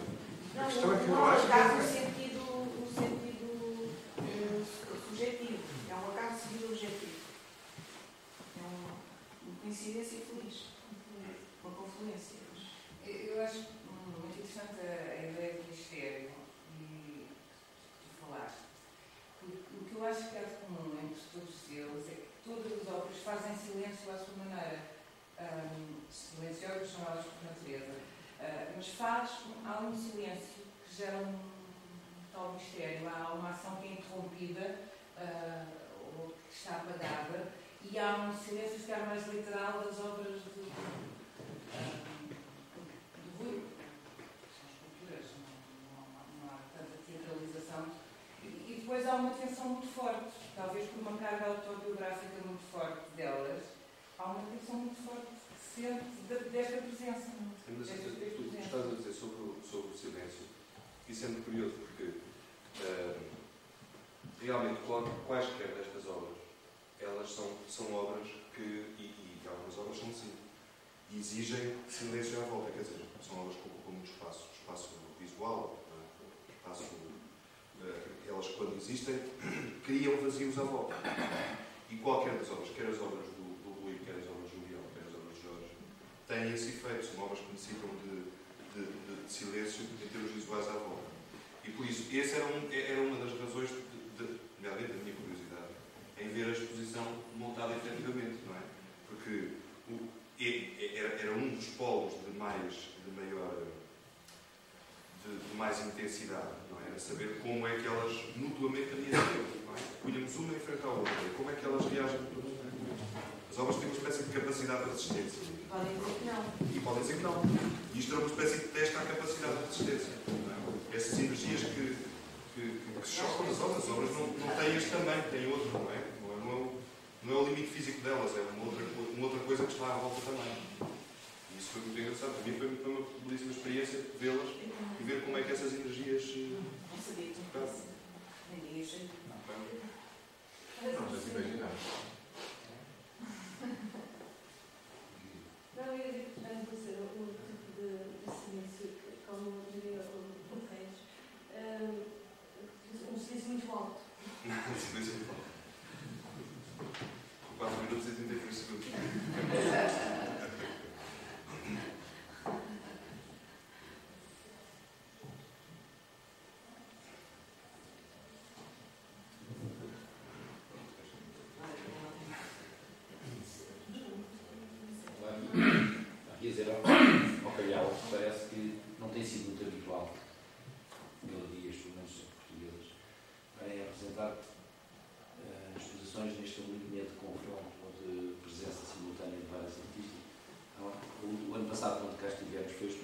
Não, 0.55 0.61
A 0.61 0.65
questão 0.65 0.93
é 0.93 0.97
que 0.97 1.03
eu 1.03 1.07
não 1.15 1.27
é 1.31 1.35
acho 1.35 1.45
que- 1.47 1.51
acaso 1.51 1.75
no 1.75 1.83
sentido, 1.83 2.39
no 2.79 2.87
sentido 2.87 3.95
eh, 4.19 4.63
subjetivo. 5.07 5.59
É 5.89 5.95
um 5.95 6.07
acaso 6.11 6.41
seguido 6.41 6.65
objetivo. 6.73 7.19
É 8.57 8.61
uma, 8.61 8.93
uma 9.43 9.59
coincidência 9.61 10.19
feliz. 10.19 10.63
Uma 11.63 11.75
confluência. 11.75 12.37
Eu 13.05 13.35
eu 13.35 13.43
acho 13.43 13.59
hum, 13.59 14.11
muito 14.19 14.39
interessante 14.39 14.79
a, 14.81 15.11
a 15.13 15.29
ideia 15.31 15.53
do 15.61 15.67
mistério 15.71 16.31
e 16.79 17.27
de 17.27 18.21
falar. 18.21 18.53
O, 19.41 19.45
o 19.45 19.85
que 19.85 19.95
eu 19.95 20.05
acho 20.05 20.29
que 20.29 20.37
há 20.37 20.41
de 20.43 20.55
comum 20.65 20.93
entre 21.01 21.21
todos 21.33 21.55
eles 21.69 22.07
é 22.09 22.15
que 22.15 22.27
todas 22.45 22.71
as 22.81 22.87
obras 22.93 23.17
fazem 23.23 23.55
silêncio 23.55 24.11
à 24.11 24.17
sua 24.17 24.35
maneira. 24.37 24.79
Hum, 25.39 26.01
silenciosas 26.11 26.89
são 26.91 27.05
elas 27.05 27.25
por 27.25 27.43
natureza. 27.43 27.95
Ah, 28.39 28.71
mas 28.75 28.87
faz, 28.87 29.29
há 29.65 29.81
um 29.81 29.95
silêncio 29.95 30.65
que 30.87 30.90
gera 31.01 31.17
um 31.17 31.33
tal 32.31 32.53
mistério. 32.53 33.09
Há 33.09 33.33
uma 33.33 33.49
ação 33.49 33.77
que 33.77 33.87
é 33.87 33.91
interrompida 33.93 34.79
ah, 35.17 35.65
ou 36.15 36.29
que 36.29 36.53
está 36.55 36.75
apagada 36.75 37.51
e 37.83 37.97
há 37.97 38.29
um 38.29 38.37
silêncio, 38.37 38.79
se 38.79 38.85
calhar, 38.87 39.07
mais 39.07 39.25
literal 39.27 39.79
das 39.81 39.99
obras 39.99 40.41
de, 40.43 40.49
do 40.51 40.63
Rui. 43.39 43.63
São 44.53 44.69
esculturas, 44.69 45.25
não, 45.41 45.49
não, 45.89 46.03
há- 46.19 46.29
não 46.37 46.45
há 46.53 46.59
tanta 46.77 46.95
teatralização. 47.07 47.87
E, 48.43 48.45
e 48.45 48.77
depois 48.81 49.07
há 49.07 49.15
uma 49.15 49.31
tensão 49.31 49.65
muito 49.69 49.87
forte, 49.87 50.29
talvez 50.55 50.89
por 50.91 50.99
uma 50.99 51.17
carga 51.17 51.47
autobiográfica 51.47 52.45
muito 52.45 52.71
forte 52.71 53.09
delas, 53.15 53.63
há 54.19 54.23
uma 54.25 54.43
tensão 54.51 54.75
muito 54.75 55.01
forte 55.03 55.31
sente 55.57 56.03
de- 56.27 56.49
desta 56.49 56.77
presença. 56.77 57.31
Mas 57.67 57.87
tu, 57.87 57.93
tu 58.35 58.57
estás 58.59 58.85
a 58.85 58.95
dizer 58.95 59.13
sobre, 59.13 59.61
sobre 59.67 59.87
o 59.93 59.97
silêncio. 59.97 60.60
Isso 61.11 61.25
é 61.25 61.27
muito 61.27 61.43
curioso 61.43 61.73
porque 61.75 62.09
eh, 62.85 63.17
realmente 64.41 64.79
quaisquer 65.27 65.67
destas 65.75 66.05
obras, 66.05 66.37
elas 67.01 67.29
são, 67.29 67.51
são 67.67 67.93
obras 67.93 68.29
que, 68.55 68.61
e, 68.97 69.41
e 69.43 69.45
algumas 69.45 69.77
obras 69.77 69.99
são 69.99 70.09
assim, 70.09 70.31
exigem 71.13 71.75
silêncio 71.89 72.41
à 72.41 72.45
volta, 72.45 72.71
quer 72.71 72.83
dizer, 72.83 73.05
são 73.21 73.41
obras 73.41 73.57
que 73.57 73.67
ocupam 73.67 73.91
muito 73.91 74.09
espaço, 74.09 74.47
espaço 74.57 74.91
visual, 75.19 75.83
eh, 75.91 76.53
espaço, 76.55 76.95
eh, 77.83 78.29
elas 78.29 78.47
quando 78.47 78.77
existem 78.77 79.19
criam 79.83 80.15
vazios 80.15 80.57
à 80.57 80.63
volta. 80.63 80.95
E 81.89 81.97
qualquer 81.97 82.37
das 82.37 82.49
obras, 82.49 82.69
quer 82.69 82.87
as 82.87 83.01
obras 83.01 83.25
do, 83.35 83.51
do 83.65 83.83
Rui, 83.83 83.99
quer 84.05 84.15
as 84.15 84.29
obras 84.29 84.49
do 84.49 84.59
Miguel, 84.59 84.79
quer 84.93 85.09
as 85.09 85.13
obras 85.13 85.35
de 85.35 85.43
Jorge, 85.43 85.75
têm 86.25 86.53
esse 86.53 86.69
efeito, 86.69 87.05
são 87.05 87.25
obras 87.25 87.39
que 87.39 87.51
necessitam 87.51 87.89
de, 87.97 88.31
de, 88.75 88.81
de- 88.81 89.25
de 89.25 89.31
silêncio 89.31 89.83
em 90.03 90.07
termos 90.07 90.31
visuais 90.31 90.67
à 90.67 90.73
volta. 90.73 91.09
E 91.63 91.71
por 91.71 91.85
isso, 91.85 92.05
essa 92.15 92.37
era, 92.37 92.45
um, 92.45 92.67
era 92.71 93.01
uma 93.01 93.23
das 93.25 93.39
razões, 93.39 93.69
de, 93.69 94.23
de, 94.25 94.39
realmente, 94.61 94.93
da 94.93 95.03
minha 95.03 95.15
curiosidade, 95.15 95.71
em 96.19 96.29
ver 96.29 96.45
a 96.47 96.51
exposição 96.51 97.05
montada 97.35 97.73
efetivamente, 97.75 98.39
não 98.47 98.55
é? 98.55 98.61
Porque 99.07 99.49
o, 99.89 100.09
era, 100.97 101.07
era 101.21 101.31
um 101.33 101.49
dos 101.55 101.65
polos 101.77 102.13
de 102.25 102.37
mais, 102.37 102.73
de 102.73 103.11
maior, 103.15 103.55
de, 105.25 105.37
de 105.49 105.55
mais 105.55 105.79
intensidade, 105.85 106.49
não 106.71 106.79
é? 106.81 106.89
Era 106.89 106.99
saber 106.99 107.39
como 107.43 107.65
é 107.67 107.75
que 107.79 107.85
elas 107.85 108.13
mutuamente 108.35 108.89
reagem, 108.89 109.45
não 109.65 109.73
é? 109.75 109.77
Punhamos 110.01 110.35
uma 110.35 110.53
em 110.55 110.59
frente 110.59 110.83
à 110.83 110.87
outra, 110.89 111.13
como 111.37 111.49
é 111.51 111.53
que 111.53 111.65
elas 111.65 111.85
reagem 111.85 112.19
mutuamente. 112.21 112.51
As 113.51 113.59
obras 113.59 113.75
têm 113.77 113.85
uma 113.89 113.97
espécie 113.97 114.23
de 114.23 114.31
capacidade 114.39 114.83
de 114.85 114.89
resistência. 114.89 115.60
E 115.71 115.79
podem 115.79 115.93
dizer 115.93 116.13
que 116.19 116.25
não. 116.25 116.43
E 116.75 116.79
podem 116.81 117.01
dizer 117.01 117.17
que 117.17 117.23
não. 117.23 117.43
E 117.95 117.99
isto 117.99 118.11
era 118.11 118.19
uma 118.21 118.27
espécie 118.29 118.57
de 118.59 118.67
teste 118.69 118.95
à 118.97 119.01
capacidade 119.05 119.53
de 119.55 119.63
resistência. 119.63 120.13
não 120.27 120.51
é? 120.51 120.97
Essas 120.97 121.19
energias 121.19 121.61
que, 121.61 121.95
que, 122.55 122.61
que, 122.61 122.99
que 123.01 123.07
se 123.07 123.15
chocam 123.15 123.45
nas 123.47 123.59
obras. 123.61 123.83
As 123.83 123.89
obras 123.89 124.11
não, 124.11 124.27
não 124.27 124.55
têm 124.57 124.75
este 124.75 124.89
tamanho, 124.89 125.23
têm 125.31 125.47
outro, 125.47 125.69
não 125.71 125.91
é? 125.91 126.03
Não 126.21 126.33
é, 126.33 126.35
não 126.43 126.51
é, 126.51 126.55
o, 126.55 126.81
não 127.23 127.33
é 127.33 127.41
o 127.41 127.45
limite 127.47 127.71
físico 127.71 128.01
delas, 128.01 128.35
é 128.35 128.41
uma 128.41 128.65
outra, 128.65 128.83
uma 129.15 129.23
outra 129.27 129.39
coisa 129.39 129.65
que 129.65 129.71
está 129.71 129.85
à 129.85 129.97
volta 129.97 130.19
também. 130.25 130.51
E 130.81 131.57
isso 131.57 131.69
foi 131.71 131.81
muito 131.83 131.99
engraçado. 132.01 132.33
Para 132.35 132.51
mim 132.51 132.57
foi, 132.59 132.75
foi 132.83 132.91
uma 132.91 133.07
belíssima 133.25 133.51
experiência 133.51 133.99
vê-las 134.19 134.49
e 134.99 135.03
ver 135.03 135.23
como 135.23 135.37
é 135.37 135.43
que 135.43 135.51
essas 135.53 135.71
energias. 135.73 136.23
eh, 136.35 136.59
Não 136.91 136.99
sabia 136.99 137.31
que 137.31 137.39
não 137.39 137.61
fosse. 137.63 137.83
Nem 138.51 138.77
ia 138.79 138.83
achei. 138.83 139.07
No, 145.81 147.20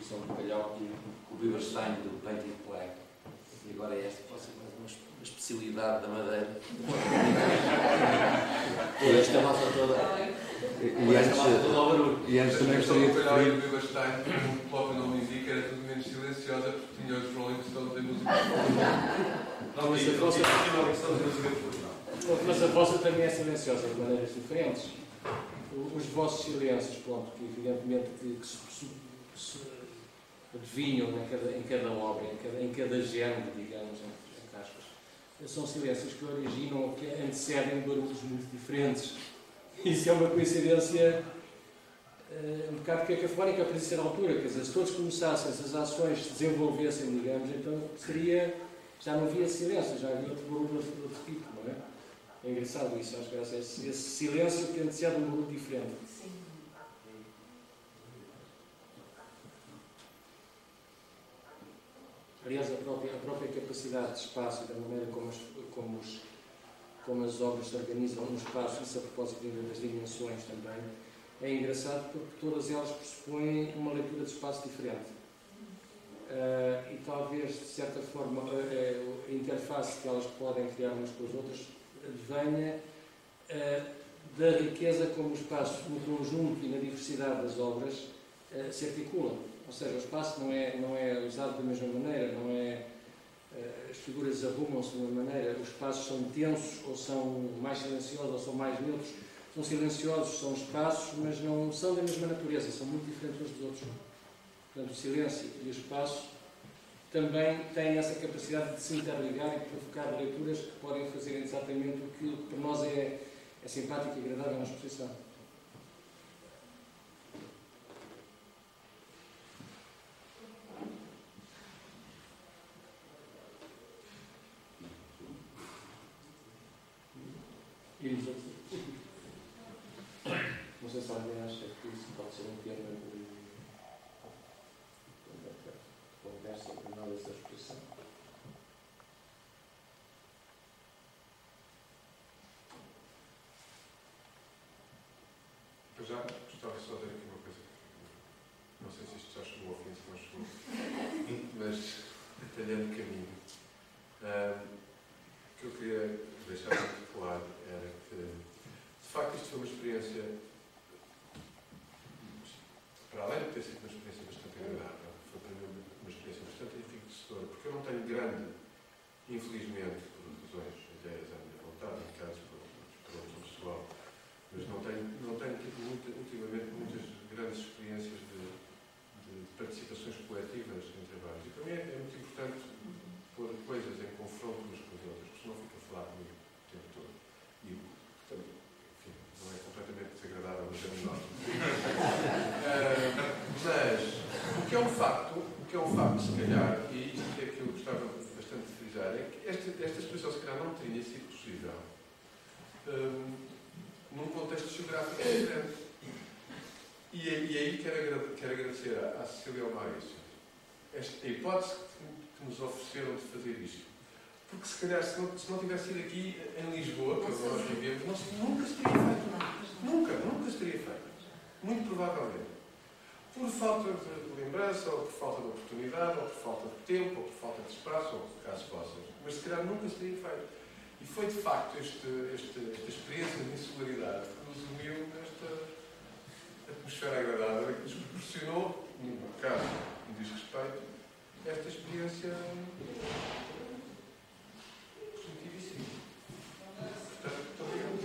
exposição 0.08 0.20
do 0.20 0.34
Calhau 0.36 0.78
e 0.80 0.84
o 1.34 1.38
Biberstein 1.38 1.96
do 2.04 2.22
Painting 2.24 2.54
Flag. 2.66 2.90
E 3.68 3.72
agora 3.74 3.96
é 3.96 4.06
esta, 4.08 4.22
pode 4.30 4.42
ser 4.42 4.52
mais 4.58 4.70
uma, 4.80 4.88
es- 4.88 4.98
uma 5.18 5.24
especialidade 5.24 6.02
da 6.04 6.08
Madeira. 6.08 6.48
Toda 9.00 9.18
esta 9.20 9.42
malta 9.42 9.60
toda. 9.76 9.96
E 10.82 11.16
antes, 11.16 11.38
e 12.28 12.40
antes 12.40 12.58
também 12.58 12.78
gostaria 12.78 13.08
de 13.08 13.14
Calhau 13.14 13.42
e 13.42 13.46
referir, 13.46 13.58
o 13.58 13.62
Biberstein, 13.62 14.12
como 14.24 14.54
o 14.56 14.58
próprio 14.70 15.00
nome 15.00 15.18
indica, 15.24 15.52
era 15.52 15.62
tudo 15.70 15.82
menos 15.88 16.06
silenciosa 16.06 16.72
porque 16.72 17.04
tinha 17.04 17.16
os 17.18 17.36
Rolling 17.36 17.62
Stones 17.70 17.98
em 17.98 18.02
música. 18.02 18.32
Não, 19.76 19.90
mas 19.92 20.08
a 20.08 20.12
vossa, 20.18 20.40
mas 22.48 22.64
a 22.64 22.68
vossa 22.68 22.98
também 23.00 23.24
é 23.26 23.30
silenciosa 23.30 23.88
de 23.88 23.96
maneiras 24.00 24.34
diferentes. 24.34 24.84
Os 25.96 26.06
vossos 26.08 26.46
silêncios, 26.46 26.98
pronto, 27.04 27.32
que 27.38 27.44
evidentemente 27.46 28.10
que, 28.20 28.36
que 28.40 28.48
se, 28.48 28.58
se, 28.72 28.88
se 29.36 29.58
adivinham 30.54 31.10
em 31.10 31.28
cada, 31.30 31.52
em 31.52 31.64
cada 31.64 31.92
obra, 31.92 32.26
em 32.26 32.38
cada, 32.38 32.62
em 32.62 32.74
cada 32.74 33.02
género, 33.02 33.52
digamos, 33.56 34.00
entre, 34.00 34.60
aspas, 34.62 34.84
são 35.46 35.68
silêncios 35.68 36.14
que 36.14 36.26
originam, 36.26 36.94
que 36.94 37.06
antecedem 37.08 37.82
barulhos 37.82 38.22
muito 38.24 38.50
diferentes. 38.52 39.14
Isso 39.86 40.10
é 40.10 40.14
uma 40.14 40.30
coincidência 40.30 41.24
eh, 42.32 42.70
um 42.72 42.76
bocado 42.76 43.08
cacafónica 43.08 43.64
para 43.64 43.78
dizer 43.78 44.00
a 44.00 44.04
altura, 44.04 44.34
quer 44.34 44.48
dizer, 44.48 44.66
se 44.66 44.74
todos 44.74 44.92
começassem, 44.92 45.52
se 45.52 45.64
as 45.64 45.76
ações 45.76 46.24
se 46.24 46.30
desenvolvessem, 46.32 47.20
digamos, 47.20 47.50
então 47.50 47.82
seria 47.98 48.54
já 49.00 49.16
não 49.16 49.26
havia 49.26 49.48
silêncio, 49.48 49.98
já 50.00 50.10
havia 50.10 50.30
outro 50.30 50.44
barulho 50.46 50.82
de 50.82 51.02
outro 51.02 51.18
tipo, 51.26 51.46
não 51.56 51.72
é? 51.72 51.76
É 52.44 52.52
engraçado 52.52 53.00
isso, 53.00 53.18
acho 53.18 53.30
que 53.30 53.36
esse, 53.38 53.88
esse 53.88 53.94
silêncio 53.94 54.68
que 54.68 54.82
antecede 54.82 55.16
um 55.18 55.30
barulho 55.30 55.52
diferente. 55.52 55.96
Aliás, 62.48 62.72
a 62.72 62.76
própria, 62.76 63.12
a 63.14 63.18
própria 63.18 63.50
capacidade 63.50 64.14
de 64.14 64.20
espaço 64.20 64.64
e 64.64 64.74
da 64.74 64.80
maneira 64.80 65.06
como 65.12 65.28
as, 65.28 65.36
como, 65.76 66.00
os, 66.00 66.22
como 67.06 67.26
as 67.26 67.42
obras 67.42 67.68
se 67.68 67.76
organizam 67.76 68.24
no 68.24 68.38
espaço, 68.38 68.82
isso 68.84 69.00
a 69.00 69.02
propósito 69.02 69.42
das 69.68 69.82
dimensões 69.82 70.44
também, 70.46 70.82
é 71.42 71.54
engraçado 71.54 72.10
porque 72.14 72.28
todas 72.40 72.72
elas 72.72 72.90
pressupõem 72.92 73.74
uma 73.76 73.92
leitura 73.92 74.24
de 74.24 74.32
espaço 74.32 74.66
diferente. 74.66 75.10
Ah, 76.30 76.90
e 76.90 76.98
talvez, 77.06 77.52
de 77.60 77.66
certa 77.66 78.00
forma, 78.02 78.42
a, 78.44 78.46
a- 78.56 79.34
interface 79.34 80.00
que 80.02 80.08
elas 80.08 80.26
podem 80.40 80.70
criar 80.70 80.92
umas 80.94 81.10
com 81.12 81.26
as 81.26 81.34
outras 81.34 81.68
venha 82.30 82.80
ah, 83.50 83.92
da 84.38 84.52
riqueza 84.52 85.08
como 85.08 85.32
o 85.32 85.34
espaço, 85.34 85.84
no 85.90 86.00
conjunto 86.00 86.66
e 86.66 86.70
na 86.70 86.78
diversidade 86.78 87.42
das 87.42 87.60
obras, 87.60 88.08
ah, 88.54 88.72
se 88.72 88.86
articulam. 88.86 89.38
Ou 89.68 89.74
seja, 89.74 89.96
o 89.96 89.98
espaço 89.98 90.40
não 90.40 90.52
é, 90.52 90.78
não 90.78 90.96
é 90.98 91.20
usado 91.28 91.58
da 91.58 91.64
mesma 91.64 91.88
maneira, 91.88 92.32
não 92.32 92.50
é, 92.52 92.86
ah, 93.54 93.92
as 93.92 93.98
figuras 93.98 94.46
arrumam-se 94.46 94.92
de 94.92 94.98
uma 94.98 95.24
maneira, 95.24 95.60
os 95.60 95.68
espaços 95.68 96.08
são 96.08 96.24
tensos, 96.32 96.80
ou 96.88 96.96
são 96.96 97.52
mais 97.62 97.80
silenciosos, 97.80 98.32
ou 98.32 98.40
são 98.40 98.54
mais 98.54 98.80
neutros. 98.80 99.10
São 99.54 99.64
silenciosos, 99.64 100.40
são 100.40 100.54
espaços, 100.54 101.18
mas 101.18 101.42
não 101.42 101.72
são 101.74 101.96
da 101.96 102.02
mesma 102.02 102.28
natureza, 102.28 102.72
são 102.72 102.86
muito 102.86 103.06
diferentes 103.06 103.42
uns 103.42 103.52
dos 103.58 103.66
outros. 103.66 103.84
Portanto, 104.74 104.92
o 104.92 104.96
silêncio 104.96 105.50
e 105.66 105.68
o 105.68 105.72
espaço 105.72 106.30
também 107.12 107.60
têm 107.74 107.98
essa 107.98 108.20
capacidade 108.20 108.76
de 108.76 108.82
se 108.82 108.96
interligar 108.98 109.56
e 109.56 109.60
provocar 109.62 110.16
leituras 110.18 110.60
que 110.60 110.80
podem 110.80 111.12
fazer 111.12 111.40
exatamente 111.44 111.98
o 112.04 112.12
que 112.20 112.46
para 112.50 112.60
nós 112.60 112.84
é, 112.84 113.20
é 113.64 113.68
simpático 113.68 114.20
e 114.20 114.32
agradável 114.32 114.60
na 114.60 114.64
exposição. 114.64 115.10
E 128.00 128.10
os 128.10 128.28
outros? 128.28 128.46
Não 130.82 130.90
sei 130.90 131.02
se 131.02 131.12
alguém 131.12 131.42
acha 131.42 131.66
que 131.82 131.88
isso 131.88 132.06
pode 132.16 132.34
ser 132.36 132.44
um 132.44 132.58
tema 132.64 132.92
de 132.92 133.18
de 136.28 136.30
conversa 136.30 136.74
para 136.74 136.96
nós 136.96 137.10
dessa 137.10 137.32
exposição. 137.32 137.78
Eu 146.00 146.06
já 146.06 146.16
gostava 146.22 146.80
só 146.80 146.96
de 146.96 147.02
dizer 147.02 147.16
aqui 147.16 147.26
uma 147.28 147.40
coisa. 147.40 147.60
Não 148.82 148.92
sei 148.92 149.06
se 149.08 149.16
isto 149.18 149.40
já 149.40 149.44
chegou 149.44 149.70
ao 149.70 149.84
fim, 149.84 149.96
se 149.96 150.10
não 150.10 150.18
chegou. 150.18 150.46
Mas, 151.56 152.04
detalhando 152.56 152.94
o 152.94 152.96
caminho. 152.96 153.28
ah, 154.24 154.64
o 155.58 155.60
que 155.60 155.66
eu 155.66 155.72
queria 155.72 156.20
deixar 156.48 156.70
muito 156.70 157.14
claro 157.14 157.44
era 157.68 157.90
que, 158.10 158.16
de 158.16 159.08
facto, 159.10 159.36
isto 159.36 159.48
foi 159.50 159.58
uma 159.60 159.66
experiência, 159.68 160.24
para 163.10 163.24
além 163.24 163.40
de 163.40 163.52
ter 163.54 163.64
sido 163.64 163.80
uma 163.80 163.90
experiência 163.90 164.24
bastante 164.30 164.54
agradável, 164.60 165.12
foi 165.32 165.42
para 165.42 165.50
mim 165.58 165.82
uma 166.02 166.12
experiência 166.12 166.46
bastante 166.46 166.78
enriquecedora, 166.78 167.48
porque 167.48 167.68
eu 167.68 167.74
não 167.74 167.82
tenho 167.82 168.06
grande, 168.06 168.54
infelizmente, 169.30 170.02
por 170.14 170.30
razões, 170.46 170.78
ideias 171.02 171.30
à 171.34 171.38
minha 171.42 171.58
vontade, 171.66 172.06
em 172.06 172.14
casos 172.22 172.42
por, 172.54 172.62
por 172.62 173.18
outro 173.18 173.42
pessoal, 173.50 173.82
mas 174.54 174.62
não 174.70 174.80
tenho, 174.86 175.04
não 175.26 175.36
tenho 175.42 175.58
tido 175.58 175.78
muita, 175.90 176.08
ultimamente 176.14 176.70
muitas 176.70 177.02
grandes 177.34 177.66
experiências 177.66 178.20
de, 178.30 178.40
de 179.26 179.36
participações 179.58 180.16
coletivas 180.30 180.86
em 180.86 181.04
trabalhos. 181.10 181.42
E 181.46 181.50
para 181.50 181.66
mim 181.66 181.74
é, 181.74 181.82
é 181.82 181.98
muito 181.98 182.14
importante 182.14 182.62
pôr 183.36 183.54
coisas 183.68 183.94
em 184.02 184.10
confronto 184.18 184.62
umas 184.66 184.82
com 184.82 184.98
as 184.98 185.04
outras, 185.06 185.28
porque 185.30 185.42
senão 185.46 185.56
fica 185.62 185.78
a 185.78 185.82
falar 185.94 186.06
comigo 186.10 186.34
o 186.34 186.72
tempo 186.72 186.88
todo. 186.98 187.14
E, 187.68 187.72
portanto, 187.78 188.50
enfim, 188.98 189.14
não 189.38 189.48
é 189.54 189.58
completamente 189.62 190.12
desagradável, 190.18 190.66
mas 190.72 190.82
é 190.82 190.90
menor. 190.98 191.20
mas, 193.62 194.02
o 194.58 194.62
que 194.68 194.74
é 194.76 194.80
um 194.80 194.90
facto, 194.90 195.38
o 195.38 195.66
que 195.70 195.76
é 195.76 195.80
um 195.80 195.96
facto, 195.96 196.18
se 196.18 196.32
calhar, 196.34 196.82
e 196.92 197.14
isto 197.14 197.38
é 197.38 197.46
que 197.46 197.60
eu 197.62 197.68
gostava 197.68 198.10
bastante 198.10 198.66
de 198.66 198.74
frisar, 198.74 199.14
é 199.14 199.30
que 199.30 199.48
esta, 199.48 199.70
esta 199.86 200.00
exposição, 200.02 200.32
se 200.32 200.40
calhar, 200.40 200.64
não 200.64 200.74
teria 200.74 201.04
sido 201.04 201.30
possível 201.48 201.72
hum, 202.88 203.34
num 204.12 204.28
contexto 204.28 204.70
geográfico 204.70 205.16
diferente. 205.22 205.88
E, 207.14 207.30
aí- 207.30 207.52
e 207.52 207.58
aí 207.58 207.78
quero, 207.82 208.36
quero 208.36 208.54
agradecer 208.54 208.98
à, 209.00 209.22
à 209.22 209.26
Cecília 209.26 209.64
Maurício 209.70 210.18
esta 210.94 211.28
hipótese 211.28 211.76
que, 211.76 212.38
que 212.40 212.46
nos 212.50 212.60
ofereceram 212.60 213.16
de 213.16 213.22
fazer 213.22 213.60
isto. 213.64 213.86
Porque 214.50 214.66
se 214.68 214.80
calhar 214.80 215.04
se 215.04 215.20
não, 215.20 215.38
se 215.38 215.52
não 215.52 215.58
tivesse 215.60 215.88
sido 215.90 216.00
aqui 216.00 216.42
em 216.58 216.76
Lisboa, 216.76 217.24
que 217.26 217.32
nós 217.32 217.62
vivemos, 217.70 218.06
não 218.08 218.16
se- 218.16 218.34
nunca 218.36 218.66
se 218.68 218.74
teria 218.76 218.94
feito. 218.94 219.84
Nunca, 219.84 220.14
nunca 220.14 220.52
se 220.52 220.58
teria 220.58 220.80
feito. 220.80 221.08
Muito 221.64 221.88
provavelmente. 221.88 222.48
Por 223.34 223.50
falta 223.50 223.92
de 223.94 224.42
lembrança, 224.42 224.90
ou 224.90 225.02
por 225.04 225.12
falta 225.12 225.42
de 225.42 225.48
oportunidade, 225.50 226.18
ou 226.20 226.26
por 226.30 226.42
falta 226.44 226.68
de 226.70 226.84
tempo, 226.86 227.20
ou 227.22 227.28
por 227.28 227.34
falta 227.40 227.62
de 227.64 227.70
espaço, 227.74 228.16
ou 228.16 228.22
por 228.22 228.44
caso 228.50 228.66
possas. 228.66 229.04
Mas 229.24 229.34
se 229.36 229.42
calhar 229.42 229.66
nunca 229.66 229.88
se 229.90 229.96
teria 229.96 230.18
feito. 230.18 230.48
E 231.08 231.14
foi 231.14 231.28
de 231.28 231.42
facto 231.42 231.80
este, 231.80 232.08
este, 232.36 232.60
esta 232.74 232.90
experiência 232.90 233.44
de 233.44 233.54
insularidade 233.54 234.28
que 234.28 234.44
nos 234.46 234.58
uniu 234.72 235.08
nesta 235.16 235.48
atmosfera 236.70 237.20
agradável 237.22 237.74
que 237.76 237.82
nos 237.84 237.94
proporcionou, 237.94 238.88
no 239.02 239.30
caso 239.42 239.70
que 240.06 240.12
diz 240.22 240.32
respeito, 240.34 240.82
esta 241.46 241.70
experiência 241.70 242.36
positivíssima. 245.16 245.86
Portanto, 247.22 247.38
muito 247.38 247.62
obrigado. 247.64 247.98